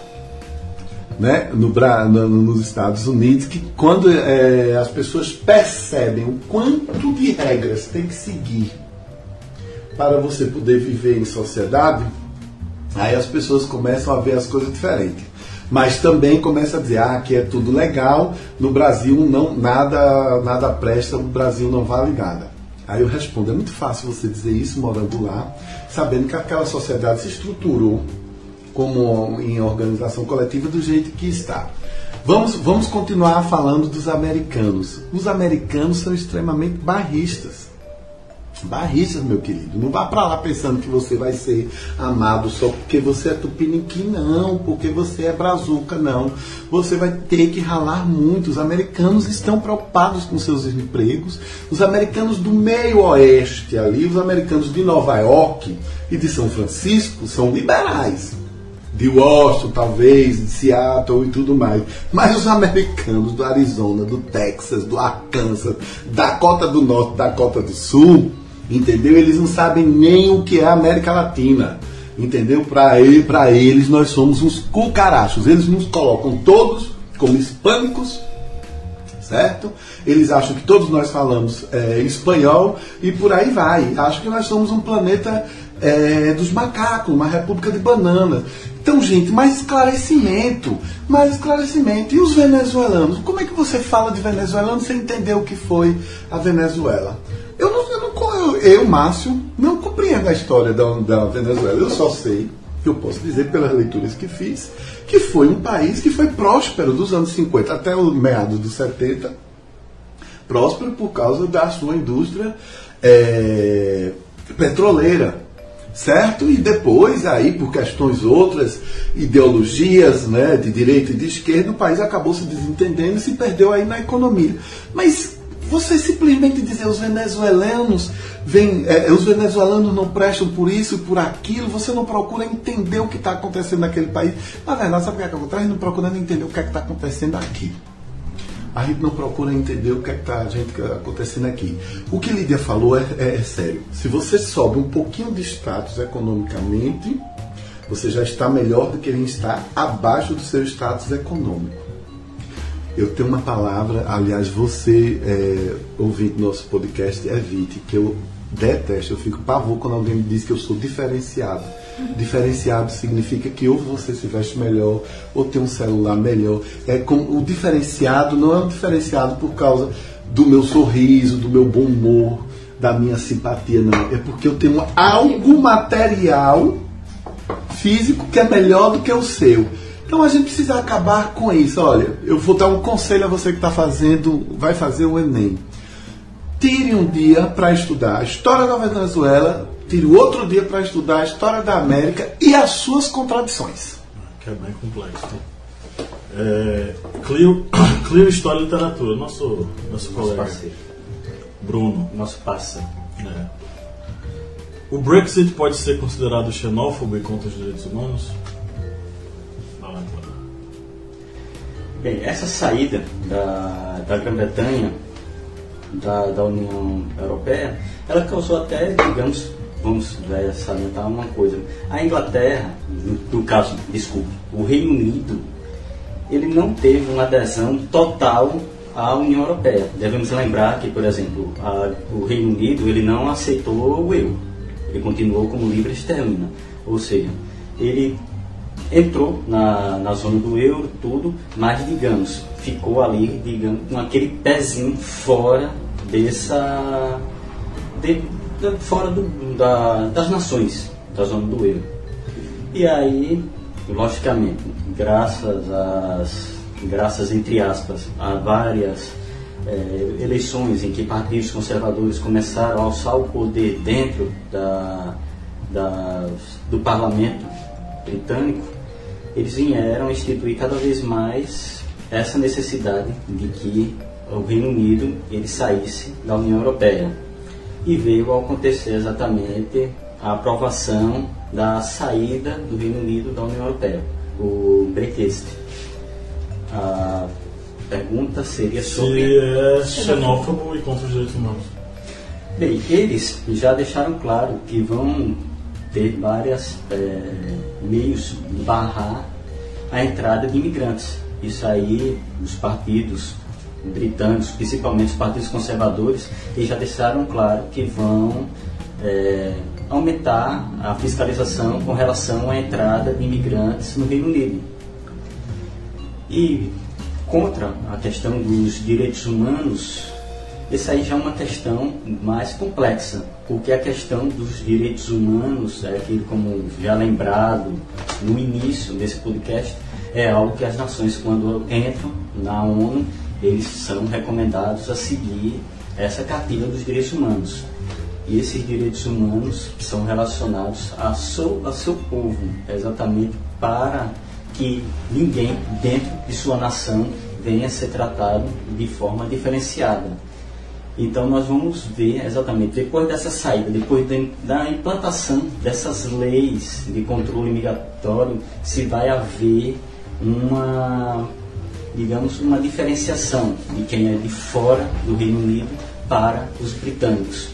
né, 1.19 1.49
no, 1.53 1.69
no, 1.69 2.27
nos 2.29 2.61
Estados 2.61 3.05
Unidos, 3.05 3.45
que 3.45 3.59
quando 3.75 4.09
é, 4.09 4.77
as 4.77 4.87
pessoas 4.87 5.31
percebem 5.31 6.25
o 6.25 6.39
quanto 6.47 7.13
de 7.13 7.31
regras 7.31 7.87
tem 7.87 8.07
que 8.07 8.13
seguir 8.13 8.71
para 9.97 10.19
você 10.19 10.45
poder 10.45 10.79
viver 10.79 11.19
em 11.19 11.25
sociedade, 11.25 12.05
aí 12.95 13.15
as 13.15 13.25
pessoas 13.25 13.65
começam 13.65 14.15
a 14.15 14.21
ver 14.21 14.37
as 14.37 14.47
coisas 14.47 14.71
diferentes 14.71 15.28
mas 15.69 15.99
também 15.99 16.41
começa 16.41 16.77
a 16.77 16.81
dizer 16.81 16.97
ah, 16.97 17.21
que 17.21 17.35
é 17.35 17.41
tudo 17.41 17.71
legal, 17.71 18.33
no 18.59 18.71
Brasil 18.71 19.15
não 19.29 19.55
nada 19.55 20.41
nada 20.41 20.69
presta, 20.69 21.17
no 21.17 21.23
Brasil 21.23 21.69
não 21.69 21.83
vale 21.83 22.11
nada. 22.11 22.49
Aí 22.87 23.01
eu 23.01 23.07
respondo, 23.07 23.51
é 23.51 23.53
muito 23.53 23.71
fácil 23.71 24.11
você 24.11 24.27
dizer 24.27 24.51
isso 24.51 24.79
morando 24.79 25.23
lá, 25.23 25.55
sabendo 25.89 26.27
que 26.27 26.35
aquela 26.35 26.65
sociedade 26.65 27.21
se 27.21 27.27
estruturou 27.27 28.03
como 28.73 29.39
em 29.41 29.61
organização 29.61 30.25
coletiva 30.25 30.67
do 30.69 30.81
jeito 30.81 31.11
que 31.11 31.27
está. 31.27 31.69
Vamos, 32.25 32.55
vamos 32.55 32.87
continuar 32.87 33.43
falando 33.43 33.87
dos 33.87 34.07
americanos. 34.07 35.01
Os 35.13 35.27
americanos 35.27 35.97
são 35.97 36.13
extremamente 36.13 36.77
barristas. 36.77 37.68
Barristas, 38.63 39.23
meu 39.23 39.39
querido. 39.39 39.77
Não 39.77 39.89
vá 39.89 40.05
para 40.05 40.27
lá 40.27 40.37
pensando 40.37 40.81
que 40.81 40.89
você 40.89 41.15
vai 41.15 41.33
ser 41.33 41.69
amado 41.97 42.49
só 42.49 42.69
porque 42.69 42.99
você 42.99 43.29
é 43.29 43.33
tupiniquim, 43.33 44.03
não. 44.03 44.57
Porque 44.57 44.89
você 44.89 45.25
é 45.25 45.33
brazuca, 45.33 45.97
não. 45.97 46.31
Você 46.69 46.95
vai 46.95 47.11
ter 47.11 47.51
que 47.51 47.59
ralar 47.59 48.05
muito. 48.05 48.49
Os 48.49 48.57
americanos 48.57 49.27
estão 49.27 49.59
preocupados 49.59 50.25
com 50.25 50.37
seus 50.37 50.65
empregos. 50.65 51.39
Os 51.71 51.81
americanos 51.81 52.37
do 52.37 52.51
meio 52.51 53.01
oeste 53.01 53.77
ali, 53.77 54.05
os 54.05 54.17
americanos 54.17 54.73
de 54.73 54.83
Nova 54.83 55.17
York 55.17 55.77
e 56.11 56.17
de 56.17 56.27
São 56.27 56.49
Francisco 56.49 57.27
são 57.27 57.51
liberais. 57.51 58.33
De 58.93 59.07
Washington, 59.07 59.71
talvez, 59.71 60.37
de 60.37 60.47
Seattle 60.47 61.27
e 61.27 61.29
tudo 61.29 61.55
mais. 61.55 61.83
Mas 62.11 62.35
os 62.35 62.47
americanos 62.47 63.31
do 63.31 63.45
Arizona, 63.45 64.03
do 64.03 64.17
Texas, 64.17 64.83
do 64.83 64.97
Arkansas, 64.97 65.75
Dakota 66.11 66.67
do 66.67 66.81
Norte, 66.81 67.15
Dakota 67.15 67.61
do 67.61 67.71
Sul, 67.71 68.31
entendeu? 68.69 69.17
Eles 69.17 69.37
não 69.37 69.47
sabem 69.47 69.85
nem 69.85 70.29
o 70.29 70.43
que 70.43 70.59
é 70.59 70.67
América 70.67 71.11
Latina, 71.11 71.79
entendeu? 72.17 72.63
Para 72.63 72.99
ele, 72.99 73.23
para 73.23 73.51
eles 73.51 73.89
nós 73.89 74.09
somos 74.09 74.41
uns 74.41 74.59
cucarachos. 74.59 75.47
Eles 75.47 75.67
nos 75.67 75.85
colocam 75.85 76.37
todos 76.37 76.91
como 77.17 77.35
hispânicos, 77.35 78.19
certo? 79.21 79.71
Eles 80.05 80.31
acham 80.31 80.55
que 80.55 80.63
todos 80.63 80.89
nós 80.89 81.11
falamos 81.11 81.65
é, 81.71 81.99
espanhol 81.99 82.77
e 83.01 83.11
por 83.11 83.33
aí 83.33 83.49
vai. 83.49 83.93
Acham 83.97 84.21
que 84.21 84.29
nós 84.29 84.45
somos 84.45 84.71
um 84.71 84.79
planeta 84.79 85.45
é, 85.81 86.33
dos 86.33 86.51
macacos, 86.51 87.13
uma 87.13 87.27
república 87.27 87.71
de 87.71 87.79
bananas. 87.79 88.43
Então, 88.81 89.01
gente, 89.01 89.31
mais 89.31 89.57
esclarecimento, 89.57 90.77
mais 91.07 91.33
esclarecimento. 91.33 92.15
E 92.15 92.19
os 92.19 92.33
venezuelanos? 92.33 93.19
Como 93.19 93.39
é 93.39 93.43
que 93.43 93.53
você 93.53 93.79
fala 93.79 94.11
de 94.11 94.21
venezuelano 94.21 94.81
sem 94.81 94.97
entender 94.97 95.33
o 95.35 95.43
que 95.43 95.55
foi 95.55 95.95
a 96.31 96.37
Venezuela? 96.37 97.19
Eu, 97.59 97.71
não, 97.71 97.91
eu, 97.91 97.99
não, 97.99 98.55
eu, 98.57 98.85
Márcio, 98.85 99.37
não 99.57 99.77
compreendo 99.77 100.29
a 100.29 100.31
história 100.31 100.73
da, 100.73 100.93
da 100.99 101.25
Venezuela. 101.25 101.77
Eu 101.77 101.89
só 101.89 102.09
sei, 102.09 102.49
que 102.81 102.87
eu 102.87 102.95
posso 102.95 103.19
dizer 103.19 103.51
pelas 103.51 103.73
leituras 103.73 104.15
que 104.15 104.27
fiz, 104.27 104.71
que 105.05 105.19
foi 105.19 105.47
um 105.47 105.59
país 105.59 105.99
que 105.99 106.09
foi 106.09 106.27
próspero 106.27 106.93
dos 106.93 107.13
anos 107.13 107.31
50 107.33 107.73
até 107.73 107.95
o 107.95 108.11
meados 108.11 108.59
dos 108.59 108.73
70. 108.73 109.33
Próspero 110.47 110.93
por 110.93 111.09
causa 111.09 111.45
da 111.45 111.69
sua 111.69 111.95
indústria 111.95 112.55
é, 113.03 114.13
petroleira 114.57 115.49
certo? 115.93 116.49
E 116.49 116.55
depois, 116.55 117.25
aí, 117.25 117.51
por 117.51 117.73
questões 117.73 118.23
outras, 118.23 118.79
ideologias 119.15 120.27
né, 120.27 120.55
de 120.55 120.71
direita 120.71 121.11
e 121.11 121.15
de 121.15 121.25
esquerda, 121.25 121.71
o 121.71 121.73
país 121.73 121.99
acabou 121.99 122.33
se 122.33 122.43
desentendendo 122.43 123.17
e 123.17 123.19
se 123.19 123.31
perdeu 123.31 123.73
aí 123.73 123.83
na 123.83 123.99
economia. 123.99 124.55
Mas 124.93 125.38
você 125.69 125.97
simplesmente 125.97 126.61
dizer 126.61 126.87
os 126.87 126.99
venezuelanos 126.99 128.11
vem, 128.45 128.85
é, 128.87 129.11
os 129.11 129.23
venezuelanos 129.23 129.93
não 129.93 130.09
prestam 130.09 130.47
por 130.49 130.71
isso, 130.71 130.99
por 130.99 131.17
aquilo, 131.17 131.67
você 131.67 131.91
não 131.91 132.03
procura 132.03 132.45
entender 132.45 132.99
o 132.99 133.07
que 133.07 133.17
está 133.17 133.31
acontecendo 133.33 133.81
naquele 133.81 134.07
país. 134.07 134.33
Na 134.65 134.75
verdade, 134.75 135.05
sabe 135.05 135.15
o 135.15 135.19
que, 135.19 135.25
é 135.25 135.29
que 135.29 135.35
acontece? 135.35 135.65
Não 135.65 135.77
procura 135.77 136.07
entender 136.09 136.43
o 136.43 136.47
que 136.47 136.59
é 136.59 136.63
está 136.63 136.79
acontecendo 136.79 137.35
aqui. 137.35 137.71
A 138.75 138.85
gente 138.85 139.01
não 139.01 139.09
procura 139.09 139.53
entender 139.53 139.91
o 139.91 140.01
que 140.01 140.11
é 140.11 140.15
está 140.15 140.43
acontecendo 140.43 141.47
aqui. 141.47 141.77
O 142.11 142.19
que 142.19 142.31
Lídia 142.31 142.57
falou 142.57 142.97
é, 142.97 143.05
é, 143.17 143.35
é 143.35 143.43
sério. 143.43 143.83
Se 143.91 144.07
você 144.07 144.37
sobe 144.37 144.79
um 144.79 144.89
pouquinho 144.89 145.31
de 145.31 145.41
status 145.41 145.97
economicamente, 145.97 147.19
você 147.89 148.11
já 148.11 148.21
está 148.21 148.47
melhor 148.47 148.91
do 148.91 148.99
que 148.99 149.11
quem 149.11 149.23
está 149.23 149.63
abaixo 149.75 150.35
do 150.35 150.41
seu 150.41 150.63
status 150.63 151.11
econômico. 151.11 151.78
Eu 152.99 153.11
tenho 153.11 153.29
uma 153.29 153.39
palavra, 153.39 154.03
aliás, 154.09 154.49
você, 154.49 155.21
é, 155.23 155.75
ouvindo 155.97 156.37
nosso 156.37 156.65
podcast, 156.65 157.25
evite, 157.29 157.79
que 157.87 157.95
eu 157.95 158.13
detesto, 158.51 159.13
eu 159.13 159.17
fico 159.17 159.37
pavor 159.37 159.77
quando 159.77 159.93
alguém 159.93 160.15
me 160.15 160.23
diz 160.23 160.43
que 160.43 160.51
eu 160.51 160.57
sou 160.57 160.75
diferenciado. 160.75 161.63
Diferenciado 162.17 162.91
significa 162.91 163.49
que 163.49 163.69
ou 163.69 163.77
você 163.77 164.13
se 164.13 164.27
veste 164.27 164.59
melhor, 164.59 165.01
ou 165.33 165.45
tem 165.45 165.61
um 165.61 165.67
celular 165.67 166.17
melhor. 166.17 166.59
É 166.85 166.97
com, 166.97 167.37
o 167.37 167.41
diferenciado 167.41 168.35
não 168.35 168.51
é 168.51 168.65
um 168.65 168.67
diferenciado 168.67 169.37
por 169.37 169.53
causa 169.53 169.91
do 170.33 170.45
meu 170.45 170.61
sorriso, 170.61 171.37
do 171.37 171.47
meu 171.47 171.63
bom 171.63 171.85
humor, 171.85 172.45
da 172.81 172.91
minha 172.91 173.17
simpatia, 173.17 173.79
não. 173.79 174.13
É 174.13 174.17
porque 174.17 174.45
eu 174.45 174.55
tenho 174.55 174.85
algo 174.93 175.61
material 175.61 176.77
físico 177.77 178.27
que 178.29 178.41
é 178.41 178.43
melhor 178.43 178.91
do 178.91 178.99
que 178.99 179.13
o 179.13 179.23
seu. 179.23 179.65
Então 180.09 180.23
a 180.23 180.27
gente 180.27 180.45
precisa 180.45 180.79
acabar 180.79 181.35
com 181.35 181.53
isso. 181.53 181.79
Olha, 181.79 182.17
eu 182.23 182.39
vou 182.39 182.57
dar 182.57 182.65
um 182.65 182.81
conselho 182.81 183.25
a 183.25 183.27
você 183.27 183.51
que 183.51 183.59
está 183.59 183.69
fazendo, 183.69 184.43
vai 184.57 184.73
fazer 184.73 185.05
o 185.05 185.19
Enem. 185.19 185.55
Tire 186.59 186.95
um 186.95 187.05
dia 187.05 187.43
para 187.45 187.71
estudar 187.71 188.17
a 188.17 188.23
história 188.23 188.65
da 188.65 188.75
Venezuela, 188.75 189.69
tire 189.87 190.07
outro 190.07 190.47
dia 190.47 190.63
para 190.63 190.81
estudar 190.81 191.19
a 191.19 191.23
história 191.25 191.61
da 191.61 191.77
América 191.77 192.33
e 192.41 192.55
as 192.55 192.71
suas 192.71 193.07
contradições. 193.07 193.99
Que 194.39 194.49
é 194.49 194.53
bem 194.53 194.73
complexo. 194.81 195.27
É, 196.35 196.95
Clio, 197.27 197.67
Clio 198.09 198.27
História 198.27 198.61
e 198.61 198.63
Literatura, 198.63 199.15
nosso, 199.15 199.47
nosso, 199.47 199.67
Nosso 199.91 200.09
colega. 200.13 200.41
parceiro. 200.41 200.75
Bruno. 201.61 202.09
Nosso 202.15 202.39
parceiro. 202.39 202.87
É. 203.19 203.45
O 204.89 204.97
Brexit 204.97 205.51
pode 205.51 205.77
ser 205.77 205.99
considerado 205.99 206.51
xenófobo 206.51 207.15
e 207.15 207.19
contra 207.19 207.47
os 207.47 207.55
direitos 207.55 207.85
humanos? 207.85 208.31
Bem, 212.01 212.21
essa 212.23 212.45
saída 212.45 213.01
da, 213.27 214.01
da 214.07 214.17
Grã-Bretanha 214.17 214.91
da, 215.93 216.27
da 216.27 216.43
União 216.45 217.03
Europeia, 217.19 217.77
ela 218.07 218.21
causou 218.25 218.57
até, 218.57 218.91
digamos, 218.93 219.51
vamos 219.83 220.17
é, 220.31 220.51
salientar 220.53 221.07
uma 221.07 221.25
coisa. 221.25 221.59
A 221.89 222.03
Inglaterra, 222.03 222.69
no, 222.89 223.39
no 223.39 223.43
caso, 223.43 223.75
desculpe, 223.89 224.29
o 224.53 224.63
Reino 224.63 224.91
Unido, 224.91 225.39
ele 226.31 226.47
não 226.47 226.73
teve 226.73 227.11
uma 227.11 227.23
adesão 227.23 227.77
total 227.91 228.59
à 228.95 229.15
União 229.15 229.41
Europeia. 229.41 229.89
Devemos 229.99 230.29
lembrar 230.31 230.79
que, 230.79 230.89
por 230.91 231.03
exemplo, 231.03 231.53
a- 231.61 231.91
o 232.13 232.25
Reino 232.25 232.49
Unido 232.55 232.87
ele 232.87 233.01
não 233.01 233.29
aceitou 233.29 233.73
o 234.07 234.13
euro. 234.13 234.39
Ele 234.89 234.99
continuou 235.01 235.47
como 235.49 235.67
livre 235.69 235.91
esterlina. 235.91 236.49
Ou 236.85 236.97
seja, 236.97 237.29
ele 237.79 238.17
entrou 238.91 239.43
na, 239.47 239.97
na 239.97 240.13
zona 240.13 240.39
do 240.39 240.57
euro, 240.57 240.89
tudo, 241.01 241.33
mas 241.55 241.85
digamos, 241.85 242.43
ficou 242.57 243.01
ali, 243.03 243.39
digamos, 243.43 243.79
com 243.89 243.97
aquele 243.99 244.29
pezinho 244.43 244.95
fora 244.97 245.69
dessa. 246.11 247.19
de- 248.01 248.21
de- 248.61 248.77
fora 248.79 249.09
do- 249.11 249.55
da- 249.57 250.07
das 250.13 250.29
nações 250.29 250.91
da 251.15 251.23
zona 251.25 251.45
do 251.47 251.65
euro. 251.65 251.83
E 252.73 252.85
aí, 252.87 253.43
logicamente, 253.87 254.63
graças 254.95 255.69
às. 255.71 256.59
graças 256.83 257.31
entre 257.31 257.59
aspas, 257.59 258.07
a 258.17 258.35
várias 258.35 259.11
eh, 259.67 260.15
eleições 260.21 260.83
em 260.83 260.91
que 260.91 261.03
partidos 261.03 261.51
conservadores 261.51 262.17
começaram 262.19 262.79
a 262.79 262.83
alçar 262.85 263.17
o 263.17 263.25
poder 263.25 263.79
dentro 263.83 264.31
da, 264.51 265.15
das- 265.71 266.57
do 266.71 266.79
parlamento 266.79 267.45
britânico, 268.09 268.67
eles 269.35 269.53
vieram 269.53 270.09
instituir 270.09 270.57
cada 270.57 270.75
vez 270.75 271.01
mais 271.01 271.83
essa 272.11 272.37
necessidade 272.37 273.13
de 273.27 273.47
que 273.47 273.95
o 274.31 274.43
Reino 274.43 274.69
Unido 274.69 275.15
ele 275.31 275.47
saísse 275.47 276.13
da 276.25 276.35
União 276.35 276.59
Europeia. 276.59 277.11
E 277.85 277.95
veio 277.95 278.33
a 278.33 278.39
acontecer 278.39 278.95
exatamente 278.95 279.89
a 280.21 280.33
aprovação 280.33 281.29
da 281.53 281.81
saída 281.81 282.59
do 282.69 282.77
Reino 282.77 282.99
Unido 282.99 283.33
da 283.33 283.43
União 283.43 283.65
Europeia, 283.65 284.01
o 284.39 284.91
Brexit. 284.93 285.45
A 286.71 287.27
pergunta 287.89 288.43
seria 288.43 288.83
sobre 288.83 289.21
Se 289.83 290.01
é 290.01 290.03
xenófobo 290.03 290.75
e 290.75 290.79
contra 290.79 291.05
os 291.05 291.11
direitos 291.11 291.35
humanos. 291.35 291.63
Bem, 292.59 292.81
eles 292.89 293.41
já 293.47 293.73
deixaram 293.73 294.19
claro 294.19 294.59
que 294.67 294.81
vão 294.81 295.35
ter 295.93 296.17
vários 296.19 296.77
meios 297.81 298.35
de 298.49 298.63
barrar 298.63 299.25
a 299.91 300.03
entrada 300.03 300.47
de 300.47 300.57
imigrantes. 300.57 301.17
Isso 301.41 301.65
aí, 301.65 302.19
os 302.43 302.55
partidos 302.55 303.35
britânicos, 303.83 304.51
principalmente 304.51 305.11
os 305.11 305.15
partidos 305.15 305.47
conservadores, 305.47 306.29
eles 306.55 306.69
já 306.69 306.75
deixaram 306.75 307.25
claro 307.25 307.63
que 307.71 307.83
vão 307.83 308.47
eh, 309.01 309.55
aumentar 309.89 310.69
a 310.83 310.95
fiscalização 310.95 311.81
com 311.81 311.93
relação 311.93 312.49
à 312.49 312.57
entrada 312.59 313.13
de 313.13 313.23
imigrantes 313.23 313.95
no 313.95 314.05
Reino 314.05 314.27
Unido. 314.27 314.61
E 316.29 316.71
contra 317.25 317.73
a 317.91 317.97
questão 317.97 318.41
dos 318.41 318.83
direitos 318.85 319.25
humanos, 319.25 320.11
essa 320.71 320.91
aí 320.91 321.03
já 321.03 321.15
é 321.15 321.17
uma 321.17 321.31
questão 321.31 321.93
mais 322.21 322.53
complexa, 322.53 323.25
porque 323.47 323.71
a 323.71 323.79
questão 323.79 324.27
dos 324.27 324.63
direitos 324.63 325.09
humanos, 325.09 325.83
é 325.83 325.97
aquilo 325.97 326.23
como 326.25 326.65
já 326.81 326.93
lembrado 326.93 327.73
no 328.21 328.37
início 328.37 328.93
desse 328.93 329.15
podcast, 329.17 329.75
é 330.13 330.29
algo 330.29 330.55
que 330.55 330.65
as 330.65 330.77
nações, 330.77 331.17
quando 331.17 331.65
entram 331.71 332.11
na 332.35 332.63
ONU, 332.63 333.05
eles 333.41 333.65
são 333.65 334.05
recomendados 334.05 334.89
a 334.89 334.95
seguir 334.95 335.59
essa 335.97 336.23
cartilha 336.23 336.67
dos 336.67 336.85
direitos 336.85 337.13
humanos. 337.13 337.63
E 338.27 338.39
esses 338.39 338.65
direitos 338.65 339.05
humanos 339.07 339.71
são 339.79 340.05
relacionados 340.05 340.93
a 340.99 341.15
seu, 341.15 341.63
a 341.65 341.71
seu 341.71 341.95
povo, 341.95 342.37
exatamente 342.67 343.33
para 343.59 344.07
que 344.53 344.83
ninguém 345.11 345.57
dentro 345.81 346.11
de 346.27 346.35
sua 346.35 346.57
nação 346.57 347.07
venha 347.43 347.65
a 347.65 347.69
ser 347.69 347.87
tratado 347.87 348.45
de 348.77 348.87
forma 348.87 349.25
diferenciada. 349.25 350.28
Então 350.99 351.29
nós 351.29 351.45
vamos 351.45 351.85
ver 351.85 352.25
exatamente 352.25 352.75
depois 352.75 353.07
dessa 353.07 353.29
saída, 353.29 353.69
depois 353.69 354.05
da, 354.43 354.69
implantação 354.69 355.43
dessas 355.63 356.11
leis 356.11 356.83
de 356.87 357.03
controle 357.03 357.49
migratório, 357.49 358.37
se 358.61 358.85
vai 358.85 359.07
haver 359.07 359.77
uma, 360.21 361.25
digamos, 361.95 362.41
uma 362.41 362.59
diferenciação 362.59 363.55
de 363.73 363.83
quem 363.83 364.13
é 364.13 364.17
de 364.17 364.27
fora 364.27 364.89
do 365.05 365.15
Reino 365.15 365.39
Unido 365.39 365.69
para 366.09 366.49
os 366.59 366.73
britânicos. 366.73 367.47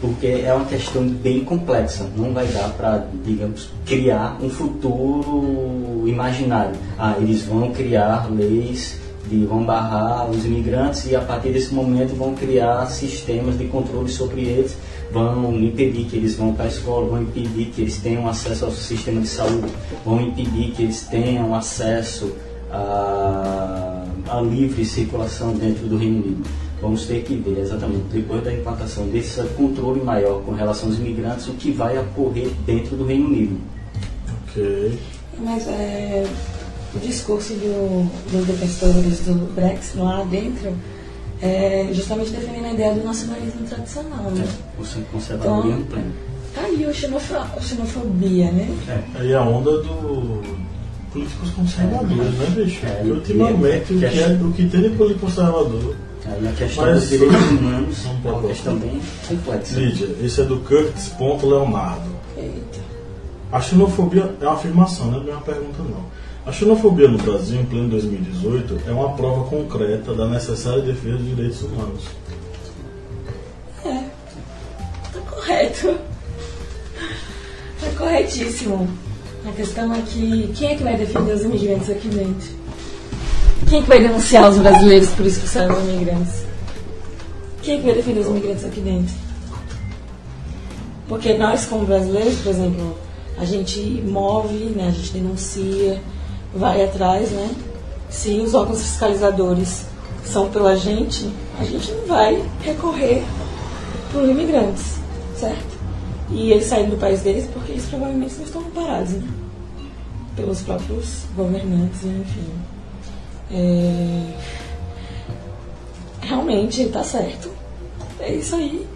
Porque 0.00 0.28
é 0.28 0.54
uma 0.54 0.64
questão 0.64 1.02
bem 1.02 1.44
complexa, 1.44 2.08
não 2.16 2.32
vai 2.32 2.46
dar 2.46 2.70
para, 2.70 3.04
digamos, 3.24 3.68
criar 3.84 4.38
um 4.40 4.48
futuro 4.48 6.04
imaginário. 6.06 6.76
Ah, 6.96 7.16
eles 7.18 7.42
vão 7.42 7.72
criar 7.72 8.30
leis 8.30 8.99
de 9.30 9.46
vão 9.46 9.64
barrar 9.64 10.28
os 10.28 10.44
imigrantes 10.44 11.06
e 11.06 11.14
a 11.14 11.20
partir 11.20 11.50
desse 11.50 11.72
momento 11.72 12.14
vão 12.16 12.34
criar 12.34 12.84
sistemas 12.86 13.56
de 13.56 13.66
controle 13.68 14.08
sobre 14.08 14.42
eles, 14.42 14.76
vão 15.12 15.54
impedir 15.54 16.04
que 16.04 16.16
eles 16.16 16.34
vão 16.34 16.52
para 16.52 16.64
a 16.64 16.68
escola, 16.68 17.06
vão 17.06 17.22
impedir 17.22 17.66
que 17.66 17.82
eles 17.82 17.98
tenham 17.98 18.28
acesso 18.28 18.64
ao 18.64 18.72
sistema 18.72 19.20
de 19.20 19.28
saúde, 19.28 19.70
vão 20.04 20.20
impedir 20.20 20.72
que 20.72 20.82
eles 20.82 21.02
tenham 21.02 21.54
acesso 21.54 22.32
à, 22.70 24.04
à 24.28 24.40
livre 24.40 24.84
circulação 24.84 25.52
dentro 25.52 25.86
do 25.86 25.96
Reino 25.96 26.16
Unido. 26.16 26.44
Vamos 26.80 27.04
ter 27.04 27.22
que 27.22 27.34
ver 27.36 27.60
exatamente 27.60 28.04
depois 28.10 28.42
da 28.42 28.52
implantação 28.52 29.06
desse 29.06 29.42
controle 29.50 30.00
maior 30.00 30.42
com 30.42 30.52
relação 30.52 30.88
aos 30.88 30.98
imigrantes 30.98 31.46
o 31.46 31.52
que 31.52 31.70
vai 31.70 31.98
ocorrer 31.98 32.48
dentro 32.64 32.96
do 32.96 33.04
Reino 33.04 33.26
Unido. 33.26 33.60
Ok. 34.48 34.98
Mas 35.38 35.68
é, 35.68 36.26
o 36.94 36.98
discurso 36.98 37.54
do, 37.54 38.10
dos 38.32 38.46
defensores 38.46 39.20
do 39.20 39.54
Brexit 39.54 39.98
lá 39.98 40.24
dentro 40.24 40.74
é 41.42 41.88
justamente 41.92 42.30
defendendo 42.30 42.66
a 42.66 42.72
ideia 42.72 42.94
do 42.94 43.04
nacionalismo 43.04 43.66
tradicional, 43.66 44.30
né? 44.30 44.46
O 44.78 45.02
conservadorismo 45.12 45.84
pleno. 45.86 46.12
Tá 46.54 46.62
aí 46.62 46.84
a 46.84 46.92
xenofobia, 46.92 48.50
né? 48.50 48.76
Aí 49.14 49.32
a 49.34 49.42
onda 49.42 49.82
do 49.82 50.42
políticos 51.12 51.50
conservadores, 51.50 52.34
né, 52.34 52.46
bicho? 52.54 52.86
É, 52.86 52.90
Porque 52.90 53.10
ultimamente 53.10 53.94
o 53.94 53.98
que, 53.98 54.04
é, 54.04 54.38
o 54.42 54.52
que 54.52 54.68
tem 54.68 54.82
de 54.82 54.90
político 54.90 55.26
conservador. 55.26 55.96
Aí 56.26 56.48
a 56.48 56.52
questão 56.52 56.84
Mas- 56.84 57.00
dos 57.00 57.08
direitos 57.08 57.50
humanos 57.50 57.96
é 58.06 58.28
uma 58.30 58.42
questão 58.48 58.76
bem 58.76 59.00
complexa. 59.28 59.80
Lídia, 59.80 60.08
esse 60.22 60.40
é 60.40 60.44
do 60.44 60.58
Curtis 60.60 61.12
Leonardo. 61.42 62.10
Eita. 62.36 62.78
A 63.50 63.60
xenofobia 63.60 64.34
é 64.40 64.44
uma 64.44 64.54
afirmação, 64.54 65.10
não 65.10 65.28
é 65.28 65.32
uma 65.32 65.40
pergunta 65.40 65.82
não. 65.82 66.04
A 66.50 66.52
xenofobia 66.52 67.06
no 67.06 67.16
Brasil, 67.16 67.60
em 67.60 67.64
pleno 67.64 67.88
2018, 67.90 68.80
é 68.88 68.90
uma 68.90 69.12
prova 69.12 69.48
concreta 69.48 70.12
da 70.12 70.26
necessária 70.26 70.82
defesa 70.82 71.16
dos 71.16 71.28
direitos 71.28 71.62
humanos. 71.62 72.02
É. 73.84 74.02
Tá 75.12 75.20
correto. 75.30 75.96
Tá 77.80 77.90
corretíssimo. 77.96 78.90
A 79.46 79.52
questão 79.52 79.94
é 79.94 80.02
que 80.02 80.52
quem 80.56 80.72
é 80.72 80.74
que 80.74 80.82
vai 80.82 80.96
defender 80.96 81.34
os 81.34 81.42
imigrantes 81.42 81.88
aqui 81.88 82.08
dentro? 82.08 82.50
Quem 83.68 83.78
é 83.78 83.82
que 83.82 83.88
vai 83.88 84.00
denunciar 84.00 84.50
os 84.50 84.58
brasileiros 84.58 85.10
por 85.10 85.22
que 85.22 85.30
são 85.30 85.88
imigrantes? 85.88 86.42
Quem 87.62 87.74
é 87.74 87.78
que 87.78 87.86
vai 87.86 87.94
defender 87.94 88.20
os 88.22 88.26
imigrantes 88.26 88.64
aqui 88.64 88.80
dentro? 88.80 89.14
Porque 91.06 91.32
nós, 91.34 91.66
como 91.66 91.86
brasileiros, 91.86 92.40
por 92.40 92.50
exemplo, 92.50 92.98
a 93.38 93.44
gente 93.44 93.80
move, 94.04 94.64
né, 94.74 94.88
a 94.88 94.90
gente 94.90 95.12
denuncia, 95.12 96.02
vai 96.54 96.84
atrás, 96.84 97.30
né? 97.30 97.50
Se 98.08 98.40
os 98.40 98.54
órgãos 98.54 98.82
fiscalizadores 98.82 99.86
são 100.24 100.50
pela 100.50 100.76
gente, 100.76 101.30
a 101.58 101.64
gente 101.64 101.92
não 101.92 102.06
vai 102.06 102.42
recorrer 102.62 103.22
para 104.10 104.22
os 104.22 104.30
imigrantes, 104.30 104.96
certo? 105.38 105.78
E 106.30 106.52
eles 106.52 106.66
saíram 106.66 106.90
do 106.90 106.96
país 106.96 107.20
deles 107.20 107.48
porque 107.52 107.72
eles 107.72 107.86
provavelmente 107.86 108.34
não 108.34 108.44
estão 108.44 108.62
parados, 108.64 109.12
né? 109.12 109.28
pelos 110.36 110.62
próprios 110.62 111.24
governantes, 111.36 112.04
enfim. 112.04 112.48
É, 113.52 114.34
realmente 116.20 116.82
está 116.82 117.02
certo. 117.02 117.50
É 118.20 118.34
isso 118.34 118.54
aí. 118.54 118.86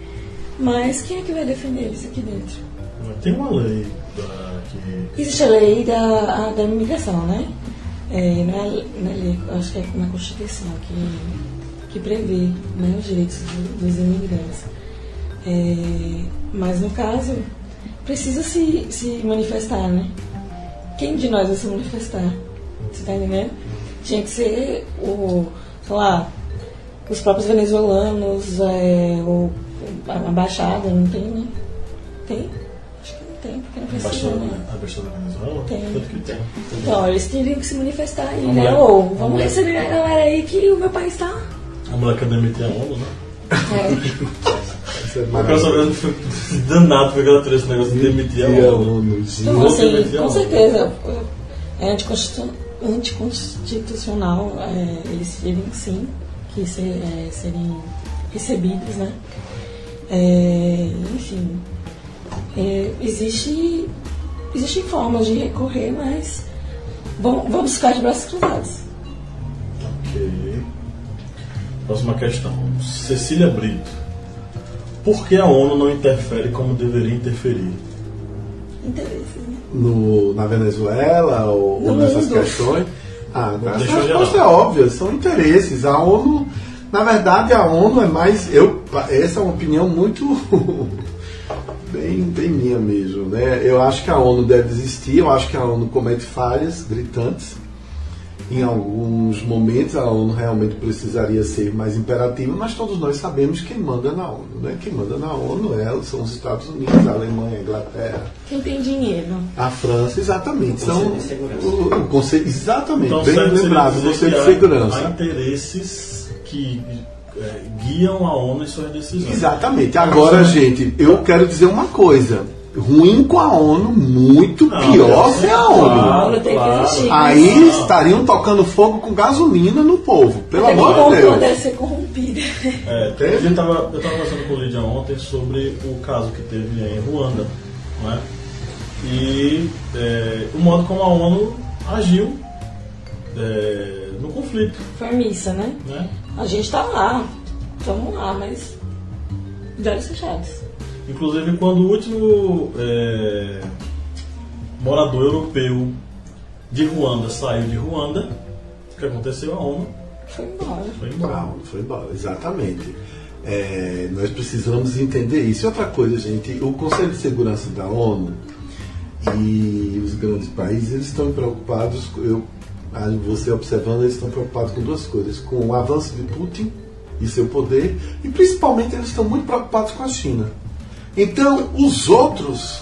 Mas 0.57 1.01
quem 1.01 1.19
é 1.19 1.21
que 1.21 1.33
vai 1.33 1.45
defender 1.45 1.83
eles 1.83 2.05
aqui 2.05 2.21
dentro? 2.21 2.63
Tem 3.21 3.33
uma 3.33 3.51
lei 3.51 3.85
da, 4.15 4.44
que. 4.75 5.21
Existe 5.21 5.43
a 5.43 5.47
lei 5.47 5.83
da, 5.83 6.51
da 6.51 6.63
imigração, 6.63 7.25
né? 7.25 7.47
É, 8.11 8.41
é, 8.41 8.43
não 8.43 9.11
é 9.11 9.13
lei, 9.15 9.39
acho 9.57 9.71
que 9.71 9.79
é 9.79 9.85
na 9.95 10.07
Constituição 10.07 10.67
que, 10.87 11.93
que 11.93 11.99
prevê 11.99 12.49
né, 12.77 12.95
os 12.97 13.05
direitos 13.05 13.37
do, 13.37 13.85
dos 13.85 13.97
imigrantes. 13.97 14.65
É, 15.45 16.25
mas 16.53 16.81
no 16.81 16.89
caso, 16.91 17.35
precisa 18.05 18.41
se, 18.43 18.87
se 18.89 19.21
manifestar, 19.23 19.87
né? 19.87 20.09
Quem 20.97 21.15
de 21.15 21.29
nós 21.29 21.47
vai 21.47 21.57
se 21.57 21.67
manifestar? 21.67 22.33
Você 22.91 23.03
tá 23.03 23.15
entendendo? 23.15 23.51
Tinha 24.03 24.21
que 24.21 24.29
ser 24.29 24.87
o, 25.01 25.47
sei 25.85 25.95
lá, 25.95 26.31
os 27.09 27.21
próprios 27.21 27.47
venezuelanos, 27.47 28.59
é, 28.59 29.21
o, 29.23 29.49
a 30.07 30.29
embaixada, 30.29 30.89
não 30.89 31.07
tem, 31.07 31.21
né? 31.21 31.47
Tem? 32.27 32.49
Tem, 33.45 33.59
porque 33.61 33.79
não 33.79 33.87
precisa, 33.87 34.07
Embaixada, 34.09 34.35
né? 34.45 34.65
a 34.71 34.75
embaixada 34.75 35.09
da 35.09 35.17
Venezuela? 35.17 35.63
Tem. 35.67 35.81
Tanto 35.93 36.07
que 36.09 36.19
tem. 36.21 36.37
Então, 36.81 37.07
eles 37.07 37.27
teriam 37.27 37.59
que 37.59 37.65
se 37.65 37.75
manifestar 37.75 38.27
aí, 38.29 38.45
né? 38.47 38.73
Ou 38.73 39.15
Vamos 39.15 39.41
receber 39.41 39.77
a 39.77 39.83
galera 39.83 40.21
aí 40.23 40.43
que 40.43 40.71
o 40.71 40.77
meu 40.77 40.89
país 40.89 41.15
tá. 41.17 41.35
A 41.93 41.97
mulher 41.97 42.17
quer 42.17 42.27
demitir 42.27 42.65
a 42.65 42.67
ONU, 42.69 42.97
né? 42.97 43.05
É. 43.51 44.55
É 45.15 45.25
maravilhoso. 45.27 45.63
saber 45.65 45.79
onde 45.79 45.95
foi 45.95 46.13
danado 46.67 47.13
foi 47.13 47.23
que 47.23 47.29
ela 47.29 47.41
trouxe 47.41 47.59
esse 47.63 47.67
negócio 47.67 47.93
de 47.93 47.99
demitir 47.99 48.45
a 48.45 48.49
ONU. 48.49 49.23
Gente. 49.23 49.41
Então, 49.43 49.65
assim, 49.65 50.17
a 50.17 50.21
com 50.21 50.29
certeza, 50.29 50.93
é 51.79 51.91
anticonstitu- 51.91 52.49
anticonstitucional 52.85 54.53
é, 54.59 54.97
eles 55.09 55.37
teriam 55.41 55.63
sim 55.71 56.05
que 56.53 56.65
ser, 56.65 56.81
é, 57.01 57.29
serem 57.31 57.77
recebidos, 58.33 58.95
né? 58.95 59.13
É, 60.09 60.89
enfim, 61.15 61.59
é, 62.57 62.91
existe, 63.01 63.87
existem 64.53 64.83
formas 64.83 65.25
de 65.27 65.33
recorrer, 65.35 65.91
mas 65.91 66.45
vamos, 67.19 67.49
vamos 67.51 67.75
ficar 67.75 67.93
de 67.93 68.01
braços 68.01 68.25
cruzados. 68.25 68.69
Ok. 70.09 70.63
Próxima 71.87 72.13
questão. 72.15 72.53
Cecília 72.81 73.47
Brito. 73.49 73.91
Por 75.03 75.27
que 75.27 75.35
a 75.35 75.45
ONU 75.45 75.75
não 75.77 75.91
interfere 75.91 76.49
como 76.49 76.73
deveria 76.73 77.13
interferir? 77.15 77.71
Interesses, 78.83 79.35
né? 79.47 79.55
no, 79.73 80.33
na 80.33 80.47
Venezuela 80.47 81.45
ou, 81.51 81.83
ou 81.83 81.91
No 81.91 81.97
nessas 81.97 82.25
mundo. 82.27 82.39
questões? 82.39 82.85
Ah, 83.33 83.57
Não 83.61 83.75
essa 83.75 83.83
resposta 83.85 84.37
é 84.37 84.41
óbvia, 84.41 84.89
são 84.89 85.11
interesses. 85.13 85.83
A 85.85 85.99
ONU, 85.99 86.47
na 86.91 87.03
verdade, 87.03 87.53
a 87.53 87.65
ONU 87.65 88.01
é 88.01 88.07
mais. 88.07 88.51
Eu, 88.53 88.81
essa 89.09 89.39
é 89.39 89.43
uma 89.43 89.53
opinião 89.53 89.87
muito. 89.89 90.25
Bem, 91.95 92.21
bem 92.21 92.49
minha 92.49 92.77
mesmo. 92.79 93.25
Né? 93.25 93.61
Eu 93.63 93.81
acho 93.81 94.03
que 94.03 94.09
a 94.09 94.17
ONU 94.17 94.43
deve 94.45 94.69
existir, 94.69 95.17
eu 95.17 95.29
acho 95.29 95.47
que 95.49 95.57
a 95.57 95.63
ONU 95.63 95.87
comete 95.87 96.25
falhas 96.25 96.83
gritantes. 96.83 97.55
Em 98.51 98.61
alguns 98.61 99.41
momentos 99.41 99.95
a 99.95 100.05
ONU 100.05 100.31
realmente 100.31 100.75
precisaria 100.75 101.43
ser 101.43 101.73
mais 101.73 101.97
imperativa, 101.97 102.55
mas 102.55 102.75
todos 102.75 102.99
nós 102.99 103.17
sabemos 103.17 103.59
quem 103.61 103.79
manda 103.79 104.11
na 104.11 104.29
ONU. 104.29 104.59
Né? 104.61 104.77
Quem 104.83 104.93
manda 104.93 105.17
na 105.17 105.33
ONU 105.33 105.79
é, 105.79 105.85
são 106.03 106.21
os 106.21 106.35
Estados 106.35 106.69
Unidos, 106.69 107.07
a 107.07 107.11
Alemanha, 107.13 107.57
a 107.57 107.61
Inglaterra, 107.61 108.31
Quem 108.47 108.61
tem 108.61 108.81
dinheiro? 108.83 109.35
a 109.57 109.71
França, 109.71 110.19
exatamente. 110.19 110.83
O 110.83 110.85
São 110.85 111.09
Conselho 111.09 111.15
de 111.15 111.23
Segurança. 111.23 111.65
o, 111.65 111.87
o 112.03 112.07
conselho, 112.07 112.47
exatamente, 112.47 113.07
Então, 113.07 113.23
bem 113.23 113.35
lembrado, 113.35 113.93
dizer 113.95 114.07
Conselho 114.09 114.37
de 114.37 114.45
Segurança. 114.45 114.97
Há 115.07 115.09
interesses 115.09 116.29
que 116.45 116.83
é, 117.37 117.61
guiam 117.83 118.25
a 118.25 118.35
ONU 118.35 118.63
em 118.63 118.67
suas 118.67 118.91
decisões. 118.91 119.31
Exatamente. 119.33 119.97
Agora, 119.97 120.43
gente, 120.43 120.93
eu 120.97 121.17
quero 121.19 121.47
dizer 121.47 121.65
uma 121.65 121.85
coisa. 121.85 122.43
Ruim 122.77 123.23
com 123.23 123.39
a 123.39 123.53
ONU, 123.53 123.89
muito 123.89 124.65
Não, 124.65 124.91
pior 124.91 125.29
é- 125.29 125.33
sem 125.33 125.49
a 125.49 125.57
A 125.59 125.69
ONU. 125.69 126.39
Tem 126.41 126.59
que 126.59 126.69
existir. 126.83 127.09
Aí 127.09 127.55
Não. 127.61 127.67
estariam 127.69 128.25
tocando 128.25 128.65
fogo 128.65 128.99
com 128.99 129.13
gasolina 129.13 129.81
no 129.81 129.99
povo, 129.99 130.41
pelo 130.51 130.65
Até 130.65 130.73
amor 130.73 131.09
de 131.15 131.21
Deus. 131.21 131.39
deve 131.39 131.55
ser 131.61 131.71
corrompida. 131.75 132.41
É, 132.85 133.11
tem- 133.17 133.27
eu 133.31 133.49
estava 133.49 133.75
conversando 133.83 134.47
com 134.49 134.53
o 134.55 134.59
Lídia 134.59 134.81
ontem 134.81 135.17
sobre 135.17 135.77
o 135.85 135.95
caso 136.05 136.31
que 136.31 136.41
teve 136.41 136.81
em 136.81 136.99
Ruanda. 136.99 137.47
Né? 138.03 138.19
E 139.05 139.69
é, 139.95 140.47
o 140.53 140.59
modo 140.59 140.83
como 140.83 141.01
a 141.01 141.07
ONU 141.07 141.55
agiu 141.93 142.37
é, 143.37 144.09
no 144.21 144.29
conflito. 144.29 144.77
Foi 144.97 145.11
missa, 145.13 145.53
né? 145.53 145.71
Né? 145.87 146.09
A 146.37 146.45
gente 146.45 146.69
tá 146.69 146.83
lá, 146.83 147.25
estamos 147.79 148.13
lá, 148.13 148.33
mas 148.33 148.77
de 149.77 149.87
olhos 149.89 150.07
fechados. 150.07 150.49
Inclusive, 151.07 151.57
quando 151.57 151.81
o 151.81 151.91
último 151.91 152.71
é, 152.77 153.61
morador 154.81 155.23
europeu 155.23 155.93
de 156.71 156.85
Ruanda 156.85 157.29
saiu 157.29 157.67
de 157.67 157.77
Ruanda, 157.77 158.29
o 158.91 158.99
que 158.99 159.05
aconteceu? 159.05 159.53
A 159.53 159.59
ONU 159.59 159.87
Foi 160.27 160.45
embora. 160.45 160.83
foi 160.99 161.09
embora. 161.09 161.47
Foi 161.63 161.79
embora, 161.79 162.09
exatamente. 162.13 162.95
É, 163.45 164.09
nós 164.11 164.29
precisamos 164.31 164.97
entender 164.97 165.41
isso. 165.43 165.65
E 165.65 165.67
outra 165.67 165.85
coisa, 165.85 166.17
gente, 166.17 166.59
o 166.61 166.73
Conselho 166.73 167.11
de 167.11 167.17
Segurança 167.17 167.69
da 167.69 167.85
ONU 167.85 168.33
e 169.37 170.01
os 170.03 170.15
grandes 170.15 170.49
países, 170.49 170.93
eles 170.93 171.07
estão 171.07 171.31
preocupados, 171.31 172.09
eu, 172.17 172.43
você 173.25 173.51
observando, 173.51 174.03
eles 174.03 174.13
estão 174.15 174.29
preocupados 174.29 174.71
com 174.71 174.81
duas 174.81 175.05
coisas, 175.05 175.39
com 175.39 175.67
o 175.67 175.75
avanço 175.75 176.13
de 176.15 176.23
Putin 176.23 176.71
e 177.19 177.27
seu 177.27 177.45
poder, 177.47 177.97
e 178.23 178.29
principalmente 178.29 178.95
eles 178.95 179.07
estão 179.07 179.23
muito 179.23 179.45
preocupados 179.45 179.91
com 179.91 180.03
a 180.03 180.07
China. 180.07 180.51
Então, 181.15 181.69
os 181.75 182.09
outros, 182.09 182.81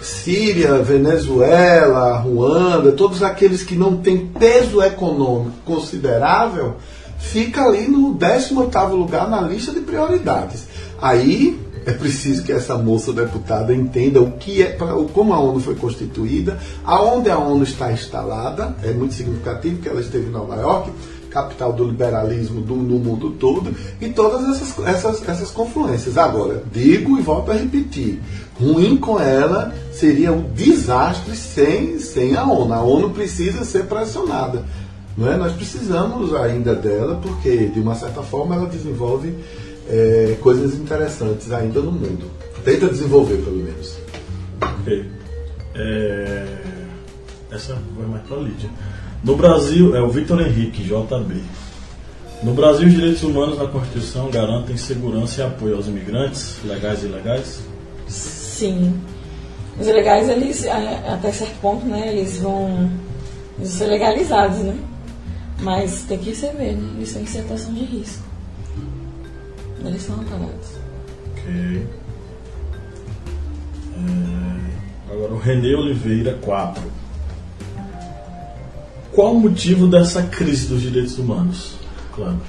Síria, 0.00 0.78
Venezuela, 0.82 2.18
Ruanda, 2.18 2.92
todos 2.92 3.22
aqueles 3.22 3.62
que 3.62 3.74
não 3.74 3.96
têm 3.96 4.26
peso 4.26 4.82
econômico 4.82 5.56
considerável, 5.64 6.76
fica 7.18 7.64
ali 7.64 7.88
no 7.88 8.14
18º 8.14 8.90
lugar 8.90 9.28
na 9.28 9.40
lista 9.40 9.72
de 9.72 9.80
prioridades. 9.80 10.66
Aí 11.00 11.58
é 11.86 11.92
preciso 11.92 12.42
que 12.42 12.52
essa 12.52 12.76
moça 12.76 13.12
deputada 13.12 13.74
entenda 13.74 14.20
o 14.20 14.32
que 14.32 14.62
é, 14.62 14.76
como 15.12 15.32
a 15.32 15.40
ONU 15.40 15.60
foi 15.60 15.74
constituída, 15.74 16.58
aonde 16.84 17.30
a 17.30 17.38
ONU 17.38 17.64
está 17.64 17.92
instalada, 17.92 18.76
é 18.82 18.92
muito 18.92 19.14
significativo 19.14 19.80
que 19.80 19.88
ela 19.88 20.00
esteve 20.00 20.26
em 20.26 20.30
Nova 20.30 20.56
York, 20.56 20.90
capital 21.30 21.72
do 21.72 21.84
liberalismo 21.84 22.60
do, 22.60 22.74
no 22.74 22.98
mundo 22.98 23.30
todo, 23.32 23.74
e 24.00 24.08
todas 24.08 24.48
essas, 24.48 24.86
essas, 24.86 25.28
essas 25.28 25.50
confluências. 25.50 26.16
Agora, 26.16 26.62
digo 26.72 27.18
e 27.18 27.22
volto 27.22 27.50
a 27.50 27.54
repetir, 27.54 28.20
ruim 28.58 28.96
com 28.96 29.20
ela 29.20 29.74
seria 29.92 30.32
um 30.32 30.50
desastre 30.52 31.36
sem, 31.36 31.98
sem 31.98 32.34
a 32.36 32.44
ONU. 32.44 32.72
A 32.72 32.80
ONU 32.80 33.10
precisa 33.10 33.64
ser 33.64 33.84
pressionada. 33.84 34.64
Não 35.16 35.30
é? 35.30 35.36
Nós 35.36 35.52
precisamos 35.52 36.32
ainda 36.32 36.76
dela, 36.76 37.18
porque, 37.20 37.66
de 37.66 37.80
uma 37.80 37.96
certa 37.96 38.22
forma, 38.22 38.54
ela 38.54 38.66
desenvolve 38.66 39.34
é, 39.88 40.36
coisas 40.40 40.74
interessantes 40.74 41.50
ainda 41.50 41.80
no 41.80 41.92
mundo. 41.92 42.30
Tenta 42.64 42.88
desenvolver, 42.88 43.36
pelo 43.38 43.56
menos. 43.56 43.96
Ok. 44.60 45.10
É, 45.74 46.46
Essa 47.50 47.78
vai 47.96 48.06
mais 48.06 48.22
para 48.26 48.36
Lídia. 48.38 48.68
No 49.24 49.36
Brasil, 49.36 49.96
é 49.96 50.02
o 50.02 50.08
Vitor 50.10 50.40
Henrique, 50.40 50.82
JB. 50.82 51.42
No 52.42 52.54
Brasil, 52.54 52.86
os 52.86 52.94
direitos 52.94 53.22
humanos 53.22 53.58
na 53.58 53.66
Constituição 53.66 54.30
garantem 54.30 54.76
segurança 54.76 55.40
e 55.40 55.44
apoio 55.44 55.76
aos 55.76 55.88
imigrantes, 55.88 56.56
legais 56.64 57.02
e 57.02 57.06
ilegais? 57.06 57.60
Sim. 58.06 58.94
Os 59.80 59.86
ilegais, 59.86 60.28
eles, 60.28 60.66
até 60.66 61.32
certo 61.32 61.60
ponto, 61.60 61.86
né, 61.86 62.12
eles 62.12 62.38
vão 62.38 62.90
eles 63.58 63.70
vão 63.70 63.78
ser 63.78 63.86
legalizados, 63.86 64.58
né? 64.58 64.76
Mas 65.60 66.02
tem 66.02 66.18
que 66.18 66.30
receber, 66.30 66.74
né? 66.74 66.90
Eles 66.96 67.12
têm 67.12 67.24
que 67.24 67.30
ser 67.30 67.44
de 67.44 67.84
risco. 67.84 68.27
Eles 69.84 70.02
são 70.02 70.20
amparados. 70.20 70.68
Ok. 71.32 71.86
É, 73.96 75.12
Agora, 75.12 75.32
o 75.32 75.38
Renê 75.38 75.74
Oliveira, 75.74 76.38
4. 76.42 76.82
Qual 79.12 79.34
o 79.34 79.40
motivo 79.40 79.86
dessa 79.86 80.22
crise 80.22 80.68
dos 80.68 80.82
direitos 80.82 81.18
humanos? 81.18 81.76
Claro. 82.14 82.40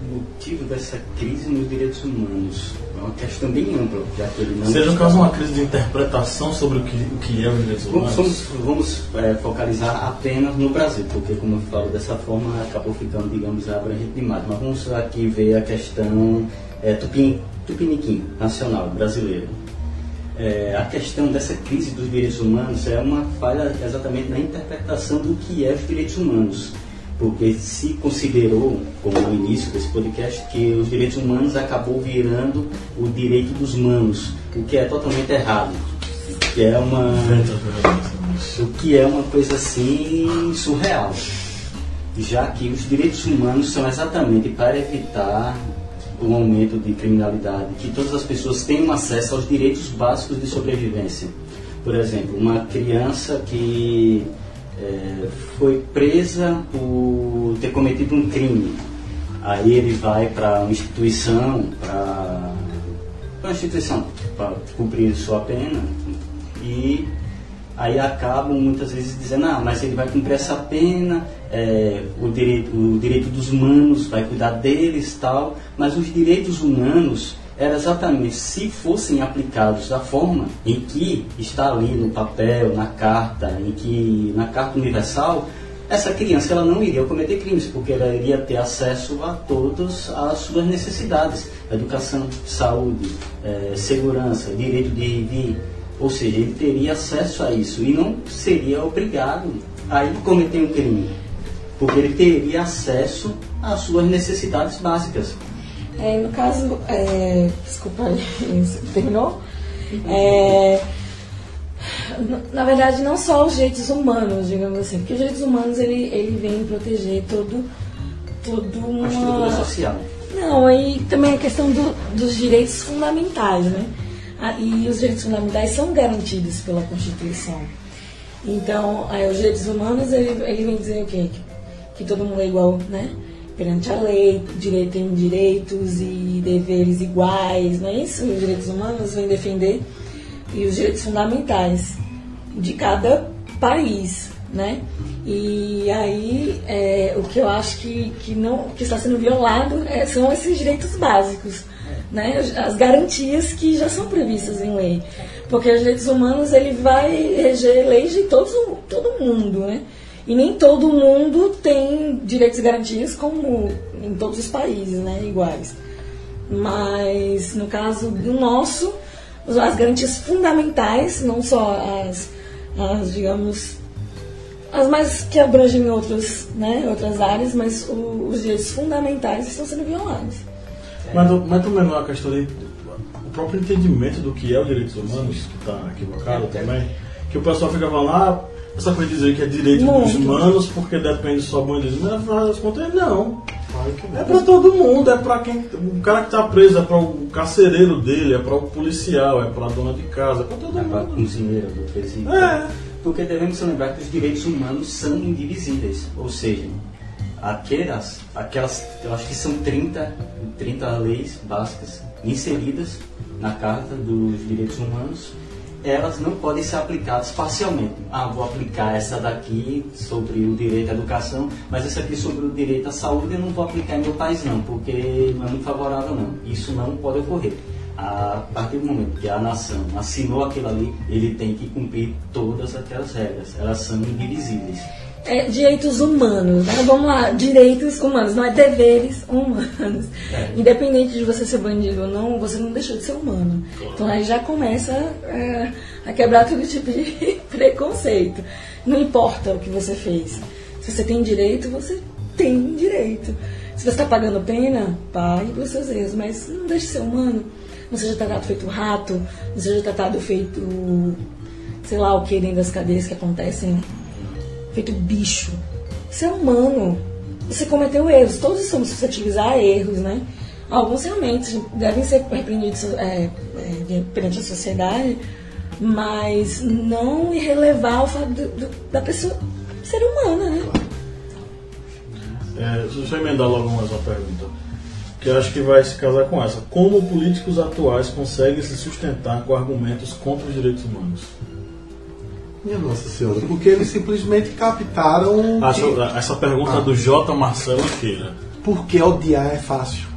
O 0.00 0.14
motivo 0.14 0.64
dessa 0.64 1.00
crise 1.18 1.48
nos 1.50 1.68
direitos 1.68 2.04
humanos 2.04 2.74
uma 3.04 3.14
questão 3.14 3.50
bem 3.50 3.74
ampla, 3.74 4.02
já 4.16 4.26
que 4.28 4.40
ele 4.42 4.56
não 4.56 4.66
Seja 4.72 4.90
no 4.90 4.98
caso 4.98 5.16
uma 5.16 5.30
crise 5.30 5.52
de 5.52 5.60
interpretação 5.62 6.52
sobre 6.52 6.78
o 6.78 6.82
que, 6.84 6.96
o 6.96 7.18
que 7.18 7.44
é 7.44 7.48
os 7.48 7.58
direitos 7.58 7.84
Vamos, 7.84 8.16
humanos? 8.16 8.46
vamos, 8.64 8.64
vamos, 8.64 9.24
é, 9.24 9.34
focalizar 9.34 10.04
apenas 10.08 10.56
no 10.56 10.68
Brasil, 10.70 11.04
porque 11.12 11.34
como 11.34 11.56
eu 11.56 11.60
falo 11.70 11.88
dessa 11.90 12.14
forma, 12.16 12.62
acabou 12.62 12.94
ficando, 12.94 13.28
digamos, 13.28 13.68
abrangente 13.68 14.12
demais. 14.14 14.42
Mas 14.48 14.58
vamos 14.58 14.92
aqui 14.92 15.26
ver 15.28 15.56
a 15.56 15.62
questão 15.62 16.46
é, 16.82 16.94
Tupin, 16.94 17.40
Tupiniquim, 17.66 18.24
nacional, 18.40 18.90
brasileiro. 18.90 19.48
é, 20.38 20.76
a 20.76 20.84
questão 20.86 21.28
dessa 21.28 21.54
crise 21.54 21.92
dos 21.92 22.10
direitos 22.10 22.40
humanos 22.40 22.86
é 22.88 22.98
uma 22.98 23.22
falha 23.38 23.72
exatamente 23.84 24.28
na 24.28 24.38
interpretação 24.38 25.18
do 25.18 25.36
que 25.36 25.64
é 25.64 25.72
os 25.72 25.86
direitos 25.86 26.16
humanos. 26.16 26.72
Porque 27.18 27.54
se 27.54 27.94
considerou, 27.94 28.80
como 29.02 29.20
no 29.20 29.34
início 29.34 29.70
desse 29.70 29.88
podcast, 29.88 30.42
que 30.50 30.74
os 30.74 30.90
direitos 30.90 31.16
humanos 31.16 31.56
acabou 31.56 32.00
virando 32.00 32.68
o 32.98 33.08
direito 33.08 33.56
dos 33.58 33.74
humanos, 33.74 34.32
o 34.54 34.62
que 34.64 34.76
é 34.76 34.84
totalmente 34.84 35.30
errado. 35.30 35.72
Que 36.54 36.64
é 36.64 36.78
uma, 36.78 37.14
o 38.58 38.66
que 38.78 38.96
é 38.96 39.06
uma 39.06 39.22
coisa 39.24 39.54
assim 39.54 40.52
surreal. 40.54 41.14
Já 42.18 42.46
que 42.48 42.68
os 42.68 42.88
direitos 42.88 43.24
humanos 43.26 43.72
são 43.72 43.88
exatamente 43.88 44.48
para 44.48 44.78
evitar 44.78 45.56
o 46.20 46.32
aumento 46.34 46.78
de 46.78 46.92
criminalidade, 46.92 47.74
que 47.78 47.90
todas 47.90 48.14
as 48.14 48.22
pessoas 48.22 48.64
tenham 48.64 48.90
acesso 48.92 49.34
aos 49.34 49.48
direitos 49.48 49.88
básicos 49.88 50.40
de 50.40 50.46
sobrevivência. 50.46 51.28
Por 51.82 51.94
exemplo, 51.94 52.36
uma 52.38 52.60
criança 52.66 53.42
que 53.46 54.24
é, 54.80 55.28
foi 55.58 55.84
presa 55.92 56.62
por 56.72 57.56
ter 57.60 57.70
cometido 57.72 58.14
um 58.14 58.28
crime. 58.28 58.74
Aí 59.42 59.72
ele 59.72 59.92
vai 59.94 60.28
para 60.28 60.60
uma 60.60 60.70
instituição, 60.70 61.64
para 61.80 62.54
uma 63.42 63.52
instituição 63.52 64.06
para 64.36 64.54
cumprir 64.76 65.14
sua 65.14 65.40
pena 65.40 65.80
e 66.62 67.06
aí 67.76 67.98
acabam 67.98 68.58
muitas 68.58 68.92
vezes 68.92 69.18
dizendo, 69.18 69.46
ah, 69.46 69.60
mas 69.62 69.82
ele 69.82 69.94
vai 69.94 70.08
cumprir 70.08 70.34
essa 70.34 70.56
pena, 70.56 71.26
é, 71.50 72.02
o, 72.20 72.30
direito, 72.30 72.74
o 72.74 72.98
direito 72.98 73.28
dos 73.28 73.50
humanos 73.50 74.06
vai 74.06 74.24
cuidar 74.24 74.52
deles 74.52 75.16
tal, 75.20 75.58
mas 75.76 75.96
os 75.96 76.12
direitos 76.12 76.62
humanos 76.62 77.36
era 77.56 77.74
exatamente 77.74 78.34
se 78.34 78.68
fossem 78.68 79.22
aplicados 79.22 79.88
da 79.88 80.00
forma 80.00 80.46
em 80.66 80.80
que 80.80 81.26
está 81.38 81.72
ali 81.72 81.94
no 81.94 82.10
papel, 82.10 82.74
na 82.74 82.86
carta, 82.86 83.58
em 83.60 83.70
que 83.72 84.32
na 84.36 84.48
carta 84.48 84.78
universal, 84.78 85.48
essa 85.88 86.12
criança 86.12 86.52
ela 86.52 86.64
não 86.64 86.82
iria 86.82 87.04
cometer 87.04 87.38
crimes, 87.40 87.66
porque 87.66 87.92
ela 87.92 88.14
iria 88.14 88.38
ter 88.38 88.56
acesso 88.56 89.22
a 89.22 89.34
todas 89.34 90.10
as 90.10 90.38
suas 90.38 90.64
necessidades, 90.66 91.48
educação, 91.70 92.26
saúde, 92.46 93.10
é, 93.44 93.74
segurança, 93.76 94.52
direito 94.54 94.90
de 94.90 95.22
vir, 95.22 95.60
ou 96.00 96.10
seja, 96.10 96.36
ele 96.38 96.54
teria 96.54 96.92
acesso 96.92 97.42
a 97.44 97.52
isso 97.52 97.84
e 97.84 97.92
não 97.92 98.16
seria 98.26 98.82
obrigado 98.82 99.52
a 99.88 100.04
ir 100.04 100.14
cometer 100.24 100.62
um 100.62 100.72
crime, 100.72 101.10
porque 101.78 101.98
ele 102.00 102.14
teria 102.14 102.62
acesso 102.62 103.34
às 103.62 103.80
suas 103.80 104.06
necessidades 104.06 104.78
básicas. 104.78 105.36
É, 105.98 106.18
no 106.18 106.30
caso, 106.30 106.78
é, 106.88 107.48
desculpa, 107.64 108.04
terminou? 108.92 109.40
É, 110.08 110.80
na 112.52 112.64
verdade, 112.64 113.02
não 113.02 113.16
só 113.16 113.46
os 113.46 113.54
direitos 113.54 113.88
humanos, 113.90 114.48
digamos 114.48 114.78
assim, 114.78 114.98
porque 114.98 115.12
os 115.12 115.18
direitos 115.18 115.42
humanos 115.42 115.78
ele, 115.78 116.04
ele 116.04 116.36
vem 116.36 116.64
proteger 116.64 117.24
todo, 117.28 117.64
todo 118.44 118.78
uma. 118.78 119.06
A 119.06 119.10
estrutura 119.10 119.50
social. 119.52 119.96
Não, 120.34 120.66
aí 120.66 121.00
também 121.08 121.34
a 121.34 121.38
questão 121.38 121.70
do, 121.70 121.94
dos 122.16 122.36
direitos 122.36 122.82
fundamentais, 122.82 123.66
né? 123.66 123.86
Ah, 124.40 124.58
e 124.58 124.88
os 124.88 125.00
direitos 125.00 125.24
fundamentais 125.24 125.70
são 125.70 125.92
garantidos 125.92 126.60
pela 126.60 126.82
Constituição. 126.82 127.62
Então, 128.44 129.06
aí, 129.10 129.30
os 129.30 129.36
direitos 129.36 129.66
humanos, 129.66 130.12
ele, 130.12 130.42
ele 130.44 130.64
vem 130.64 130.76
dizer 130.76 131.02
o 131.02 131.06
quê? 131.06 131.30
Que, 131.32 131.40
que 131.96 132.04
todo 132.04 132.24
mundo 132.24 132.40
é 132.40 132.46
igual, 132.46 132.78
né? 132.90 133.10
Perante 133.56 133.90
a 133.90 134.00
lei, 134.00 134.42
direito 134.58 134.92
tem 134.92 135.14
direitos 135.14 136.00
e 136.00 136.42
deveres 136.44 137.00
iguais, 137.00 137.80
não 137.80 137.88
é 137.88 137.94
isso? 137.94 138.24
Os 138.24 138.40
direitos 138.40 138.68
humanos 138.68 139.14
vêm 139.14 139.28
defender 139.28 139.80
e 140.52 140.64
os 140.66 140.76
direitos 140.76 141.02
fundamentais 141.02 141.94
de 142.56 142.72
cada 142.74 143.30
país, 143.60 144.30
né? 144.52 144.82
E 145.26 145.90
aí 145.90 146.60
é, 146.66 147.14
o 147.16 147.22
que 147.22 147.38
eu 147.38 147.48
acho 147.48 147.78
que, 147.78 148.12
que 148.20 148.34
não 148.34 148.68
que 148.76 148.84
está 148.84 148.98
sendo 148.98 149.18
violado 149.18 149.84
é, 149.86 150.04
são 150.06 150.32
esses 150.32 150.58
direitos 150.58 150.96
básicos, 150.96 151.64
né? 152.10 152.38
As 152.56 152.74
garantias 152.76 153.52
que 153.52 153.76
já 153.76 153.88
são 153.88 154.06
previstas 154.06 154.60
em 154.60 154.74
lei, 154.74 155.02
porque 155.48 155.70
os 155.70 155.78
direitos 155.78 156.06
humanos 156.06 156.52
ele 156.52 156.72
vai 156.72 157.10
reger 157.36 157.86
leis 157.88 158.12
de 158.12 158.24
todo 158.24 158.78
todo 158.88 159.24
mundo, 159.24 159.60
né? 159.60 159.82
E 160.26 160.34
nem 160.34 160.54
todo 160.54 160.88
mundo 160.88 161.56
tem 161.62 162.20
direitos 162.24 162.58
e 162.58 162.62
garantias 162.62 163.14
como 163.14 163.70
em 164.02 164.14
todos 164.14 164.38
os 164.38 164.48
países, 164.48 164.98
né, 165.00 165.20
iguais. 165.22 165.74
Mas 166.50 167.54
no 167.54 167.66
caso 167.66 168.10
do 168.10 168.32
nosso, 168.32 168.92
as 169.46 169.74
garantias 169.74 170.18
fundamentais, 170.18 171.22
não 171.22 171.42
só 171.42 171.78
as, 172.06 172.30
as 172.78 173.12
digamos, 173.12 173.76
as 174.72 174.88
mais 174.88 175.24
que 175.24 175.38
abrangem 175.38 175.88
outros, 175.90 176.48
né, 176.54 176.86
outras 176.88 177.20
áreas, 177.20 177.54
mas 177.54 177.86
o, 177.88 178.28
os 178.28 178.42
direitos 178.42 178.72
fundamentais 178.72 179.46
estão 179.46 179.66
sendo 179.66 179.84
violados. 179.84 180.36
Mas, 181.12 181.30
mas 181.46 181.62
também 181.62 181.84
não 181.84 181.96
é 181.96 182.00
a 182.00 182.04
questão 182.04 182.30
de, 182.30 182.48
o 183.26 183.30
próprio 183.30 183.60
entendimento 183.60 184.20
do 184.20 184.32
que 184.32 184.54
é 184.54 184.58
o 184.58 184.64
direitos 184.64 184.96
humanos, 184.96 185.36
que 185.36 185.58
está 185.58 185.92
equivocado 185.94 186.46
também, 186.46 186.88
que 187.30 187.36
o 187.36 187.42
pessoal 187.42 187.70
fica 187.70 187.88
falando, 187.90 188.08
ah, 188.10 188.44
essa 188.76 188.92
coisa 188.92 189.10
de 189.10 189.16
dizer 189.16 189.36
que 189.36 189.42
é 189.42 189.46
direito 189.46 189.84
Muito. 189.84 190.06
dos 190.06 190.14
humanos 190.16 190.66
porque 190.66 190.98
depende 190.98 191.42
só 191.42 191.60
bom 191.60 191.80
deles, 191.80 192.00
mas 192.00 192.14
afinal 192.14 192.46
das 192.46 192.58
contas 192.58 192.92
não. 192.92 193.42
É 194.14 194.22
pra 194.22 194.40
todo 194.40 194.72
mundo, 194.72 195.10
é 195.10 195.16
pra 195.16 195.40
quem. 195.40 195.58
O 195.58 196.00
cara 196.00 196.22
que 196.22 196.30
tá 196.30 196.44
preso, 196.44 196.78
é 196.78 196.82
pra 196.82 196.96
o 196.96 197.26
carcereiro 197.32 198.00
dele, 198.00 198.34
é 198.34 198.38
pra 198.38 198.54
o 198.54 198.70
policial, 198.70 199.42
é 199.42 199.50
pra 199.50 199.68
dona 199.68 199.92
de 199.92 200.02
casa, 200.04 200.42
é 200.42 200.44
pra 200.44 200.56
todo 200.56 200.78
é 200.78 200.82
mundo. 200.82 200.90
Pra 200.90 201.04
cozinheiro 201.04 201.66
do 201.68 201.92
presídio. 201.92 202.32
É. 202.32 202.68
Porque 203.02 203.24
devemos 203.24 203.60
lembrar 203.60 203.94
que 203.94 204.02
os 204.02 204.10
direitos 204.10 204.44
humanos 204.46 204.88
são 204.92 205.16
indivisíveis. 205.16 206.06
Ou 206.16 206.28
seja, 206.28 206.68
aquelas, 207.42 208.20
aquelas 208.34 208.86
eu 209.02 209.12
acho 209.12 209.26
que 209.26 209.34
são 209.34 209.58
30, 209.58 210.14
30 210.56 210.98
leis 210.98 211.38
básicas 211.42 212.00
inseridas 212.24 212.98
na 213.40 213.52
Carta 213.52 213.94
dos 213.94 214.46
Direitos 214.48 214.78
Humanos 214.78 215.32
elas 215.84 216.18
não 216.18 216.32
podem 216.36 216.62
ser 216.62 216.76
aplicadas 216.76 217.30
parcialmente. 217.30 217.94
Ah, 218.10 218.26
vou 218.28 218.44
aplicar 218.44 218.96
essa 218.96 219.20
daqui 219.20 219.84
sobre 219.94 220.40
o 220.40 220.56
direito 220.56 220.90
à 220.90 220.94
educação, 220.94 221.48
mas 221.70 221.84
essa 221.84 222.00
aqui 222.00 222.16
sobre 222.16 222.46
o 222.46 222.50
direito 222.50 222.88
à 222.88 222.92
saúde 222.92 223.34
eu 223.34 223.40
não 223.40 223.50
vou 223.50 223.64
aplicar 223.64 223.96
em 223.96 224.00
meu 224.00 224.14
país 224.14 224.44
não, 224.44 224.60
porque 224.62 225.34
não 225.36 225.46
é 225.46 225.50
muito 225.50 225.64
favorável 225.64 226.14
não. 226.14 226.34
Isso 226.44 226.72
não 226.72 226.96
pode 226.96 227.18
ocorrer. 227.18 227.52
A 227.96 228.42
partir 228.52 228.78
do 228.78 228.86
momento 228.86 229.20
que 229.20 229.28
a 229.28 229.38
nação 229.38 229.84
assinou 229.96 230.44
aquilo 230.44 230.68
ali, 230.68 230.92
ele 231.08 231.34
tem 231.36 231.54
que 231.54 231.68
cumprir 231.68 232.14
todas 232.32 232.74
aquelas 232.74 233.12
regras. 233.12 233.54
Elas 233.58 233.78
são 233.78 233.98
indivisíveis 233.98 234.80
é, 235.26 235.44
direitos 235.48 236.00
humanos, 236.00 236.66
né? 236.66 236.82
Vamos 236.84 237.06
lá, 237.06 237.30
direitos 237.30 237.98
humanos, 238.00 238.34
não 238.34 238.44
é 238.44 238.50
deveres 238.50 239.24
humanos. 239.28 240.06
É. 240.32 240.50
Independente 240.56 241.14
de 241.14 241.24
você 241.24 241.46
ser 241.46 241.58
bandido 241.58 242.02
ou 242.02 242.08
não, 242.08 242.38
você 242.38 242.58
não 242.58 242.72
deixou 242.72 242.96
de 242.96 243.04
ser 243.04 243.12
humano. 243.12 243.64
Então 243.94 244.06
aí 244.06 244.22
já 244.22 244.38
começa 244.38 244.92
é, 244.92 245.72
a 246.04 246.12
quebrar 246.12 246.48
todo 246.48 246.66
tipo 246.66 246.90
de 246.90 247.40
preconceito. 247.50 248.44
Não 248.84 249.00
importa 249.00 249.54
o 249.54 249.58
que 249.58 249.70
você 249.70 249.94
fez. 249.94 250.40
Se 250.82 250.90
você 250.90 251.04
tem 251.04 251.22
direito, 251.22 251.70
você 251.70 252.00
tem 252.36 252.74
direito. 252.74 253.34
Se 253.76 253.84
você 253.84 253.90
está 253.90 254.04
pagando 254.04 254.44
pena, 254.44 254.98
pague 255.12 255.52
pelos 255.52 255.70
seus 255.70 255.88
erros, 255.88 256.14
mas 256.14 256.48
não 256.48 256.66
deixe 256.66 256.86
de 256.86 256.92
ser 256.92 257.00
humano. 257.00 257.44
Não 257.90 257.98
seja 257.98 258.16
tratado 258.16 258.44
feito 258.44 258.66
rato, 258.66 259.22
não 259.54 259.62
seja 259.62 259.82
tratado 259.82 260.20
feito, 260.20 261.16
sei 261.84 261.98
lá 261.98 262.14
o 262.14 262.24
que 262.24 262.40
dentro 262.40 262.56
das 262.56 262.70
cadeias 262.70 263.06
que 263.06 263.14
acontecem 263.14 263.80
feito 264.74 264.92
bicho. 264.92 265.52
Você 266.10 266.26
é 266.26 266.28
humano. 266.28 266.98
Você 267.48 267.66
cometeu 267.66 268.10
erros. 268.10 268.38
Todos 268.38 268.66
somos 268.66 268.88
suscetíveis 268.88 269.36
a 269.36 269.56
erros, 269.56 269.98
né? 269.98 270.20
Alguns 270.70 271.04
realmente 271.04 271.62
devem 271.74 272.02
ser 272.04 272.24
repreendidos 272.30 272.84
é, 272.94 273.30
é, 273.56 274.02
perante 274.12 274.38
a 274.38 274.42
sociedade, 274.42 275.18
mas 275.78 276.62
não 276.62 277.32
irrelevar 277.32 278.04
o 278.04 278.06
fato 278.06 278.30
do, 278.30 278.48
do, 278.48 278.90
da 278.90 279.00
pessoa 279.00 279.36
ser 279.84 279.98
humana, 279.98 280.50
né? 280.50 280.62
É, 282.56 282.86
deixa 282.92 283.16
eu 283.16 283.20
emendar 283.20 283.48
logo 283.48 283.68
mais 283.70 283.90
uma 283.90 283.98
pergunta, 284.00 284.46
que 285.20 285.28
eu 285.28 285.36
acho 285.36 285.52
que 285.52 285.60
vai 285.60 285.82
se 285.84 285.96
casar 285.96 286.24
com 286.26 286.42
essa. 286.42 286.62
Como 286.70 287.02
políticos 287.02 287.58
atuais 287.58 288.08
conseguem 288.08 288.62
se 288.62 288.76
sustentar 288.76 289.44
com 289.44 289.54
argumentos 289.54 290.12
contra 290.14 290.46
os 290.46 290.54
direitos 290.54 290.84
humanos? 290.84 291.22
Minha 292.64 292.78
Nossa 292.78 293.10
Senhora, 293.10 293.40
porque 293.40 293.68
eles 293.68 293.88
simplesmente 293.88 294.50
captaram. 294.50 295.62
Ah, 295.62 295.74
que... 295.74 296.16
Essa 296.16 296.34
pergunta 296.34 296.78
ah. 296.78 296.80
do 296.80 296.96
J. 296.96 297.34
Marcelo 297.34 297.82
Feira. 297.82 298.34
Porque 298.62 299.02
odiar 299.02 299.52
é 299.52 299.58
fácil. 299.58 300.08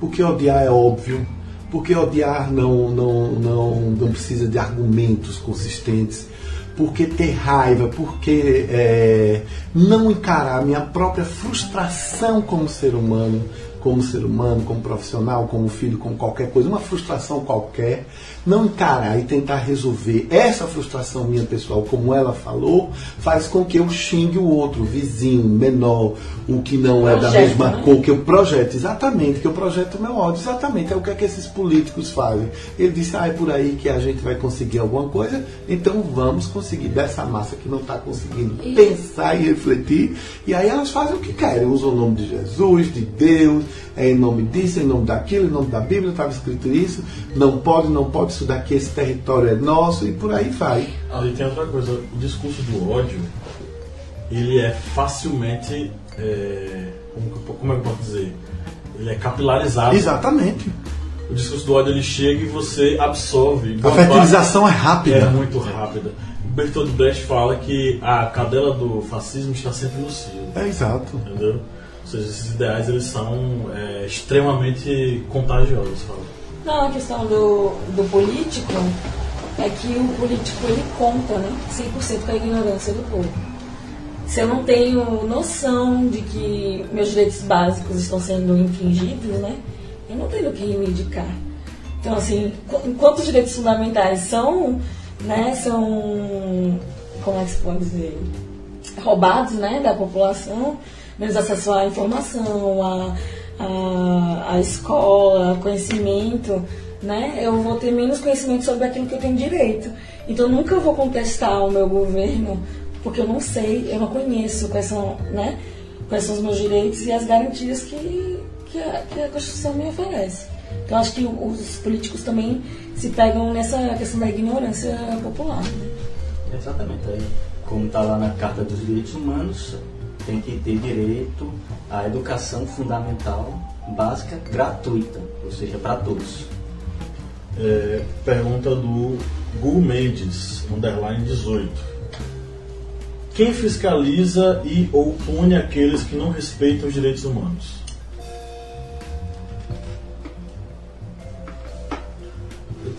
Porque 0.00 0.22
odiar 0.22 0.62
é 0.62 0.70
óbvio. 0.70 1.26
Porque 1.70 1.94
odiar 1.94 2.50
não, 2.50 2.88
não, 2.88 3.32
não, 3.32 3.80
não 3.90 4.08
precisa 4.10 4.48
de 4.48 4.58
argumentos 4.58 5.36
consistentes. 5.36 6.26
Porque 6.74 7.04
ter 7.04 7.32
raiva, 7.32 7.88
porque 7.88 8.66
é, 8.70 9.42
não 9.74 10.10
encarar 10.10 10.60
a 10.60 10.62
minha 10.62 10.80
própria 10.80 11.24
frustração 11.24 12.40
como 12.40 12.66
ser 12.66 12.94
humano 12.94 13.42
como 13.84 14.02
ser 14.02 14.24
humano, 14.24 14.64
como 14.64 14.80
profissional, 14.80 15.46
como 15.46 15.68
filho, 15.68 15.98
como 15.98 16.16
qualquer 16.16 16.50
coisa, 16.50 16.70
uma 16.70 16.80
frustração 16.80 17.44
qualquer, 17.44 18.06
não 18.46 18.66
encarar 18.66 19.18
e 19.18 19.24
tentar 19.24 19.56
resolver 19.58 20.26
essa 20.30 20.66
frustração 20.66 21.24
minha 21.24 21.44
pessoal, 21.44 21.82
como 21.82 22.12
ela 22.12 22.32
falou, 22.32 22.90
faz 23.18 23.46
com 23.46 23.64
que 23.64 23.78
eu 23.78 23.88
xingue 23.88 24.38
o 24.38 24.46
outro, 24.46 24.82
o 24.82 24.84
vizinho, 24.84 25.44
menor, 25.44 26.14
o 26.46 26.60
que 26.62 26.76
não 26.76 27.08
é 27.08 27.18
da 27.18 27.30
mesma 27.30 27.70
né? 27.70 27.82
cor, 27.82 28.00
que 28.00 28.10
eu 28.10 28.18
projeto, 28.18 28.74
exatamente, 28.74 29.40
que 29.40 29.46
eu 29.46 29.52
projeto 29.52 29.94
o 29.94 30.02
meu 30.02 30.16
ódio, 30.16 30.42
exatamente, 30.42 30.92
é 30.92 30.96
o 30.96 31.00
que 31.00 31.10
é 31.10 31.14
que 31.14 31.24
esses 31.24 31.46
políticos 31.46 32.10
fazem. 32.10 32.48
Ele 32.78 32.90
disse, 32.90 33.16
ah, 33.16 33.26
é 33.26 33.30
por 33.30 33.50
aí 33.50 33.78
que 33.80 33.88
a 33.88 33.98
gente 33.98 34.20
vai 34.22 34.34
conseguir 34.34 34.78
alguma 34.78 35.08
coisa, 35.08 35.44
então 35.68 36.02
vamos 36.02 36.46
conseguir. 36.46 36.88
Dessa 36.88 37.24
massa 37.24 37.56
que 37.56 37.68
não 37.68 37.78
está 37.78 37.96
conseguindo 37.96 38.54
pensar 38.74 39.34
e 39.34 39.44
refletir, 39.44 40.16
e 40.46 40.54
aí 40.54 40.68
elas 40.68 40.90
fazem 40.90 41.16
o 41.16 41.18
que 41.18 41.32
querem, 41.32 41.66
usam 41.66 41.90
o 41.90 41.96
nome 41.96 42.16
de 42.16 42.28
Jesus, 42.28 42.92
de 42.92 43.00
Deus, 43.00 43.64
é 43.96 44.10
em 44.10 44.18
nome 44.18 44.42
disso, 44.42 44.80
é 44.80 44.82
em 44.82 44.86
nome 44.86 45.06
daquilo, 45.06 45.46
em 45.46 45.50
nome 45.50 45.68
da 45.68 45.80
Bíblia 45.80 46.10
estava 46.10 46.30
escrito 46.30 46.68
isso, 46.68 47.02
não 47.34 47.58
pode, 47.58 47.88
não 47.88 48.10
pode, 48.10 48.33
isso 48.34 48.44
daqui, 48.44 48.74
esse 48.74 48.90
território 48.90 49.48
é 49.48 49.54
nosso, 49.54 50.06
e 50.06 50.12
por 50.12 50.32
aí 50.34 50.50
vai. 50.50 50.88
Ali 51.10 51.32
tem 51.32 51.46
outra 51.46 51.66
coisa, 51.66 51.92
o 51.92 52.18
discurso 52.18 52.62
do 52.62 52.90
ódio, 52.90 53.20
ele 54.30 54.60
é 54.60 54.70
facilmente, 54.70 55.90
é, 56.18 56.88
como, 57.14 57.56
como 57.58 57.72
é 57.72 57.76
que 57.76 57.86
eu 57.86 57.90
posso 57.90 58.02
dizer, 58.02 58.36
ele 58.98 59.10
é 59.10 59.14
capilarizado. 59.14 59.94
Exatamente. 59.94 60.70
O 61.30 61.34
discurso 61.34 61.64
do 61.64 61.74
ódio 61.74 61.92
ele 61.92 62.02
chega 62.02 62.42
e 62.42 62.46
você 62.46 62.98
absorve. 63.00 63.80
A 63.82 63.90
fertilização 63.90 64.68
é 64.68 64.70
rápida. 64.70 65.16
É 65.16 65.30
muito 65.30 65.58
rápida. 65.58 66.12
Bertold 66.44 66.90
Brecht 66.92 67.24
fala 67.24 67.56
que 67.56 67.98
a 68.02 68.26
cadela 68.26 68.74
do 68.74 69.00
fascismo 69.02 69.52
está 69.52 69.72
sempre 69.72 70.02
no 70.02 70.10
cio. 70.10 70.52
É 70.54 70.68
exato. 70.68 71.16
Entendeu? 71.16 71.60
Ou 72.02 72.10
seja, 72.10 72.24
esses 72.24 72.54
ideais 72.54 72.88
eles 72.88 73.04
são 73.04 73.70
é, 73.74 74.06
extremamente 74.06 75.24
contagiosos. 75.30 76.02
Fala. 76.02 76.33
Não, 76.64 76.86
a 76.86 76.90
questão 76.90 77.26
do, 77.26 77.70
do 77.94 78.10
político 78.10 78.72
é 79.58 79.68
que 79.68 79.88
o 79.88 80.08
político 80.18 80.66
ele 80.66 80.82
conta 80.96 81.38
né, 81.38 81.52
100% 81.70 82.24
com 82.24 82.32
a 82.32 82.36
ignorância 82.36 82.92
do 82.94 83.10
povo. 83.10 83.28
Se 84.26 84.40
eu 84.40 84.48
não 84.48 84.64
tenho 84.64 85.26
noção 85.26 86.08
de 86.08 86.22
que 86.22 86.86
meus 86.90 87.10
direitos 87.10 87.42
básicos 87.42 88.00
estão 88.00 88.18
sendo 88.18 88.56
infringidos, 88.56 89.38
né, 89.40 89.58
eu 90.08 90.16
não 90.16 90.26
tenho 90.28 90.48
o 90.48 90.52
que 90.54 90.64
reivindicar. 90.64 91.28
Então, 92.00 92.14
assim, 92.14 92.52
enquanto 92.86 93.18
os 93.18 93.26
direitos 93.26 93.54
fundamentais 93.54 94.20
são, 94.20 94.80
né, 95.20 95.54
são, 95.54 96.80
como 97.22 97.40
é 97.40 97.44
que 97.44 97.50
se 97.50 97.56
pode 97.58 97.78
dizer, 97.78 98.18
roubados, 99.02 99.52
né, 99.52 99.80
da 99.80 99.94
população, 99.94 100.78
menos 101.18 101.36
acesso 101.36 101.72
à 101.72 101.86
informação, 101.86 102.82
à, 102.82 103.14
à, 103.58 104.54
à 104.54 104.60
escola, 104.60 105.58
conhecimento, 105.62 106.62
né? 107.02 107.38
Eu 107.40 107.62
vou 107.62 107.76
ter 107.76 107.90
menos 107.90 108.18
conhecimento 108.18 108.64
sobre 108.64 108.84
aquilo 108.84 109.06
que 109.06 109.14
eu 109.14 109.18
tenho 109.20 109.36
direito. 109.36 109.90
Então 110.28 110.48
nunca 110.48 110.78
vou 110.78 110.94
contestar 110.94 111.64
o 111.64 111.70
meu 111.70 111.88
governo 111.88 112.58
porque 113.02 113.20
eu 113.20 113.28
não 113.28 113.38
sei, 113.38 113.90
eu 113.92 114.00
não 114.00 114.06
conheço 114.06 114.68
quais 114.68 114.86
são, 114.86 115.16
né? 115.30 115.58
Quais 116.08 116.24
são 116.24 116.34
os 116.34 116.40
meus 116.40 116.56
direitos 116.56 117.06
e 117.06 117.12
as 117.12 117.24
garantias 117.24 117.82
que, 117.82 118.40
que, 118.66 118.78
a, 118.78 119.02
que 119.10 119.20
a 119.20 119.28
Constituição 119.28 119.74
me 119.74 119.86
oferece. 119.86 120.46
Então 120.84 120.98
acho 120.98 121.12
que 121.12 121.24
os 121.24 121.76
políticos 121.76 122.22
também 122.22 122.62
se 122.96 123.10
pegam 123.10 123.52
nessa 123.52 123.78
questão 123.94 124.20
da 124.20 124.28
ignorância 124.28 124.96
popular. 125.22 125.62
Né? 125.62 125.90
Exatamente. 126.56 127.00
Aí, 127.08 127.22
como 127.66 127.86
está 127.86 128.02
lá 128.02 128.18
na 128.18 128.30
Carta 128.30 128.62
dos 128.62 128.84
Direitos 128.86 129.14
Humanos, 129.14 129.76
tem 130.26 130.40
que 130.40 130.58
ter 130.58 130.78
direito 130.78 131.52
à 131.90 132.06
educação 132.06 132.66
fundamental 132.66 133.58
básica 133.96 134.40
gratuita, 134.50 135.20
ou 135.44 135.52
seja, 135.52 135.78
para 135.78 135.96
todos. 135.96 136.46
É, 137.58 138.02
pergunta 138.24 138.74
do 138.74 139.18
Gu 139.60 139.80
Mendes, 139.80 140.64
underline 140.70 141.24
18. 141.24 141.94
Quem 143.34 143.52
fiscaliza 143.52 144.62
e 144.64 144.88
ou 144.92 145.12
pune 145.12 145.56
aqueles 145.56 146.04
que 146.04 146.16
não 146.16 146.30
respeitam 146.30 146.88
os 146.88 146.94
direitos 146.94 147.24
humanos? 147.24 147.74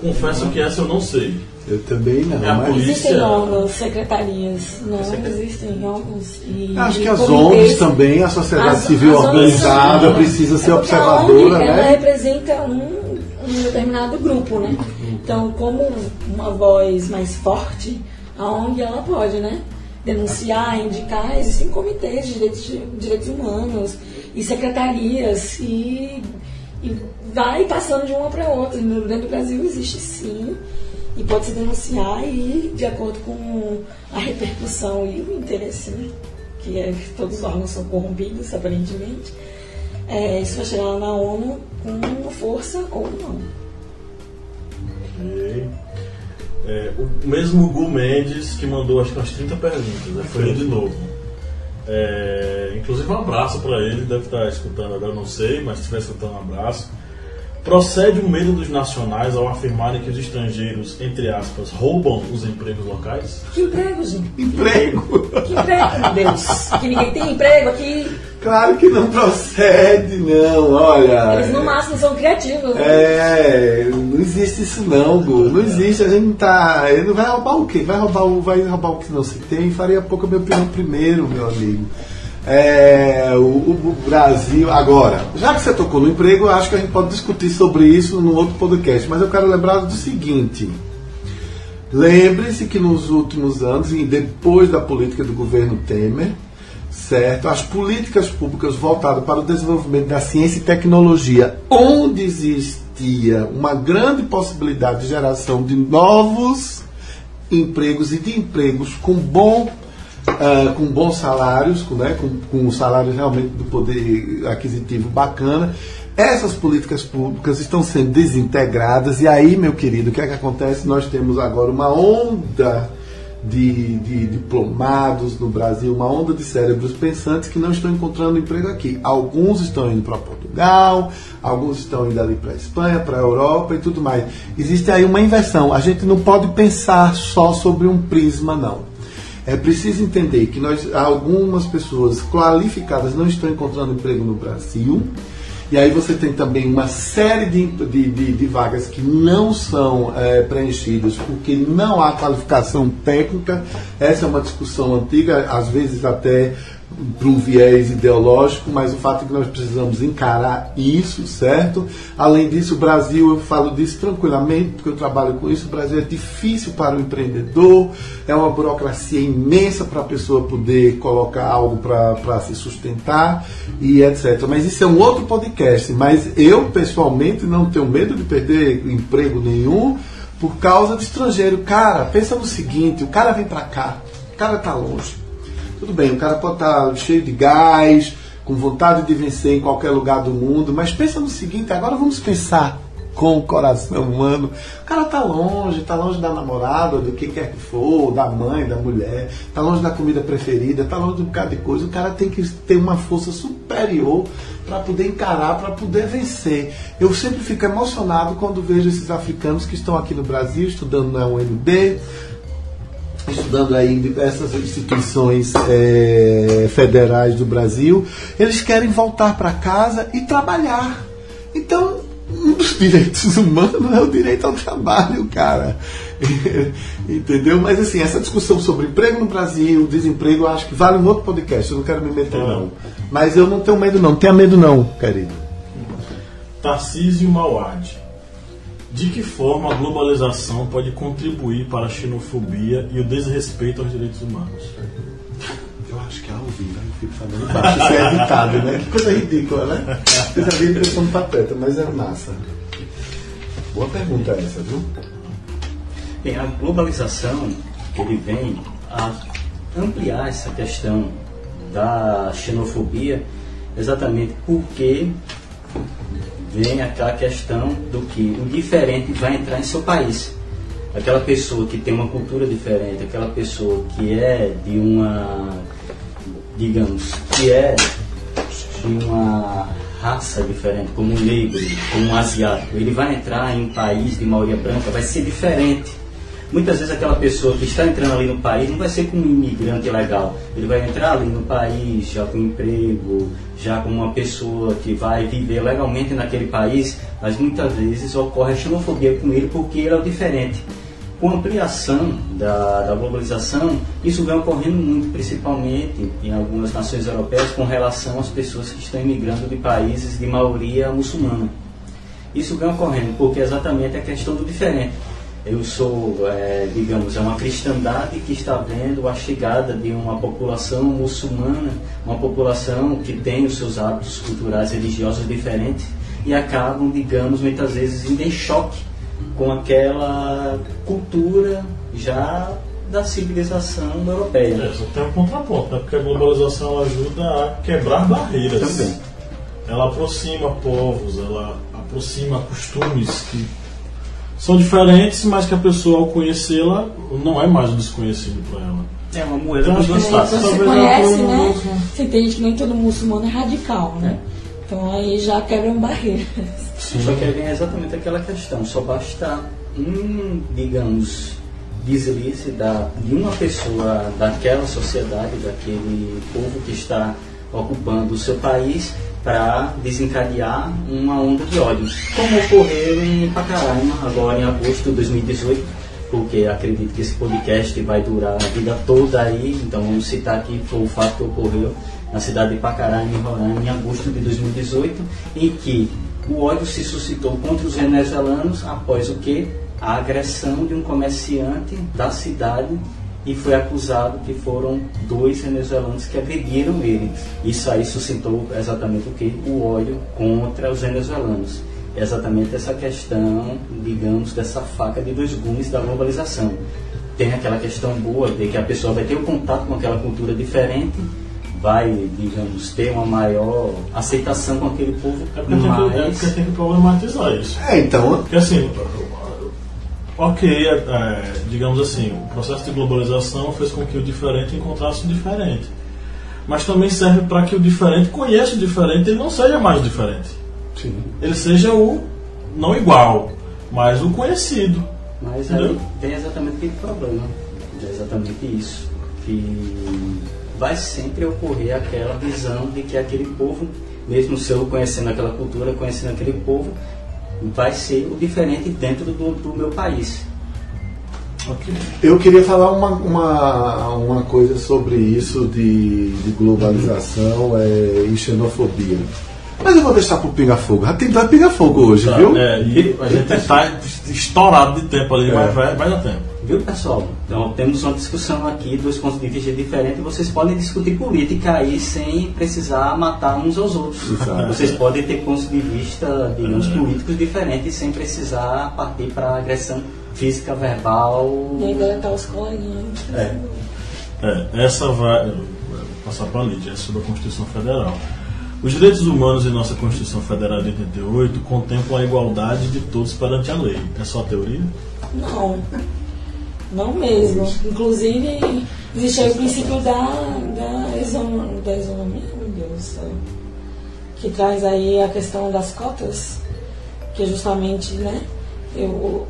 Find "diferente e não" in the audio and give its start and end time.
428.58-429.30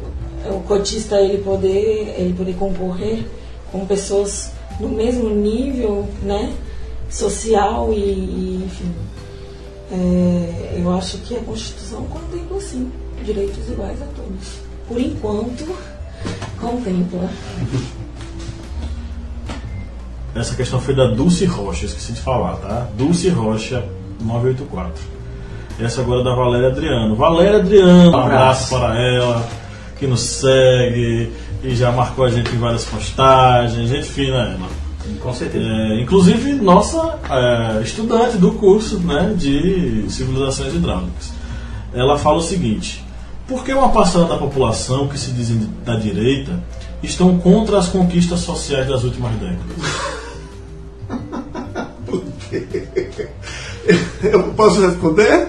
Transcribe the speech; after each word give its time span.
o 0.49 0.63
cotista 0.67 1.21
ele 1.21 1.43
poder, 1.43 2.15
ele 2.17 2.33
poder 2.33 2.55
concorrer 2.55 3.23
com 3.71 3.85
pessoas 3.85 4.49
do 4.79 4.89
mesmo 4.89 5.29
nível, 5.29 6.07
né, 6.23 6.51
social 7.09 7.93
e, 7.93 7.99
e 7.99 8.63
enfim. 8.65 8.91
É, 9.91 10.79
eu 10.79 10.91
acho 10.93 11.19
que 11.19 11.35
a 11.35 11.39
Constituição 11.41 12.03
contempla 12.05 12.59
sim 12.59 12.91
direitos 13.23 13.69
iguais 13.69 14.01
a 14.01 14.05
todos. 14.15 14.65
Por 14.87 14.99
enquanto, 14.99 15.94
contempla. 16.59 17.30
Essa 20.36 20.55
questão 20.55 20.82
foi 20.82 20.93
da 20.93 21.07
Dulce 21.07 21.45
Rocha, 21.45 21.86
esqueci 21.86 22.11
de 22.11 22.21
falar, 22.21 22.57
tá? 22.57 22.88
Dulce 22.97 23.30
Rocha 23.30 23.86
984. 24.21 25.15
Essa 25.80 26.01
agora 26.01 26.21
é 26.21 26.23
da 26.23 26.36
Valéria 26.36 26.67
Adriano. 26.69 27.15
Valéria 27.15 27.59
Adriano, 27.59 28.11
um 28.11 28.17
abraço 28.17 28.69
para 28.69 28.99
ela, 28.99 29.47
que 29.97 30.07
nos 30.07 30.21
segue 30.21 31.32
e 31.63 31.76
já 31.76 31.91
marcou 31.91 32.26
a 32.26 32.30
gente 32.30 32.53
em 32.53 32.57
várias 32.57 32.84
postagens. 32.86 33.89
Gente 33.89 34.07
fina 34.07 34.57
ela. 34.57 34.69
Com 35.21 35.34
certeza. 35.34 35.63
É, 35.63 36.01
inclusive, 36.01 36.53
nossa 36.53 37.19
é, 37.30 37.82
estudante 37.82 38.38
do 38.38 38.53
curso 38.53 38.99
né, 38.99 39.34
de 39.38 40.05
civilizações 40.09 40.73
hidráulicas. 40.73 41.32
Ela 41.93 42.17
fala 42.17 42.38
o 42.38 42.41
seguinte: 42.41 43.05
por 43.47 43.63
que 43.63 43.73
uma 43.73 43.89
parcela 43.89 44.27
da 44.27 44.37
população 44.37 45.07
que 45.07 45.19
se 45.19 45.31
dizem 45.31 45.69
da 45.85 45.95
direita 45.95 46.63
estão 47.03 47.37
contra 47.37 47.77
as 47.77 47.87
conquistas 47.87 48.39
sociais 48.39 48.87
das 48.87 49.03
últimas 49.03 49.31
décadas? 49.33 50.15
Por 52.05 52.23
quê? 52.49 52.65
Eu 54.23 54.43
posso 54.53 54.81
responder? 54.81 55.47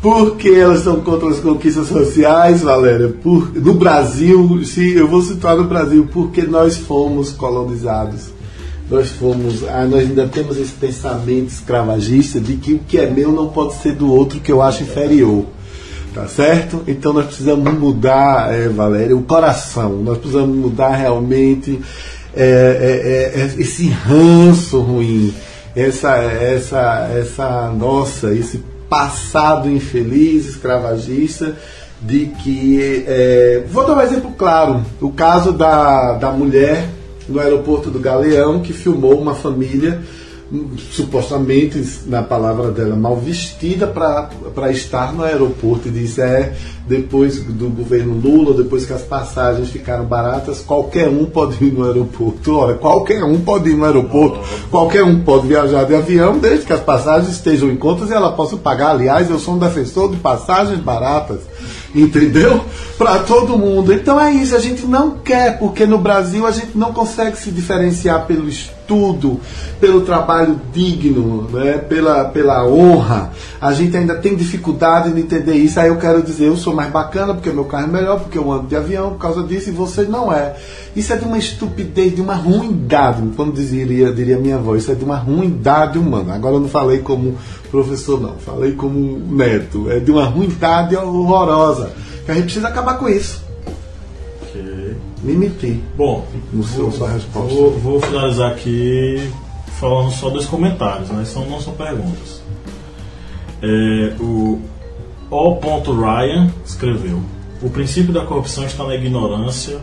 Porque 0.00 0.48
elas 0.50 0.78
estão 0.78 1.00
contra 1.00 1.28
as 1.28 1.40
conquistas 1.40 1.88
sociais, 1.88 2.62
Valéria? 2.62 3.08
Por, 3.08 3.52
no 3.54 3.74
Brasil, 3.74 4.64
se 4.64 4.94
eu 4.94 5.08
vou 5.08 5.22
situar 5.22 5.56
no 5.56 5.64
Brasil, 5.64 6.08
porque 6.12 6.42
nós 6.42 6.76
fomos 6.76 7.32
colonizados. 7.32 8.32
Nós 8.90 9.08
fomos, 9.08 9.64
ah, 9.66 9.86
nós 9.86 10.00
ainda 10.00 10.28
temos 10.28 10.58
esse 10.58 10.72
pensamento 10.72 11.48
escravagista 11.48 12.38
de 12.38 12.56
que 12.56 12.74
o 12.74 12.80
que 12.80 12.98
é 12.98 13.08
meu 13.10 13.32
não 13.32 13.48
pode 13.48 13.74
ser 13.76 13.94
do 13.94 14.12
outro 14.12 14.40
que 14.40 14.52
eu 14.52 14.60
acho 14.60 14.82
inferior. 14.82 15.46
Tá 16.14 16.28
certo? 16.28 16.84
Então 16.86 17.12
nós 17.12 17.26
precisamos 17.26 17.74
mudar, 17.74 18.54
é, 18.54 18.68
Valéria, 18.68 19.16
o 19.16 19.22
coração. 19.22 19.96
Nós 19.96 20.18
precisamos 20.18 20.56
mudar 20.56 20.94
realmente 20.94 21.80
é, 22.32 23.32
é, 23.34 23.40
é, 23.40 23.42
é 23.42 23.60
esse 23.60 23.88
ranço 23.88 24.80
ruim, 24.80 25.34
essa, 25.74 26.14
essa, 26.16 27.10
essa 27.12 27.68
nossa, 27.76 28.32
esse 28.32 28.62
passado 28.88 29.68
infeliz, 29.68 30.46
escravagista, 30.46 31.56
de 32.00 32.26
que. 32.26 33.04
É, 33.08 33.64
vou 33.68 33.84
dar 33.84 33.96
um 33.96 34.00
exemplo 34.00 34.30
claro: 34.38 34.82
o 35.00 35.10
caso 35.10 35.50
da, 35.50 36.12
da 36.12 36.30
mulher 36.30 36.88
no 37.28 37.40
aeroporto 37.40 37.90
do 37.90 37.98
Galeão 37.98 38.60
que 38.60 38.72
filmou 38.72 39.20
uma 39.20 39.34
família 39.34 40.00
supostamente, 40.90 41.82
na 42.06 42.22
palavra 42.22 42.70
dela, 42.70 42.94
mal 42.94 43.16
vestida 43.16 43.86
para 43.86 44.70
estar 44.70 45.12
no 45.12 45.22
aeroporto 45.22 45.88
e 45.88 45.90
disse: 45.90 46.20
é, 46.20 46.54
depois 46.86 47.42
do 47.42 47.68
governo 47.70 48.14
Lula, 48.14 48.54
depois 48.54 48.84
que 48.84 48.92
as 48.92 49.02
passagens 49.02 49.70
ficaram 49.70 50.04
baratas, 50.04 50.60
qualquer 50.60 51.08
um 51.08 51.24
pode 51.24 51.62
ir 51.64 51.72
no 51.72 51.84
aeroporto. 51.84 52.56
Olha, 52.56 52.74
qualquer 52.74 53.24
um 53.24 53.40
pode 53.40 53.70
ir 53.70 53.76
no 53.76 53.84
aeroporto, 53.84 54.40
qualquer 54.70 55.02
um 55.02 55.20
pode 55.20 55.46
viajar 55.46 55.84
de 55.84 55.94
avião, 55.94 56.38
desde 56.38 56.66
que 56.66 56.72
as 56.72 56.80
passagens 56.80 57.32
estejam 57.32 57.70
em 57.70 57.76
contas 57.76 58.10
e 58.10 58.14
ela 58.14 58.32
possa 58.32 58.56
pagar. 58.56 58.90
Aliás, 58.90 59.30
eu 59.30 59.38
sou 59.38 59.54
um 59.54 59.58
defensor 59.58 60.10
de 60.10 60.18
passagens 60.18 60.78
baratas 60.78 61.40
entendeu? 61.94 62.64
Para 62.98 63.20
todo 63.20 63.58
mundo. 63.58 63.92
Então 63.92 64.20
é 64.20 64.32
isso, 64.32 64.56
a 64.56 64.58
gente 64.58 64.86
não 64.86 65.12
quer, 65.12 65.58
porque 65.58 65.86
no 65.86 65.98
Brasil 65.98 66.46
a 66.46 66.50
gente 66.50 66.76
não 66.76 66.92
consegue 66.92 67.36
se 67.36 67.50
diferenciar 67.50 68.26
pelo 68.26 68.48
estudo, 68.48 69.40
pelo 69.80 70.02
trabalho 70.02 70.60
digno, 70.72 71.48
né? 71.50 71.78
pela, 71.78 72.24
pela 72.26 72.66
honra. 72.66 73.30
A 73.60 73.72
gente 73.72 73.96
ainda 73.96 74.16
tem 74.16 74.34
dificuldade 74.34 75.12
de 75.12 75.20
entender 75.20 75.54
isso. 75.54 75.78
Aí 75.78 75.88
eu 75.88 75.96
quero 75.96 76.22
dizer, 76.22 76.46
eu 76.46 76.56
sou 76.56 76.74
mais 76.74 76.90
bacana 76.90 77.34
porque 77.34 77.50
meu 77.50 77.64
carro 77.64 77.84
é 77.84 77.92
melhor, 77.92 78.20
porque 78.20 78.38
eu 78.38 78.50
ando 78.50 78.66
de 78.66 78.76
avião 78.76 79.10
por 79.10 79.18
causa 79.18 79.42
disso, 79.42 79.70
e 79.70 79.72
você 79.72 80.02
não 80.02 80.32
é. 80.32 80.56
Isso 80.94 81.12
é 81.12 81.16
de 81.16 81.24
uma 81.24 81.38
estupidez, 81.38 82.14
de 82.14 82.20
uma 82.20 82.34
ruindade, 82.34 83.22
como 83.36 83.52
diria, 83.52 84.12
diria 84.12 84.38
minha 84.38 84.56
avó, 84.56 84.76
isso 84.76 84.92
é 84.92 84.94
de 84.94 85.04
uma 85.04 85.16
ruindade 85.16 85.98
humana. 85.98 86.34
Agora 86.34 86.56
eu 86.56 86.60
não 86.60 86.68
falei 86.68 86.98
como 86.98 87.36
professor, 87.74 88.20
não, 88.20 88.38
falei 88.38 88.72
como 88.72 89.18
neto. 89.34 89.90
É 89.90 89.98
de 89.98 90.12
uma 90.12 90.24
ruindade 90.26 90.94
horrorosa. 90.94 91.92
Que 92.24 92.30
a 92.30 92.34
gente 92.34 92.44
precisa 92.44 92.68
acabar 92.68 92.98
com 92.98 93.08
isso. 93.08 93.44
Ok. 94.42 94.96
Limite. 95.24 95.82
Bom, 95.96 96.24
no 96.52 96.62
seu, 96.62 96.92
sua 96.92 97.10
resposta. 97.10 97.52
Vou, 97.52 97.72
vou, 97.72 98.00
finalizar 98.00 98.52
aqui 98.52 99.28
falando 99.80 100.12
só 100.12 100.30
dos 100.30 100.46
comentários, 100.46 101.08
né? 101.08 101.24
São, 101.24 101.44
não 101.46 101.60
são 101.60 101.74
perguntas. 101.74 102.40
É, 103.60 104.14
o 104.20 104.60
O. 105.28 105.58
Ryan 105.60 106.50
escreveu: 106.64 107.20
O 107.60 107.68
princípio 107.70 108.12
da 108.12 108.24
corrupção 108.24 108.64
está 108.64 108.84
na 108.84 108.94
ignorância 108.94 109.80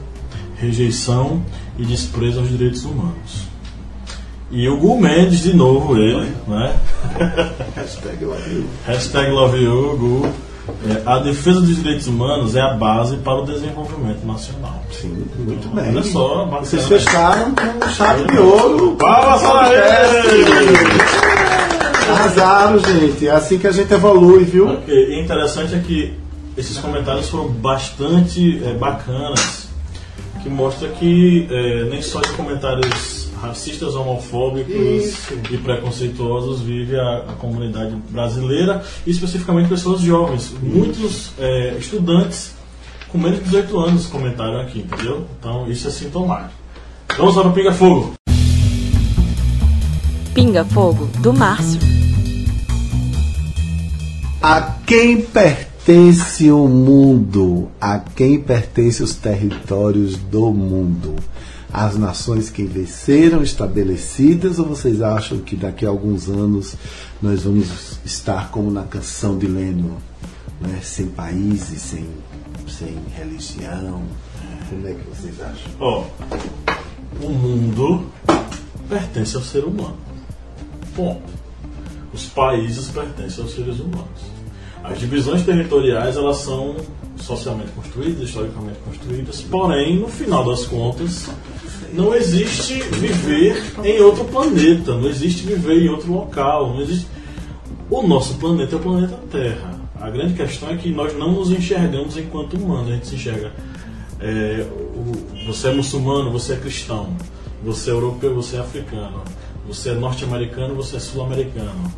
rejeição 0.55 1.43
e 1.77 1.83
desprezo 1.83 2.39
aos 2.39 2.49
direitos 2.49 2.85
humanos. 2.85 3.50
E 4.51 4.67
o 4.67 4.77
Gu 4.77 4.99
Mendes, 4.99 5.43
de 5.43 5.55
novo, 5.55 5.97
ele, 5.97 6.29
né? 6.45 6.75
Hashtag 7.75 8.25
love 8.25 8.53
you. 8.53 8.65
Hashtag 8.85 9.31
love 9.31 9.57
you, 9.57 9.97
Gu. 9.97 10.29
É, 10.89 11.01
a 11.05 11.19
defesa 11.19 11.61
dos 11.61 11.77
direitos 11.77 12.07
humanos 12.07 12.55
é 12.55 12.61
a 12.61 12.73
base 12.73 13.15
para 13.17 13.41
o 13.41 13.45
desenvolvimento 13.45 14.25
nacional. 14.25 14.83
Sim, 14.91 15.25
muito 15.37 15.67
então, 15.67 15.71
bem. 15.71 15.89
Olha 15.89 16.03
só, 16.03 16.45
bacana. 16.45 16.65
Vocês 16.65 16.85
fecharam 16.85 17.55
com 17.55 17.89
chave 17.89 18.25
de 18.25 18.37
ouro. 18.37 18.95
Palmas 18.97 19.41
para 19.41 19.69
Arrasaram, 22.11 22.79
gente. 22.79 23.27
É 23.27 23.31
assim 23.31 23.57
que 23.57 23.67
a 23.67 23.71
gente 23.71 23.93
evolui, 23.93 24.43
viu? 24.43 24.69
Okay. 24.69 25.15
E 25.15 25.21
interessante 25.21 25.75
é 25.75 25.79
que 25.79 26.13
esses 26.57 26.77
comentários 26.77 27.29
foram 27.29 27.47
bastante 27.47 28.61
é, 28.65 28.73
bacanas 28.73 29.69
que 30.43 30.49
mostra 30.49 30.89
que 30.89 31.47
é, 31.49 31.85
nem 31.85 32.01
só 32.01 32.19
de 32.19 32.29
comentários 32.29 33.20
racistas, 33.41 33.95
homofóbicos 33.95 34.73
Isso. 34.73 35.33
e 35.49 35.57
preconceituosos 35.57 36.61
vive 36.61 36.99
a, 36.99 37.17
a, 37.29 37.33
comunidade 37.33 37.95
brasileira 38.09 38.83
e 39.05 39.11
especificamente 39.11 39.67
pessoas 39.67 40.01
jovens. 40.01 40.53
Muitos 40.61 41.31
é, 41.39 41.75
estudantes 41.77 42.53
com 43.09 43.17
menos 43.17 43.39
de 43.39 43.45
18 43.45 43.79
anos 43.79 44.05
comentaram 44.05 44.61
aqui, 44.61 44.79
entendeu? 44.79 45.25
Então 45.39 45.69
isso 45.69 45.87
é 45.87 45.91
sintomático. 45.91 46.53
Vamos 47.17 47.35
para 47.35 47.47
o 47.47 47.53
Pinga 47.53 47.73
Fogo. 47.73 48.13
Pinga 50.33 50.63
Fogo 50.63 51.07
do 51.19 51.33
Márcio. 51.33 51.79
A 54.41 54.61
quem 54.85 55.21
pertence 55.21 55.71
pertence 55.83 56.51
o 56.51 56.67
mundo? 56.67 57.69
A 57.79 57.97
quem 57.97 58.39
pertence 58.39 59.01
os 59.01 59.15
territórios 59.15 60.15
do 60.15 60.51
mundo? 60.51 61.15
As 61.73 61.97
nações 61.97 62.49
que 62.49 62.63
venceram 62.63 63.41
estabelecidas 63.41 64.59
ou 64.59 64.65
vocês 64.65 65.01
acham 65.01 65.39
que 65.39 65.55
daqui 65.55 65.85
a 65.85 65.89
alguns 65.89 66.27
anos 66.27 66.75
nós 67.21 67.43
vamos 67.43 67.99
estar 68.03 68.51
como 68.51 68.69
na 68.69 68.83
canção 68.83 69.37
de 69.37 69.47
Lênin, 69.47 69.95
né? 70.59 70.79
sem 70.83 71.07
países, 71.07 71.81
sem, 71.81 72.05
sem 72.67 72.97
religião? 73.15 74.03
Como 74.69 74.87
é 74.87 74.93
que 74.93 75.09
vocês 75.09 75.39
acham? 75.41 75.71
Ó, 75.79 76.05
o 77.21 77.29
mundo 77.29 78.05
pertence 78.89 79.35
ao 79.37 79.41
ser 79.41 79.63
humano. 79.63 79.97
Ponto. 80.95 81.41
Os 82.13 82.25
países 82.25 82.89
pertencem 82.89 83.43
aos 83.43 83.53
seres 83.53 83.79
humanos. 83.79 84.31
As 84.83 84.99
divisões 84.99 85.43
territoriais 85.43 86.17
elas 86.17 86.37
são 86.37 86.75
socialmente 87.21 87.71
construídas, 87.71 88.29
historicamente 88.29 88.79
construídas, 88.85 89.41
porém, 89.41 89.99
no 89.99 90.07
final 90.07 90.43
das 90.43 90.65
contas, 90.65 91.29
não 91.93 92.13
existe 92.13 92.81
viver 92.81 93.63
em 93.83 93.99
outro 94.01 94.25
planeta, 94.25 94.95
não 94.95 95.07
existe 95.07 95.45
viver 95.45 95.83
em 95.83 95.89
outro 95.89 96.11
local, 96.11 96.73
não 96.73 96.81
existe. 96.81 97.07
O 97.89 98.07
nosso 98.07 98.35
planeta 98.35 98.75
é 98.75 98.79
o 98.79 98.81
planeta 98.81 99.19
Terra. 99.29 99.79
A 99.99 100.09
grande 100.09 100.33
questão 100.33 100.69
é 100.69 100.77
que 100.77 100.89
nós 100.89 101.13
não 101.17 101.31
nos 101.33 101.51
enxergamos 101.51 102.17
enquanto 102.17 102.55
humanos, 102.55 102.89
a 102.89 102.93
gente 102.93 103.07
se 103.07 103.15
enxerga. 103.15 103.51
É, 104.19 104.65
o, 104.71 105.45
você 105.45 105.67
é 105.67 105.73
muçulmano, 105.73 106.31
você 106.31 106.53
é 106.53 106.55
cristão, 106.57 107.15
você 107.63 107.89
é 107.89 107.93
europeu, 107.93 108.33
você 108.33 108.55
é 108.55 108.59
africano, 108.59 109.21
você 109.67 109.89
é 109.89 109.93
norte-americano, 109.93 110.73
você 110.75 110.95
é 110.95 110.99
sul-americano. 110.99 111.91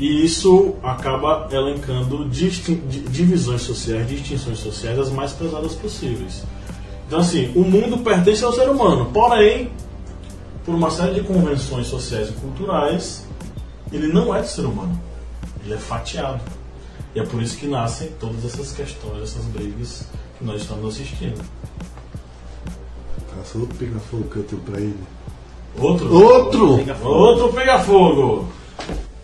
E 0.00 0.24
isso 0.24 0.76
acaba 0.82 1.46
elencando 1.52 2.26
divisões 2.26 3.60
sociais, 3.60 4.08
distinções 4.08 4.58
sociais 4.58 4.98
as 4.98 5.10
mais 5.10 5.32
pesadas 5.32 5.74
possíveis. 5.74 6.42
Então, 7.06 7.18
assim, 7.18 7.52
o 7.54 7.60
mundo 7.60 7.98
pertence 7.98 8.42
ao 8.42 8.50
ser 8.50 8.70
humano, 8.70 9.10
porém, 9.12 9.70
por 10.64 10.74
uma 10.74 10.90
série 10.90 11.16
de 11.16 11.20
convenções 11.20 11.86
sociais 11.86 12.30
e 12.30 12.32
culturais, 12.32 13.26
ele 13.92 14.10
não 14.10 14.34
é 14.34 14.40
do 14.40 14.48
ser 14.48 14.64
humano. 14.64 14.98
Ele 15.62 15.74
é 15.74 15.78
fatiado. 15.78 16.40
E 17.14 17.20
é 17.20 17.22
por 17.22 17.42
isso 17.42 17.58
que 17.58 17.66
nascem 17.66 18.08
todas 18.18 18.42
essas 18.42 18.72
questões, 18.72 19.22
essas 19.22 19.44
brigas 19.44 20.06
que 20.38 20.44
nós 20.46 20.62
estamos 20.62 20.94
assistindo. 20.94 21.44
Passou 23.36 23.60
outro 23.60 23.76
pega-fogo 23.76 24.24
que 24.30 24.36
eu 24.36 24.44
tenho 24.44 24.62
pra 24.62 24.80
ele. 24.80 24.96
Outro? 25.78 26.10
Outro! 26.10 26.70
Outro 27.04 27.52
pega-fogo! 27.52 28.59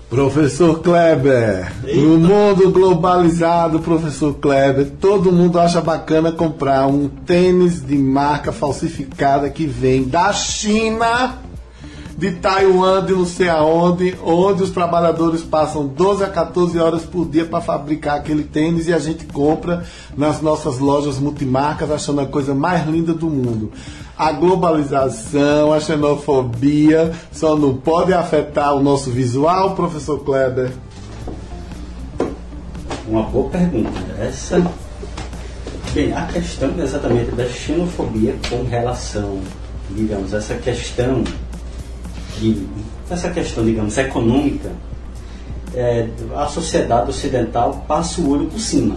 Professor 0.09 0.79
Kleber, 0.83 1.73
Eita. 1.85 2.01
no 2.01 2.17
mundo 2.17 2.71
globalizado, 2.71 3.81
professor 3.81 4.35
Kleber, 4.35 4.93
todo 5.01 5.33
mundo 5.33 5.59
acha 5.59 5.81
bacana 5.81 6.31
comprar 6.31 6.87
um 6.87 7.09
tênis 7.09 7.85
de 7.85 7.99
marca 7.99 8.53
falsificada 8.53 9.51
que 9.51 9.67
vem 9.67 10.05
da 10.05 10.33
China, 10.33 11.39
de 12.17 12.31
Taiwan, 12.31 13.05
de 13.05 13.15
não 13.15 13.27
sei 13.27 13.49
aonde, 13.49 14.17
onde 14.25 14.63
os 14.63 14.71
trabalhadores 14.71 15.43
passam 15.43 15.89
12 15.89 16.23
a 16.23 16.29
14 16.29 16.79
horas 16.79 17.03
por 17.03 17.29
dia 17.29 17.45
para 17.45 17.61
fabricar 17.61 18.17
aquele 18.17 18.45
tênis 18.45 18.87
e 18.87 18.93
a 18.93 19.01
gente 19.01 19.25
compra 19.25 19.85
nas 20.17 20.41
nossas 20.41 20.79
lojas 20.79 21.19
multimarcas 21.19 21.91
achando 21.91 22.21
a 22.21 22.27
coisa 22.27 22.55
mais 22.55 22.87
linda 22.87 23.13
do 23.13 23.27
mundo 23.27 23.73
a 24.19 24.33
globalização, 24.33 25.73
a 25.73 25.81
xenofobia 25.81 27.13
só 27.31 27.57
não 27.57 27.77
pode 27.77 28.13
afetar 28.15 28.75
o 28.75 28.83
nosso 28.83 29.11
visual, 29.11 29.75
professor 29.75 30.25
Kleber? 30.25 30.73
Uma 33.07 33.23
boa 33.25 33.51
pergunta. 33.51 33.91
Essa. 34.19 34.65
Bem, 35.93 36.13
a 36.13 36.27
questão 36.27 36.73
exatamente 36.79 37.31
da 37.33 37.47
xenofobia 37.47 38.35
com 38.51 38.65
relação, 38.65 39.41
digamos, 39.91 40.33
essa 40.33 40.55
questão 40.55 41.23
essa 43.11 43.31
questão, 43.31 43.65
digamos, 43.65 43.97
econômica, 43.97 44.71
é, 45.75 46.09
a 46.35 46.47
sociedade 46.47 47.11
ocidental 47.11 47.85
passa 47.89 48.21
o 48.21 48.31
olho 48.31 48.47
por 48.47 48.61
cima. 48.61 48.97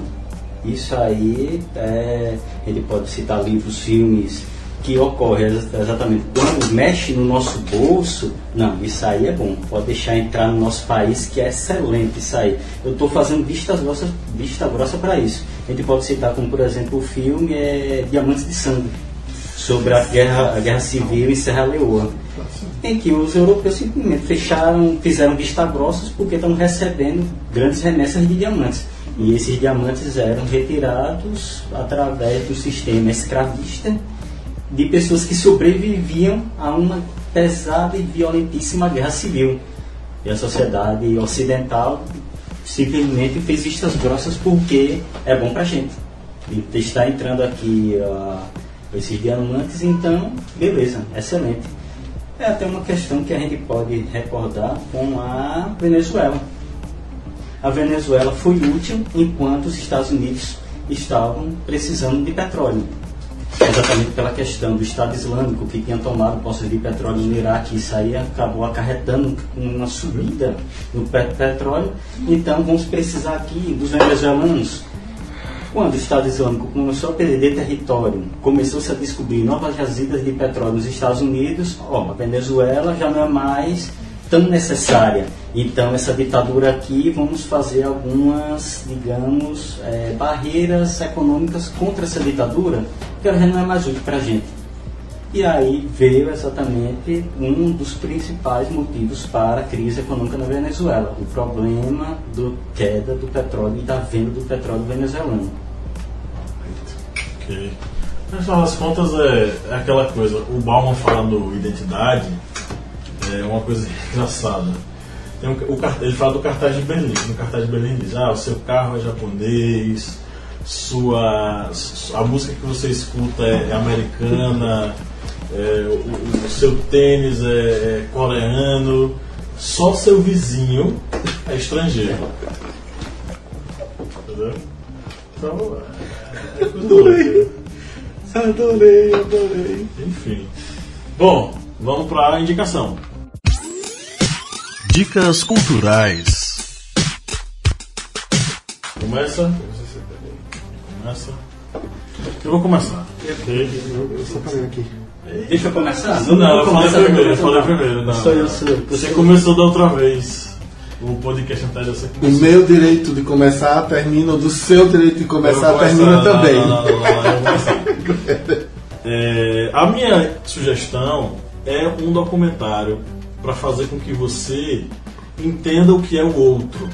Isso 0.66 0.94
aí, 0.96 1.62
é, 1.76 2.38
ele 2.68 2.82
pode 2.82 3.10
citar 3.10 3.44
livros, 3.44 3.80
filmes, 3.80 4.44
que 4.84 4.98
ocorre 4.98 5.46
exatamente 5.46 6.24
quando 6.34 6.72
mexe 6.72 7.14
no 7.14 7.26
nosso 7.26 7.60
bolso, 7.60 8.34
não, 8.56 8.82
isso 8.84 9.06
aí 9.06 9.28
é 9.28 9.32
bom, 9.32 9.56
pode 9.70 9.88
deixar 9.88 10.18
entrar 10.18 10.48
no 10.48 10.60
nosso 10.60 10.86
país, 10.86 11.28
que 11.28 11.42
é 11.42 11.50
excelente 11.50 12.20
isso 12.20 12.38
aí. 12.38 12.58
Eu 12.84 12.94
estou 12.94 13.10
fazendo 13.10 13.46
vista 13.46 13.76
grossa, 13.76 14.08
vista 14.36 14.68
grossa 14.68 14.98
para 14.98 15.20
isso. 15.20 15.44
A 15.68 15.72
gente 15.72 15.84
pode 15.84 16.06
citar 16.06 16.34
como, 16.34 16.50
por 16.50 16.60
exemplo, 16.62 17.00
o 17.00 17.02
filme 17.02 17.54
é 17.54 18.06
Diamantes 18.10 18.48
de 18.48 18.54
Sangue, 18.54 18.90
sobre 19.60 19.94
a 19.94 20.04
guerra, 20.06 20.56
a 20.56 20.60
guerra 20.60 20.80
civil 20.80 21.30
em 21.30 21.36
Serra 21.36 21.66
Leoa, 21.66 22.10
em 22.82 22.98
que 22.98 23.12
os 23.12 23.36
europeus 23.36 23.76
simplesmente 23.76 24.26
fecharam, 24.26 24.98
fizeram 25.02 25.36
vista 25.36 25.66
grossas 25.66 26.10
porque 26.10 26.36
estão 26.36 26.56
recebendo 26.56 27.28
grandes 27.54 27.82
remessas 27.82 28.28
de 28.28 28.36
diamantes. 28.36 28.86
E 29.18 29.36
esses 29.36 29.60
diamantes 29.60 30.16
eram 30.16 30.46
retirados 30.46 31.64
através 31.74 32.48
do 32.48 32.56
sistema 32.56 33.12
escravista 33.12 33.94
de 34.72 34.86
pessoas 34.86 35.26
que 35.26 35.34
sobreviviam 35.34 36.44
a 36.58 36.72
uma 36.72 37.02
pesada 37.34 37.98
e 37.98 38.02
violentíssima 38.02 38.88
guerra 38.90 39.10
civil. 39.10 39.60
E 40.24 40.30
a 40.30 40.36
sociedade 40.36 41.18
ocidental 41.18 42.04
simplesmente 42.66 43.40
fez 43.40 43.64
vistas 43.64 43.96
grossas 43.96 44.36
porque 44.36 45.02
é 45.26 45.36
bom 45.36 45.52
para 45.52 45.62
a 45.62 45.66
gente. 45.66 45.94
E 46.52 46.78
está 46.78 47.08
entrando 47.08 47.44
aqui 47.44 47.96
uh, 47.98 48.40
esses 48.94 49.22
diamantes, 49.22 49.82
então, 49.82 50.32
beleza, 50.56 51.02
excelente. 51.16 51.68
É 52.40 52.46
até 52.46 52.66
uma 52.66 52.82
questão 52.82 53.24
que 53.24 53.34
a 53.34 53.40
gente 53.40 53.58
pode 53.58 54.00
recordar 54.12 54.80
com 54.92 55.20
a 55.20 55.76
Venezuela. 55.80 56.40
A 57.62 57.70
Venezuela 57.70 58.32
foi 58.32 58.56
útil 58.56 59.04
enquanto 59.14 59.66
os 59.66 59.78
Estados 59.78 60.12
Unidos 60.12 60.58
estavam 60.90 61.52
precisando 61.66 62.24
de 62.24 62.32
petróleo 62.32 62.84
exatamente 63.68 64.12
pela 64.12 64.32
questão 64.32 64.76
do 64.76 64.84
Estado 64.84 65.16
Islâmico 65.16 65.66
que 65.66 65.82
tinha 65.82 65.98
tomado 65.98 66.42
posse 66.42 66.66
de 66.66 66.78
petróleo 66.78 67.18
no 67.18 67.36
Iraque. 67.36 67.76
Isso 67.76 67.96
aí 67.96 68.16
acabou 68.16 68.66
acarretando 68.66 69.36
uma 69.56 69.88
subida 69.88 70.56
no 70.94 71.06
petróleo. 71.08 71.94
Então 72.28 72.64
vamos 72.64 72.86
precisar 72.86 73.36
aqui 73.36 73.76
dos 73.80 73.92
venezuelanos. 73.92 74.84
Quando 75.72 75.94
o 75.94 75.98
Estado 75.98 76.28
Islâmico 76.28 76.68
começou 76.68 77.12
a 77.12 77.14
perder 77.14 77.54
território, 77.54 78.24
começou-se 78.42 78.92
a 78.92 78.96
descobrir 78.96 79.44
novas 79.44 79.76
jazidas 79.76 80.26
de 80.26 80.32
petróleo 80.32 80.74
nos 80.74 80.86
Estados 80.88 81.22
Unidos, 81.22 81.78
ó, 81.88 82.10
a 82.10 82.14
Venezuela 82.14 82.96
já 82.96 83.08
não 83.08 83.24
é 83.24 83.28
mais 83.28 83.92
tão 84.30 84.42
necessária. 84.42 85.28
Então, 85.54 85.94
essa 85.94 86.14
ditadura 86.14 86.70
aqui, 86.70 87.10
vamos 87.10 87.46
fazer 87.46 87.84
algumas, 87.84 88.84
digamos, 88.88 89.80
é, 89.84 90.16
barreiras 90.18 91.02
econômicas 91.02 91.70
contra 91.70 92.06
essa 92.06 92.20
ditadura, 92.20 92.84
que 93.22 93.28
ela 93.28 93.38
não 93.38 93.60
é 93.60 93.66
mais 93.66 93.88
útil 93.88 94.02
para 94.04 94.18
a 94.18 94.20
gente. 94.20 94.60
E 95.32 95.46
aí 95.46 95.88
veio 95.96 96.32
exatamente 96.32 97.24
um 97.40 97.72
dos 97.72 97.94
principais 97.94 98.70
motivos 98.72 99.28
para 99.28 99.62
a 99.62 99.64
crise 99.64 100.00
econômica 100.00 100.38
na 100.38 100.46
Venezuela, 100.46 101.16
o 101.20 101.26
problema 101.26 102.18
da 102.36 102.52
queda 102.74 103.14
do 103.14 103.28
petróleo 103.28 103.78
e 103.78 103.84
da 103.84 103.98
venda 103.98 104.32
do 104.32 104.42
petróleo 104.42 104.84
venezuelano. 104.86 105.52
Ok. 107.36 107.72
No 108.32 108.42
final 108.42 108.62
das 108.62 108.76
contas, 108.76 109.14
é, 109.14 109.56
é 109.70 109.76
aquela 109.76 110.12
coisa, 110.12 110.38
o 110.38 110.62
Bauman 110.62 110.96
falando 110.96 111.56
identidade, 111.56 112.28
é 113.32 113.44
uma 113.44 113.62
coisa 113.62 113.88
engraçada. 114.12 114.72
Um, 115.44 115.52
o, 115.52 115.80
ele 116.02 116.14
fala 116.14 116.34
do 116.34 116.40
cartaz 116.40 116.76
de 116.76 116.82
Berlim. 116.82 117.14
No 117.28 117.36
cartaz 117.36 117.66
de 117.66 117.72
Berlim 117.72 117.96
diz: 117.98 118.16
ah, 118.16 118.32
o 118.32 118.36
seu 118.36 118.56
carro 118.62 118.98
é 118.98 119.00
japonês, 119.00 120.20
sua, 120.70 121.72
a 122.14 122.24
música 122.24 122.54
que 122.54 122.68
você 122.68 122.90
escuta 122.90 123.42
é, 123.44 123.70
é 123.70 123.74
americana, 123.74 124.96
é, 125.52 125.88
o, 125.90 126.46
o, 126.46 126.48
seu 126.48 126.78
tênis 126.92 127.42
é, 127.42 127.48
é, 127.48 128.08
coreano, 128.14 129.20
só 129.58 129.96
seu 129.96 130.22
vizinho 130.22 131.02
é 131.48 131.56
estrangeiro. 131.56 132.30
Entendeu? 134.00 134.54
Então, 135.36 135.78
é, 136.60 136.62
é 136.62 136.66
adorei. 136.66 137.52
Adorei, 138.36 139.14
adorei. 139.16 139.88
Enfim. 140.06 140.48
Bom, 141.18 141.58
vamos 141.80 142.08
para 142.08 142.36
a 142.36 142.40
indicação. 142.40 142.96
Dicas 144.94 145.44
culturais. 145.44 146.86
Começa. 149.00 149.52
Começa. 151.10 151.32
Eu 152.46 152.52
vou 152.52 152.62
começar. 152.62 153.04
Eu 153.26 154.26
só 154.26 154.40
parei 154.46 154.66
aqui. 154.66 154.86
Deixa 155.48 155.68
eu 155.68 155.72
começar? 155.72 156.22
Não, 156.22 156.36
não 156.36 156.60
eu 156.60 156.66
falei 156.68 157.04
primeiro, 157.04 157.30
eu 157.32 157.38
falei 157.38 157.62
primeiro. 157.64 158.06
Não, 158.06 158.14
Sou 158.14 158.32
eu, 158.32 158.48
sou 158.48 158.68
eu. 158.68 158.78
Você 158.88 159.08
começou 159.08 159.56
da 159.56 159.64
outra 159.64 159.88
vez. 159.88 160.56
O 161.02 161.16
podcast 161.16 161.66
anterior 161.66 161.96
você 161.96 162.08
começou. 162.10 162.30
O 162.30 162.42
meu 162.42 162.64
direito 162.64 163.16
de 163.16 163.22
começar 163.24 163.82
termina, 163.88 164.34
o 164.34 164.38
do 164.38 164.52
seu 164.52 164.88
direito 164.88 165.18
de 165.18 165.26
começar 165.26 165.80
termina 165.80 166.22
também. 166.22 166.56
Não, 166.56 166.68
não, 166.68 166.84
não, 166.84 167.42
não, 167.42 168.58
é, 169.06 169.72
a 169.74 169.88
minha 169.88 170.38
sugestão 170.44 171.38
é 171.66 171.88
um 171.88 172.12
documentário 172.12 173.00
para 173.42 173.54
fazer 173.54 173.88
com 173.88 174.00
que 174.00 174.14
você 174.14 174.86
entenda 175.44 175.92
o 175.92 176.04
que 176.04 176.20
é 176.20 176.24
o 176.24 176.36
outro 176.36 176.88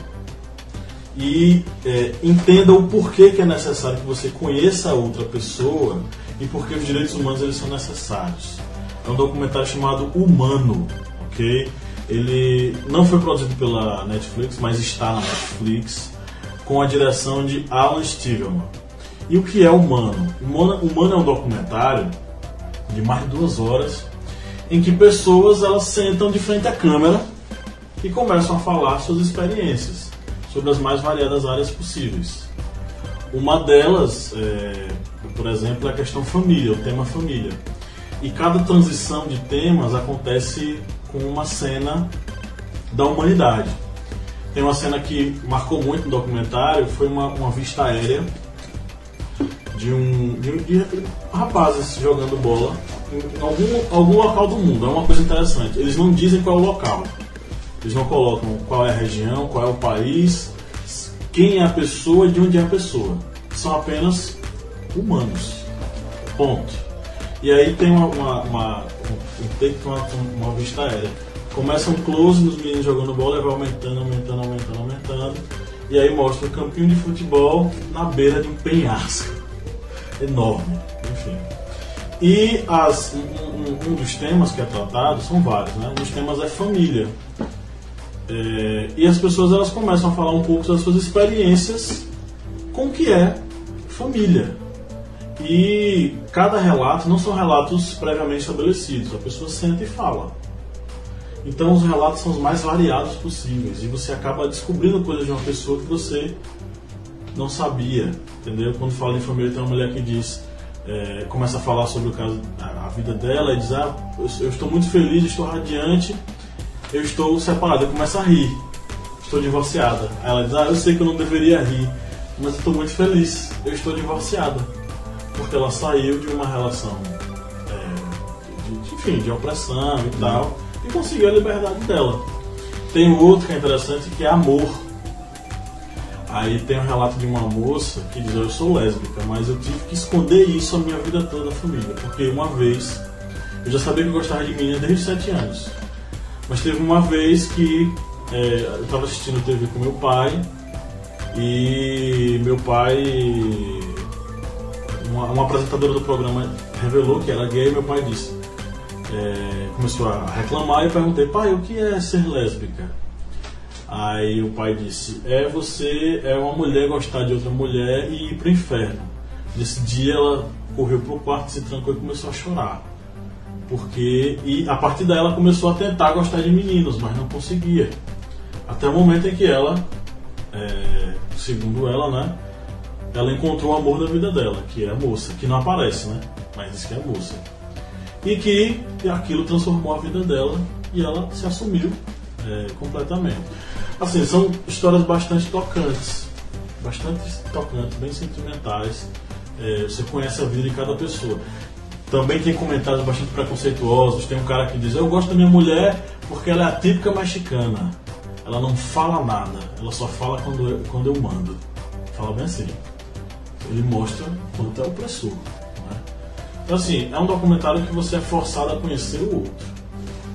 e 1.17 1.63
é, 1.85 2.13
entenda 2.21 2.73
o 2.73 2.83
porquê 2.83 3.31
que 3.31 3.41
é 3.41 3.45
necessário 3.45 3.99
que 3.99 4.05
você 4.05 4.29
conheça 4.29 4.89
a 4.89 4.93
outra 4.93 5.23
pessoa 5.23 6.01
e 6.39 6.45
por 6.45 6.67
que 6.67 6.73
os 6.75 6.85
direitos 6.85 7.13
humanos 7.13 7.41
eles 7.41 7.55
são 7.55 7.69
necessários. 7.69 8.59
É 9.07 9.09
um 9.09 9.15
documentário 9.15 9.67
chamado 9.67 10.11
Humano, 10.13 10.85
ok? 11.27 11.71
Ele 12.09 12.75
não 12.89 13.05
foi 13.05 13.19
produzido 13.19 13.55
pela 13.55 14.03
Netflix, 14.05 14.57
mas 14.59 14.79
está 14.79 15.13
na 15.13 15.21
Netflix, 15.21 16.11
com 16.65 16.81
a 16.81 16.85
direção 16.85 17.45
de 17.45 17.65
Alan 17.69 18.03
Stigelman. 18.03 18.63
E 19.29 19.37
o 19.37 19.43
que 19.43 19.63
é 19.63 19.71
Humano? 19.71 20.35
Humano, 20.41 20.79
Humano 20.83 21.13
é 21.13 21.17
um 21.17 21.23
documentário 21.23 22.11
de 22.93 23.01
mais 23.01 23.23
de 23.23 23.29
duas 23.29 23.57
horas, 23.57 24.05
em 24.69 24.81
que 24.81 24.91
pessoas 24.91 25.63
elas 25.63 25.83
sentam 25.83 26.29
de 26.29 26.39
frente 26.39 26.67
à 26.67 26.73
câmera 26.73 27.21
e 28.03 28.09
começam 28.09 28.57
a 28.57 28.59
falar 28.59 28.99
suas 28.99 29.19
experiências 29.19 30.04
sobre 30.55 30.71
as 30.71 30.79
mais 30.79 31.01
variadas 31.01 31.45
áreas 31.45 31.69
possíveis. 31.69 32.47
Uma 33.33 33.61
delas, 33.65 34.33
é, 34.37 34.87
por 35.35 35.47
exemplo, 35.47 35.89
é 35.89 35.91
a 35.91 35.95
questão 35.95 36.23
família, 36.23 36.71
o 36.71 36.77
tema 36.77 37.03
família. 37.03 37.51
E 38.21 38.29
cada 38.29 38.59
transição 38.59 39.27
de 39.27 39.37
temas 39.41 39.93
acontece 39.93 40.79
com 41.11 41.17
uma 41.17 41.43
cena 41.43 42.09
da 42.93 43.03
humanidade. 43.03 43.69
Tem 44.53 44.63
uma 44.63 44.73
cena 44.73 44.97
que 44.97 45.37
marcou 45.45 45.83
muito 45.83 46.05
no 46.05 46.11
documentário, 46.11 46.87
foi 46.87 47.07
uma, 47.07 47.27
uma 47.27 47.51
vista 47.51 47.83
aérea 47.83 48.23
de 49.75 49.91
um 49.91 50.39
de, 50.39 50.57
de 50.59 50.85
rapazes 51.33 51.99
jogando 52.01 52.41
bola 52.41 52.77
em 53.11 53.41
algum, 53.41 53.93
algum 53.95 54.17
local 54.17 54.47
do 54.47 54.55
mundo. 54.55 54.85
É 54.85 54.89
uma 54.89 55.05
coisa 55.05 55.21
interessante. 55.21 55.77
Eles 55.77 55.97
não 55.97 56.13
dizem 56.13 56.41
qual 56.41 56.57
é 56.57 56.61
o 56.61 56.65
local. 56.65 57.03
Eles 57.85 57.93
não 57.93 58.05
colocam 58.05 58.57
qual 58.67 58.87
é 58.87 58.89
a 58.89 58.95
região, 58.95 59.47
qual 59.47 59.67
é 59.67 59.69
o 59.69 59.75
país, 59.75 60.51
quem 61.31 61.59
é 61.59 61.63
a 61.63 61.69
pessoa 61.69 62.25
e 62.25 62.31
de 62.31 62.39
onde 62.39 62.57
é 62.57 62.63
a 62.63 62.65
pessoa. 62.65 63.15
São 63.53 63.75
apenas 63.75 64.39
humanos. 64.95 65.57
Ponto. 66.35 66.73
E 67.43 67.51
aí 67.51 67.75
tem 67.75 67.91
uma, 67.91 68.07
uma, 68.07 68.41
uma, 68.41 68.87
uma, 69.85 70.07
uma 70.35 70.55
vista 70.55 70.81
aérea. 70.81 71.11
Começa 71.53 71.91
um 71.91 71.93
close 71.93 72.43
nos 72.43 72.57
meninos 72.57 72.85
jogando 72.85 73.13
bola 73.13 73.37
e 73.37 73.41
vai 73.43 73.53
aumentando, 73.53 73.99
aumentando, 73.99 74.41
aumentando, 74.41 74.79
aumentando. 74.79 75.35
E 75.87 75.99
aí 75.99 76.11
mostra 76.11 76.47
um 76.47 76.51
campinho 76.51 76.87
de 76.87 76.95
futebol 76.95 77.71
na 77.91 78.05
beira 78.05 78.41
de 78.41 78.47
um 78.47 78.55
penhasco. 78.55 79.31
Enorme. 80.19 80.79
Enfim. 81.11 81.37
E 82.19 82.63
as, 82.67 83.13
um, 83.13 83.91
um, 83.91 83.93
dos 83.93 84.15
temas 84.15 84.53
que 84.53 84.61
é 84.61 84.65
tratado, 84.65 85.21
são 85.21 85.39
vários, 85.43 85.75
né? 85.75 85.89
Um 85.89 85.93
dos 85.93 86.09
temas 86.09 86.39
é 86.39 86.47
família. 86.47 87.07
É, 88.27 88.89
e 88.97 89.05
as 89.07 89.17
pessoas 89.17 89.51
elas 89.51 89.69
começam 89.69 90.09
a 90.09 90.13
falar 90.13 90.31
um 90.31 90.41
pouco 90.41 90.67
das 90.67 90.81
suas 90.81 90.95
experiências 90.95 92.07
com 92.73 92.87
o 92.87 92.91
que 92.91 93.11
é 93.11 93.35
família. 93.89 94.57
E 95.39 96.15
cada 96.31 96.59
relato 96.59 97.07
não 97.07 97.19
são 97.19 97.33
relatos 97.33 97.93
previamente 97.95 98.41
estabelecidos, 98.41 99.13
a 99.13 99.17
pessoa 99.17 99.49
senta 99.49 99.83
e 99.83 99.87
fala. 99.87 100.35
Então 101.45 101.73
os 101.73 101.83
relatos 101.83 102.21
são 102.21 102.31
os 102.31 102.39
mais 102.39 102.61
variados 102.61 103.13
possíveis 103.15 103.83
e 103.83 103.87
você 103.87 104.11
acaba 104.11 104.47
descobrindo 104.47 105.03
coisas 105.03 105.25
de 105.25 105.31
uma 105.31 105.41
pessoa 105.41 105.79
que 105.79 105.85
você 105.85 106.35
não 107.35 107.47
sabia, 107.47 108.11
entendeu? 108.41 108.73
Quando 108.79 108.91
fala 108.91 109.17
em 109.17 109.21
família 109.21 109.51
tem 109.51 109.59
uma 109.59 109.69
mulher 109.69 109.93
que 109.93 110.01
diz 110.01 110.43
é, 110.87 111.25
começa 111.27 111.57
a 111.57 111.59
falar 111.59 111.87
sobre 111.87 112.09
o 112.09 112.11
caso, 112.11 112.39
a, 112.59 112.85
a 112.85 112.89
vida 112.89 113.13
dela 113.13 113.53
e 113.53 113.57
diz, 113.57 113.71
ah, 113.71 113.95
eu, 114.17 114.29
eu, 114.39 114.49
estou 114.49 114.69
muito 114.69 114.89
feliz, 114.89 115.23
estou 115.23 115.45
radiante, 115.45 116.15
eu 116.93 117.01
estou 117.01 117.39
separada, 117.39 117.83
eu 117.83 117.89
começo 117.89 118.17
a 118.17 118.21
rir, 118.21 118.55
estou 119.23 119.41
divorciada. 119.41 120.09
Aí 120.23 120.29
ela 120.29 120.43
diz, 120.43 120.53
ah, 120.53 120.65
eu 120.65 120.75
sei 120.75 120.95
que 120.95 121.01
eu 121.01 121.07
não 121.07 121.15
deveria 121.15 121.61
rir, 121.61 121.89
mas 122.37 122.53
eu 122.53 122.59
estou 122.59 122.73
muito 122.73 122.91
feliz, 122.91 123.51
eu 123.65 123.73
estou 123.73 123.95
divorciada, 123.95 124.59
porque 125.37 125.55
ela 125.55 125.71
saiu 125.71 126.19
de 126.19 126.27
uma 126.27 126.47
relação, 126.47 126.97
é, 127.69 128.69
de, 128.69 128.95
enfim, 128.95 129.19
de 129.19 129.31
opressão 129.31 129.99
e 130.05 130.19
tal, 130.19 130.57
e 130.83 130.91
conseguiu 130.91 131.29
a 131.29 131.31
liberdade 131.31 131.79
dela. 131.81 132.19
Tem 132.93 133.11
outro 133.11 133.47
que 133.47 133.53
é 133.53 133.57
interessante 133.57 134.09
que 134.11 134.23
é 134.23 134.29
amor 134.29 134.69
Aí 136.35 136.59
tem 136.59 136.77
um 136.77 136.85
relato 136.85 137.17
de 137.17 137.25
uma 137.25 137.39
moça 137.39 138.01
que 138.11 138.19
diz: 138.19 138.35
Eu 138.35 138.49
sou 138.49 138.73
lésbica, 138.73 139.23
mas 139.25 139.47
eu 139.47 139.57
tive 139.57 139.79
que 139.87 139.95
esconder 139.95 140.43
isso 140.49 140.75
a 140.75 140.79
minha 140.79 140.97
vida 140.97 141.23
toda 141.23 141.45
da 141.45 141.51
família. 141.51 141.95
Porque 141.95 142.27
uma 142.27 142.47
vez, 142.47 142.99
eu 143.65 143.71
já 143.71 143.79
sabia 143.79 144.03
que 144.03 144.09
eu 144.09 144.13
gostava 144.13 144.43
de 144.43 144.53
menina 144.53 144.77
desde 144.79 144.95
os 144.95 145.03
7 145.05 145.31
anos. 145.31 145.69
Mas 146.47 146.61
teve 146.61 146.77
uma 146.77 147.01
vez 147.01 147.47
que 147.47 147.91
é, 148.31 148.61
eu 148.77 148.83
estava 148.83 149.05
assistindo 149.05 149.43
TV 149.45 149.67
com 149.67 149.79
meu 149.79 149.93
pai 149.93 150.41
e 151.35 152.39
meu 152.43 152.57
pai, 152.57 153.03
uma, 155.09 155.25
uma, 155.25 155.45
apresentadora 155.45 155.93
do 155.93 156.01
programa 156.01 156.53
revelou 156.81 157.19
que 157.19 157.31
era 157.31 157.45
gay 157.47 157.71
meu 157.71 157.83
pai 157.83 158.01
disse. 158.03 158.35
É, 159.13 159.69
começou 159.75 160.09
a 160.09 160.25
reclamar 160.25 160.83
e 160.83 160.85
eu 160.85 160.91
perguntei, 160.91 161.27
pai, 161.27 161.53
o 161.53 161.59
que 161.59 161.77
é 161.77 161.99
ser 161.99 162.27
lésbica? 162.27 162.89
Aí 163.87 164.41
o 164.41 164.49
pai 164.51 164.75
disse: 164.75 165.21
É 165.25 165.47
você, 165.47 166.21
é 166.23 166.35
uma 166.35 166.53
mulher 166.53 166.87
gostar 166.87 167.23
de 167.23 167.33
outra 167.33 167.49
mulher 167.49 168.11
e 168.11 168.31
ir 168.31 168.35
pro 168.35 168.49
inferno. 168.49 169.01
Nesse 169.55 169.79
dia 169.81 170.15
ela 170.15 170.49
correu 170.75 170.99
pro 170.99 171.19
quarto, 171.19 171.51
se 171.51 171.61
trancou 171.61 171.93
e 171.93 171.97
começou 171.97 172.29
a 172.29 172.33
chorar. 172.33 172.83
Porque 173.67 174.39
e 174.43 174.69
a 174.69 174.75
partir 174.75 175.05
daí 175.05 175.17
ela 175.17 175.33
começou 175.33 175.71
a 175.71 175.73
tentar 175.73 176.13
gostar 176.13 176.41
de 176.41 176.49
meninos, 176.49 176.97
mas 176.99 177.15
não 177.17 177.27
conseguia. 177.27 177.89
Até 178.67 178.87
o 178.87 178.93
momento 178.93 179.27
em 179.27 179.35
que 179.35 179.45
ela, 179.45 179.75
é, 180.53 181.13
segundo 181.35 181.87
ela, 181.87 182.11
né, 182.11 182.35
ela 183.13 183.31
encontrou 183.31 183.73
o 183.73 183.77
amor 183.77 183.99
da 183.99 184.11
vida 184.11 184.31
dela, 184.31 184.63
que 184.69 184.85
é 184.85 184.89
a 184.89 184.95
moça, 184.95 185.33
que 185.39 185.47
não 185.47 185.57
aparece, 185.57 186.07
né, 186.07 186.19
mas 186.55 186.71
diz 186.71 186.85
que 186.85 186.93
é 186.93 186.97
a 186.97 187.05
moça. 187.05 187.35
E 188.23 188.35
que 188.35 188.81
aquilo 189.09 189.43
transformou 189.45 189.95
a 189.95 189.99
vida 189.99 190.21
dela 190.21 190.59
e 190.93 191.03
ela 191.03 191.29
se 191.31 191.45
assumiu 191.45 191.91
é, 192.45 192.67
completamente. 192.79 193.37
Assim, 193.99 194.25
são 194.25 194.51
histórias 194.67 195.03
bastante 195.03 195.45
tocantes, 195.47 196.27
bastante 196.83 197.39
tocantes, 197.53 197.97
bem 197.97 198.11
sentimentais. 198.11 199.07
É, 199.59 199.83
você 199.83 200.03
conhece 200.03 200.41
a 200.41 200.45
vida 200.45 200.69
de 200.69 200.75
cada 200.75 200.95
pessoa. 200.95 201.39
Também 202.15 202.39
tem 202.39 202.53
comentários 202.53 203.03
bastante 203.03 203.29
preconceituosos. 203.31 204.25
Tem 204.25 204.39
um 204.39 204.45
cara 204.45 204.67
que 204.67 204.77
diz: 204.77 204.95
Eu 204.95 205.05
gosto 205.07 205.27
da 205.27 205.35
minha 205.35 205.49
mulher 205.49 206.01
porque 206.29 206.49
ela 206.49 206.63
é 206.63 206.65
a 206.67 206.71
típica 206.71 207.11
mexicana. 207.11 207.91
Ela 208.45 208.61
não 208.61 208.73
fala 208.73 209.21
nada, 209.25 209.59
ela 209.77 209.91
só 209.91 210.07
fala 210.07 210.41
quando 210.41 210.69
eu, 210.69 210.79
quando 210.87 211.13
eu 211.13 211.21
mando. 211.21 211.57
Fala 212.13 212.31
bem 212.31 212.45
assim. 212.45 212.67
Ele 213.69 213.83
mostra 213.83 214.25
quanto 214.55 214.81
é 214.81 214.85
opressor. 214.85 215.31
Né? 215.31 215.97
Então, 216.63 216.77
assim, 216.77 217.09
é 217.11 217.19
um 217.19 217.25
documentário 217.25 217.81
que 217.81 217.93
você 217.93 218.15
é 218.15 218.21
forçado 218.21 218.71
a 218.71 218.77
conhecer 218.77 219.17
o 219.17 219.35
outro. 219.39 219.65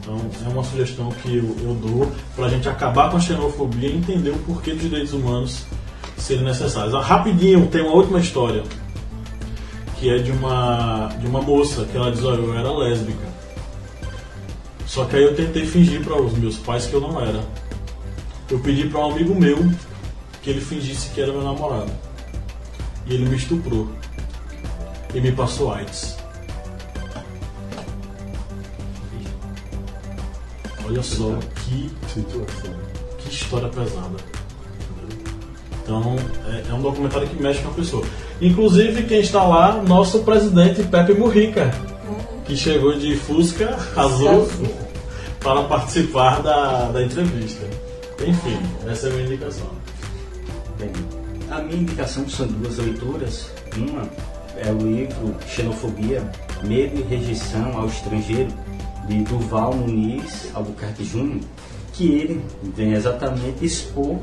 Então 0.00 0.20
é 0.44 0.48
uma 0.50 0.62
sugestão 0.62 1.08
que 1.08 1.34
eu, 1.34 1.56
eu 1.62 1.74
dou 1.76 2.12
para 2.36 2.44
a 2.44 2.48
gente 2.50 2.68
acabar 2.68 3.10
com 3.10 3.16
a 3.16 3.20
xenofobia 3.20 3.88
e 3.88 3.96
entender 3.96 4.30
o 4.30 4.38
porquê 4.40 4.72
dos 4.72 4.82
direitos 4.82 5.14
humanos 5.14 5.64
serem 6.18 6.44
necessários. 6.44 6.94
Ah, 6.94 7.00
rapidinho, 7.00 7.66
tem 7.68 7.80
uma 7.80 7.94
última 7.94 8.20
história 8.20 8.64
que 10.00 10.08
é 10.08 10.16
de 10.16 10.32
uma, 10.32 11.08
de 11.18 11.26
uma 11.26 11.42
moça 11.42 11.84
que 11.84 11.94
ela 11.94 12.10
diz, 12.10 12.24
olha, 12.24 12.40
eu 12.40 12.58
era 12.58 12.72
lésbica. 12.72 13.28
Só 14.86 15.04
que 15.04 15.14
aí 15.14 15.22
eu 15.22 15.36
tentei 15.36 15.66
fingir 15.66 16.02
para 16.02 16.20
os 16.20 16.32
meus 16.32 16.56
pais 16.56 16.86
que 16.86 16.94
eu 16.94 17.02
não 17.02 17.20
era. 17.20 17.44
Eu 18.50 18.58
pedi 18.60 18.88
para 18.88 18.98
um 19.00 19.12
amigo 19.12 19.34
meu 19.34 19.58
que 20.42 20.48
ele 20.48 20.60
fingisse 20.60 21.10
que 21.10 21.20
era 21.20 21.30
meu 21.30 21.42
namorado. 21.42 21.92
E 23.06 23.12
ele 23.12 23.28
me 23.28 23.36
estuprou. 23.36 23.88
E 25.14 25.20
me 25.20 25.32
passou 25.32 25.70
AIDS. 25.70 26.16
Olha 30.86 31.02
só 31.02 31.38
que 31.56 31.90
situação, 32.08 32.74
que 33.18 33.28
história 33.28 33.68
pesada. 33.68 34.16
Então 35.82 36.16
é, 36.46 36.70
é, 36.70 36.74
um 36.74 36.80
documentário 36.80 37.28
que 37.28 37.40
mexe 37.40 37.62
com 37.62 37.68
a 37.68 37.74
pessoa. 37.74 38.04
Inclusive 38.40 39.02
quem 39.02 39.20
está 39.20 39.44
lá, 39.44 39.82
nosso 39.82 40.20
presidente 40.20 40.82
Pepe 40.84 41.12
Murrica, 41.12 41.70
que 42.46 42.56
chegou 42.56 42.98
de 42.98 43.14
Fusca 43.16 43.76
Azul 43.94 44.48
para 45.40 45.62
participar 45.64 46.42
da, 46.42 46.90
da 46.90 47.02
entrevista. 47.02 47.66
Enfim, 48.26 48.58
essa 48.88 49.08
é 49.08 49.10
a 49.10 49.14
minha 49.14 49.26
indicação. 49.26 49.68
Bem, 50.78 50.90
a 51.50 51.60
minha 51.60 51.82
indicação 51.82 52.26
são 52.28 52.46
duas 52.46 52.78
leituras. 52.78 53.50
Uma 53.76 54.08
é 54.56 54.70
o 54.70 54.78
livro 54.78 55.36
Xenofobia, 55.46 56.22
Medo 56.64 56.98
e 56.98 57.02
Rejeição 57.02 57.76
ao 57.76 57.86
Estrangeiro, 57.86 58.50
de 59.06 59.22
Duval 59.24 59.74
Muniz 59.74 60.50
Albuquerque 60.54 61.04
Júnior, 61.04 61.40
que 61.92 62.06
ele 62.12 62.44
vem 62.74 62.92
exatamente 62.92 63.64
expor 63.64 64.18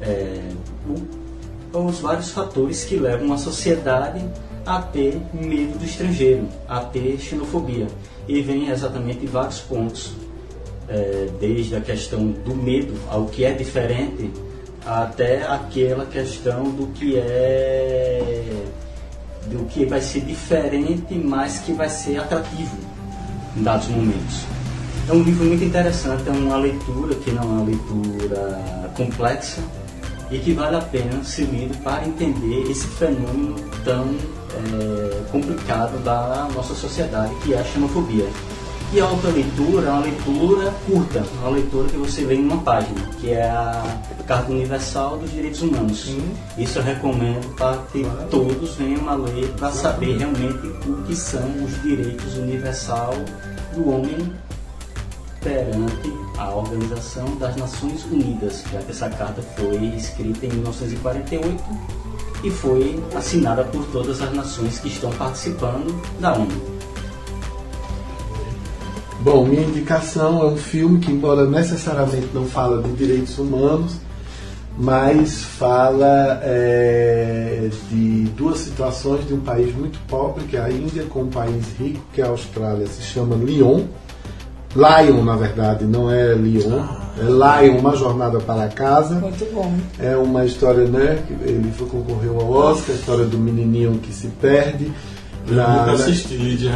é, 0.00 0.40
o, 0.88 1.27
os 1.72 2.00
vários 2.00 2.30
fatores 2.30 2.84
que 2.84 2.96
levam 2.96 3.32
a 3.32 3.38
sociedade 3.38 4.24
a 4.64 4.82
ter 4.82 5.20
medo 5.32 5.78
do 5.78 5.84
estrangeiro, 5.84 6.48
a 6.68 6.80
ter 6.80 7.18
xenofobia. 7.18 7.86
E 8.26 8.42
vem 8.42 8.68
exatamente 8.68 9.26
vários 9.26 9.60
pontos, 9.60 10.12
é, 10.88 11.28
desde 11.40 11.76
a 11.76 11.80
questão 11.80 12.26
do 12.26 12.54
medo 12.54 12.94
ao 13.08 13.26
que 13.26 13.44
é 13.44 13.52
diferente, 13.52 14.30
até 14.84 15.46
aquela 15.46 16.06
questão 16.06 16.64
do 16.64 16.86
que 16.88 17.16
é 17.16 18.64
do 19.46 19.64
que 19.64 19.86
vai 19.86 20.00
ser 20.02 20.20
diferente, 20.20 21.14
mas 21.14 21.60
que 21.60 21.72
vai 21.72 21.88
ser 21.88 22.18
atrativo 22.18 22.76
em 23.56 23.62
dados 23.62 23.88
momentos. 23.88 24.44
É 25.08 25.12
um 25.12 25.22
livro 25.22 25.46
muito 25.46 25.64
interessante, 25.64 26.28
é 26.28 26.32
uma 26.32 26.58
leitura 26.58 27.14
que 27.14 27.30
não 27.30 27.42
é 27.42 27.46
uma 27.46 27.64
leitura 27.64 28.90
complexa 28.94 29.62
e 30.30 30.38
que 30.38 30.52
vale 30.52 30.76
a 30.76 30.80
pena 30.80 31.22
ser 31.24 31.44
lido 31.44 31.76
para 31.82 32.06
entender 32.06 32.70
esse 32.70 32.86
fenômeno 32.86 33.56
tão 33.84 34.14
é, 34.54 35.22
complicado 35.30 36.02
da 36.02 36.48
nossa 36.54 36.74
sociedade, 36.74 37.34
que 37.44 37.54
é 37.54 37.60
a 37.60 37.64
xenofobia. 37.64 38.26
E 38.90 39.00
a 39.00 39.06
outra 39.06 39.30
leitura 39.30 39.86
é 39.86 39.90
uma 39.90 40.00
leitura 40.00 40.74
curta, 40.86 41.22
uma 41.42 41.50
leitura 41.50 41.88
que 41.88 41.96
você 41.98 42.22
lê 42.22 42.36
em 42.36 42.44
uma 42.44 42.56
página, 42.62 43.00
que 43.20 43.30
é 43.30 43.42
a 43.42 44.00
Carta 44.26 44.50
Universal 44.50 45.18
dos 45.18 45.30
Direitos 45.30 45.60
Humanos. 45.60 46.04
Sim. 46.04 46.34
Isso 46.56 46.78
eu 46.78 46.82
recomendo 46.82 47.54
para 47.54 47.76
que 47.92 48.02
claro. 48.02 48.28
todos 48.30 48.76
venham 48.76 49.06
a 49.06 49.14
ler 49.14 49.48
para 49.58 49.70
saber 49.70 50.16
realmente 50.16 50.66
o 50.86 51.02
que 51.06 51.14
são 51.14 51.46
os 51.62 51.82
direitos 51.82 52.38
universal 52.38 53.12
do 53.74 53.90
homem 53.90 54.32
perante 55.40 56.12
a 56.36 56.50
Organização 56.54 57.36
das 57.36 57.56
Nações 57.56 58.04
Unidas, 58.04 58.64
já 58.72 58.80
que 58.80 58.90
essa 58.90 59.08
carta 59.08 59.42
foi 59.56 59.76
escrita 59.96 60.46
em 60.46 60.50
1948 60.50 61.62
e 62.44 62.50
foi 62.50 63.02
assinada 63.16 63.64
por 63.64 63.84
todas 63.86 64.20
as 64.20 64.32
nações 64.32 64.78
que 64.78 64.88
estão 64.88 65.10
participando 65.12 66.00
da 66.20 66.34
ONU. 66.34 66.78
Bom, 69.20 69.44
minha 69.44 69.62
indicação 69.62 70.42
é 70.42 70.46
um 70.46 70.56
filme 70.56 71.00
que, 71.00 71.10
embora 71.10 71.44
necessariamente 71.44 72.28
não 72.32 72.44
fala 72.44 72.80
de 72.80 72.92
direitos 72.92 73.36
humanos, 73.36 73.96
mas 74.78 75.42
fala 75.42 76.40
é, 76.44 77.68
de 77.90 78.26
duas 78.36 78.60
situações 78.60 79.26
de 79.26 79.34
um 79.34 79.40
país 79.40 79.74
muito 79.74 79.98
pobre, 80.06 80.44
que 80.44 80.56
é 80.56 80.60
a 80.60 80.70
Índia, 80.70 81.02
com 81.04 81.22
um 81.22 81.28
país 81.28 81.64
rico, 81.76 82.00
que 82.12 82.22
é 82.22 82.24
a 82.24 82.28
Austrália, 82.28 82.86
se 82.86 83.02
chama 83.02 83.34
Lyon. 83.34 83.86
Lion, 84.74 85.24
na 85.24 85.36
verdade, 85.36 85.84
não 85.84 86.10
é 86.10 86.34
Lyon. 86.34 86.84
É 87.18 87.22
Lion, 87.22 87.78
Uma 87.78 87.96
Jornada 87.96 88.38
para 88.38 88.68
Casa. 88.68 89.16
Muito 89.16 89.52
bom. 89.52 89.74
É 89.98 90.16
uma 90.16 90.44
história, 90.44 90.84
né, 90.84 91.22
que 91.26 91.32
ele 91.32 91.72
foi, 91.72 91.88
concorreu 91.88 92.38
ao 92.38 92.50
Oscar, 92.50 92.94
a 92.94 92.98
história 92.98 93.24
do 93.24 93.38
menininho 93.38 93.98
que 93.98 94.12
se 94.12 94.28
perde 94.40 94.92
na, 95.46 95.78
nunca 95.78 95.92
assisti 95.92 96.36
de 96.56 96.68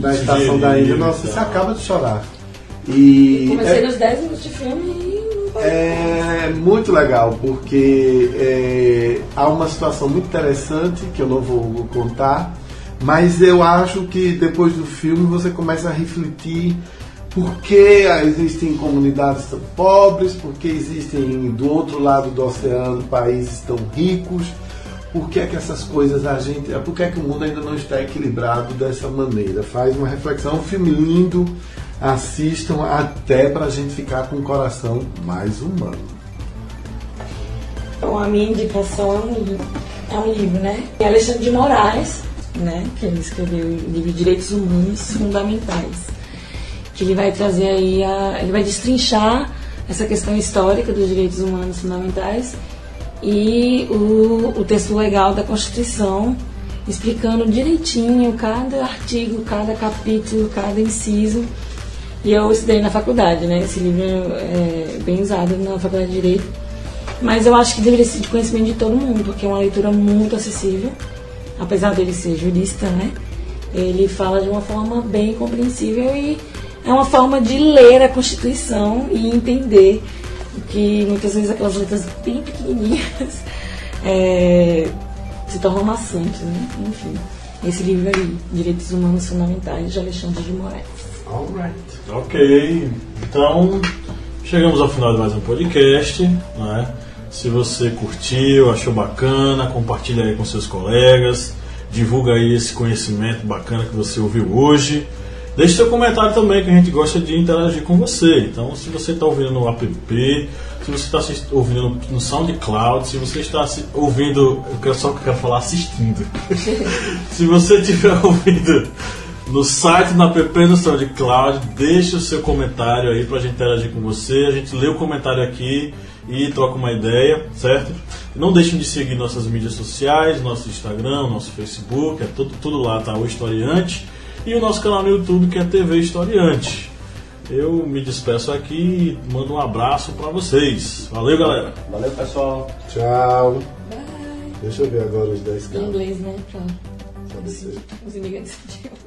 Na 0.00 0.14
estação 0.14 0.58
da 0.58 0.78
Índia. 0.78 0.96
Nossa, 0.96 1.26
você 1.26 1.38
acaba 1.38 1.74
de 1.74 1.80
chorar. 1.80 2.22
E 2.88 3.46
comecei 3.48 3.78
é, 3.78 3.86
nos 3.86 3.96
10 3.96 4.20
minutos 4.20 4.42
de 4.42 4.48
filme 4.50 4.82
e 4.90 5.14
é 5.56 6.52
muito 6.54 6.92
legal, 6.92 7.38
porque 7.40 8.30
é, 8.34 9.20
há 9.36 9.48
uma 9.48 9.68
situação 9.68 10.08
muito 10.08 10.26
interessante 10.26 11.04
que 11.14 11.22
eu 11.22 11.28
não 11.28 11.40
vou 11.40 11.88
contar, 11.92 12.54
mas 13.02 13.40
eu 13.40 13.62
acho 13.62 14.02
que 14.06 14.32
depois 14.32 14.72
do 14.74 14.84
filme 14.84 15.24
você 15.26 15.50
começa 15.50 15.88
a 15.88 15.92
refletir 15.92 16.76
por 17.34 17.56
que 17.56 18.06
existem 18.24 18.76
comunidades 18.76 19.46
tão 19.46 19.60
pobres, 19.74 20.34
por 20.34 20.52
que 20.54 20.68
existem 20.68 21.50
do 21.50 21.68
outro 21.68 21.98
lado 21.98 22.30
do 22.30 22.44
oceano 22.44 23.02
países 23.04 23.60
tão 23.60 23.76
ricos 23.92 24.46
por 25.14 25.30
que 25.30 25.38
é 25.38 25.46
que 25.46 25.54
essas 25.54 25.84
coisas 25.84 26.26
a 26.26 26.40
gente. 26.40 26.72
Por 26.84 26.92
que 26.92 27.04
é 27.04 27.08
que 27.08 27.20
o 27.20 27.22
mundo 27.22 27.44
ainda 27.44 27.60
não 27.60 27.76
está 27.76 28.02
equilibrado 28.02 28.74
dessa 28.74 29.06
maneira? 29.06 29.62
Faz 29.62 29.96
uma 29.96 30.08
reflexão, 30.08 30.56
um 30.56 30.62
filme 30.64 30.90
lindo, 30.90 31.46
assistam 32.00 32.82
até 32.82 33.48
para 33.48 33.66
a 33.66 33.70
gente 33.70 33.94
ficar 33.94 34.28
com 34.28 34.38
o 34.38 34.42
coração 34.42 35.02
mais 35.24 35.62
humano. 35.62 36.02
Então, 37.96 38.18
a 38.18 38.26
minha 38.26 38.50
indicação 38.50 39.12
é 39.12 39.18
um 39.20 39.34
livro, 39.34 39.64
é 40.10 40.18
um 40.18 40.32
livro 40.32 40.58
né? 40.60 40.84
É 40.98 41.06
Alexandre 41.06 41.44
de 41.44 41.50
Moraes, 41.52 42.22
né? 42.56 42.84
Que 42.98 43.06
ele 43.06 43.20
escreveu 43.20 43.66
o 43.66 43.90
livro 43.92 44.12
Direitos 44.12 44.50
Humanos 44.50 45.12
Fundamentais. 45.12 46.08
Que 46.94 47.04
ele 47.04 47.14
vai 47.14 47.32
trazer 47.32 47.68
aí 47.68 48.02
a. 48.04 48.38
ele 48.40 48.52
vai 48.52 48.62
destrinchar 48.62 49.50
essa 49.88 50.06
questão 50.06 50.36
histórica 50.36 50.92
dos 50.92 51.08
direitos 51.08 51.40
humanos 51.40 51.78
fundamentais 51.78 52.54
e 53.24 53.86
o, 53.90 54.60
o 54.60 54.64
texto 54.64 54.94
legal 54.94 55.34
da 55.34 55.42
Constituição, 55.42 56.36
explicando 56.86 57.46
direitinho 57.46 58.34
cada 58.34 58.82
artigo, 58.82 59.42
cada 59.44 59.74
capítulo, 59.74 60.50
cada 60.54 60.78
inciso. 60.78 61.44
E 62.22 62.32
eu 62.32 62.50
estudei 62.52 62.80
na 62.80 62.90
faculdade, 62.90 63.46
né? 63.46 63.60
Esse 63.60 63.80
livro 63.80 64.02
é 64.02 64.98
bem 65.04 65.22
usado 65.22 65.56
na 65.56 65.78
faculdade 65.78 66.10
de 66.10 66.20
Direito. 66.20 66.44
Mas 67.20 67.46
eu 67.46 67.54
acho 67.54 67.76
que 67.76 67.80
deveria 67.80 68.04
ser 68.04 68.20
de 68.20 68.28
conhecimento 68.28 68.66
de 68.66 68.74
todo 68.74 68.96
mundo, 68.96 69.24
porque 69.24 69.46
é 69.46 69.48
uma 69.48 69.58
leitura 69.58 69.90
muito 69.90 70.36
acessível. 70.36 70.92
Apesar 71.58 71.94
dele 71.94 72.12
ser 72.12 72.36
jurista, 72.36 72.86
né? 72.86 73.10
Ele 73.72 74.06
fala 74.06 74.40
de 74.40 74.48
uma 74.48 74.60
forma 74.60 75.00
bem 75.00 75.34
compreensível 75.34 76.14
e 76.14 76.38
é 76.84 76.92
uma 76.92 77.04
forma 77.04 77.40
de 77.40 77.58
ler 77.58 78.02
a 78.02 78.08
Constituição 78.08 79.08
e 79.10 79.28
entender 79.28 80.02
que 80.68 81.06
muitas 81.08 81.34
vezes 81.34 81.50
aquelas 81.50 81.74
letras 81.76 82.06
bem 82.24 82.42
pequenininhas 82.42 83.42
é, 84.04 84.88
se 85.48 85.58
tornam 85.58 85.82
maçantes, 85.84 86.40
né? 86.40 86.68
Enfim, 86.86 87.14
esse 87.66 87.82
livro 87.82 88.10
aí, 88.14 88.36
Direitos 88.52 88.92
Humanos 88.92 89.28
Fundamentais, 89.28 89.92
de 89.92 89.98
Alexandre 89.98 90.42
de 90.42 90.52
Moraes. 90.52 90.84
Alright. 91.26 91.74
Ok, 92.10 92.90
então 93.22 93.80
chegamos 94.44 94.80
ao 94.80 94.88
final 94.88 95.14
de 95.14 95.18
mais 95.18 95.32
um 95.32 95.40
podcast, 95.40 96.22
né? 96.22 96.94
Se 97.30 97.48
você 97.48 97.90
curtiu, 97.90 98.70
achou 98.70 98.92
bacana, 98.92 99.66
compartilha 99.66 100.24
aí 100.24 100.36
com 100.36 100.44
seus 100.44 100.66
colegas, 100.66 101.54
divulga 101.90 102.34
aí 102.34 102.54
esse 102.54 102.74
conhecimento 102.74 103.44
bacana 103.46 103.84
que 103.84 103.96
você 103.96 104.20
ouviu 104.20 104.56
hoje. 104.56 105.08
Deixe 105.56 105.76
seu 105.76 105.88
comentário 105.88 106.34
também, 106.34 106.64
que 106.64 106.70
a 106.70 106.74
gente 106.74 106.90
gosta 106.90 107.20
de 107.20 107.38
interagir 107.38 107.82
com 107.84 107.96
você. 107.96 108.40
Então, 108.40 108.74
se 108.74 108.90
você 108.90 109.12
está 109.12 109.24
ouvindo 109.24 109.52
no 109.52 109.68
app, 109.68 109.86
se 110.82 110.90
você 110.90 111.04
está 111.04 111.20
ouvindo 111.52 111.96
no 112.10 112.20
SoundCloud, 112.20 113.06
se 113.06 113.16
você 113.18 113.38
está 113.38 113.64
ouvindo, 113.94 114.64
eu 114.68 114.78
quero 114.82 114.94
só 114.94 115.10
que 115.10 115.18
eu 115.18 115.22
quero 115.22 115.36
falar 115.36 115.58
assistindo. 115.58 116.26
se 117.30 117.46
você 117.46 117.76
estiver 117.76 118.12
ouvindo 118.24 118.88
no 119.46 119.62
site, 119.62 120.12
no 120.14 120.24
app, 120.24 120.58
no 120.66 120.76
SoundCloud, 120.76 121.60
deixe 121.76 122.16
o 122.16 122.20
seu 122.20 122.42
comentário 122.42 123.12
aí 123.12 123.24
para 123.24 123.38
a 123.38 123.40
gente 123.40 123.54
interagir 123.54 123.92
com 123.92 124.00
você. 124.00 124.46
A 124.48 124.50
gente 124.50 124.74
lê 124.74 124.88
o 124.88 124.96
comentário 124.96 125.44
aqui 125.44 125.94
e 126.28 126.50
troca 126.50 126.74
uma 126.74 126.90
ideia, 126.90 127.46
certo? 127.54 127.92
Não 128.34 128.52
deixem 128.52 128.76
de 128.76 128.84
seguir 128.84 129.14
nossas 129.14 129.46
mídias 129.46 129.74
sociais, 129.74 130.42
nosso 130.42 130.68
Instagram, 130.68 131.28
nosso 131.28 131.52
Facebook, 131.52 132.24
é 132.24 132.26
tudo, 132.34 132.50
tudo 132.60 132.78
lá, 132.78 133.00
tá? 133.00 133.16
O 133.16 133.24
Historiante 133.24 134.04
e 134.46 134.54
o 134.54 134.60
nosso 134.60 134.82
canal 134.82 135.02
no 135.02 135.08
YouTube 135.08 135.48
que 135.48 135.58
é 135.58 135.64
TV 135.64 135.98
Historiante. 135.98 136.90
Eu 137.50 137.86
me 137.86 138.00
despeço 138.00 138.50
aqui 138.52 139.18
e 139.28 139.32
mando 139.32 139.54
um 139.54 139.60
abraço 139.60 140.12
para 140.12 140.30
vocês. 140.30 141.08
Valeu, 141.12 141.36
galera. 141.36 141.74
Valeu, 141.90 142.10
pessoal. 142.12 142.70
Tchau. 142.88 143.62
Bye. 143.90 144.52
Deixa 144.62 144.82
eu 144.82 144.90
ver 144.90 145.02
agora 145.02 145.30
os 145.30 145.40
10 145.40 145.66
caras. 145.66 145.82
Em 145.82 145.88
inglês, 145.88 146.20
né? 146.20 146.36
Pra... 146.50 146.60
Os 148.06 148.16
imigrantes 148.16 148.58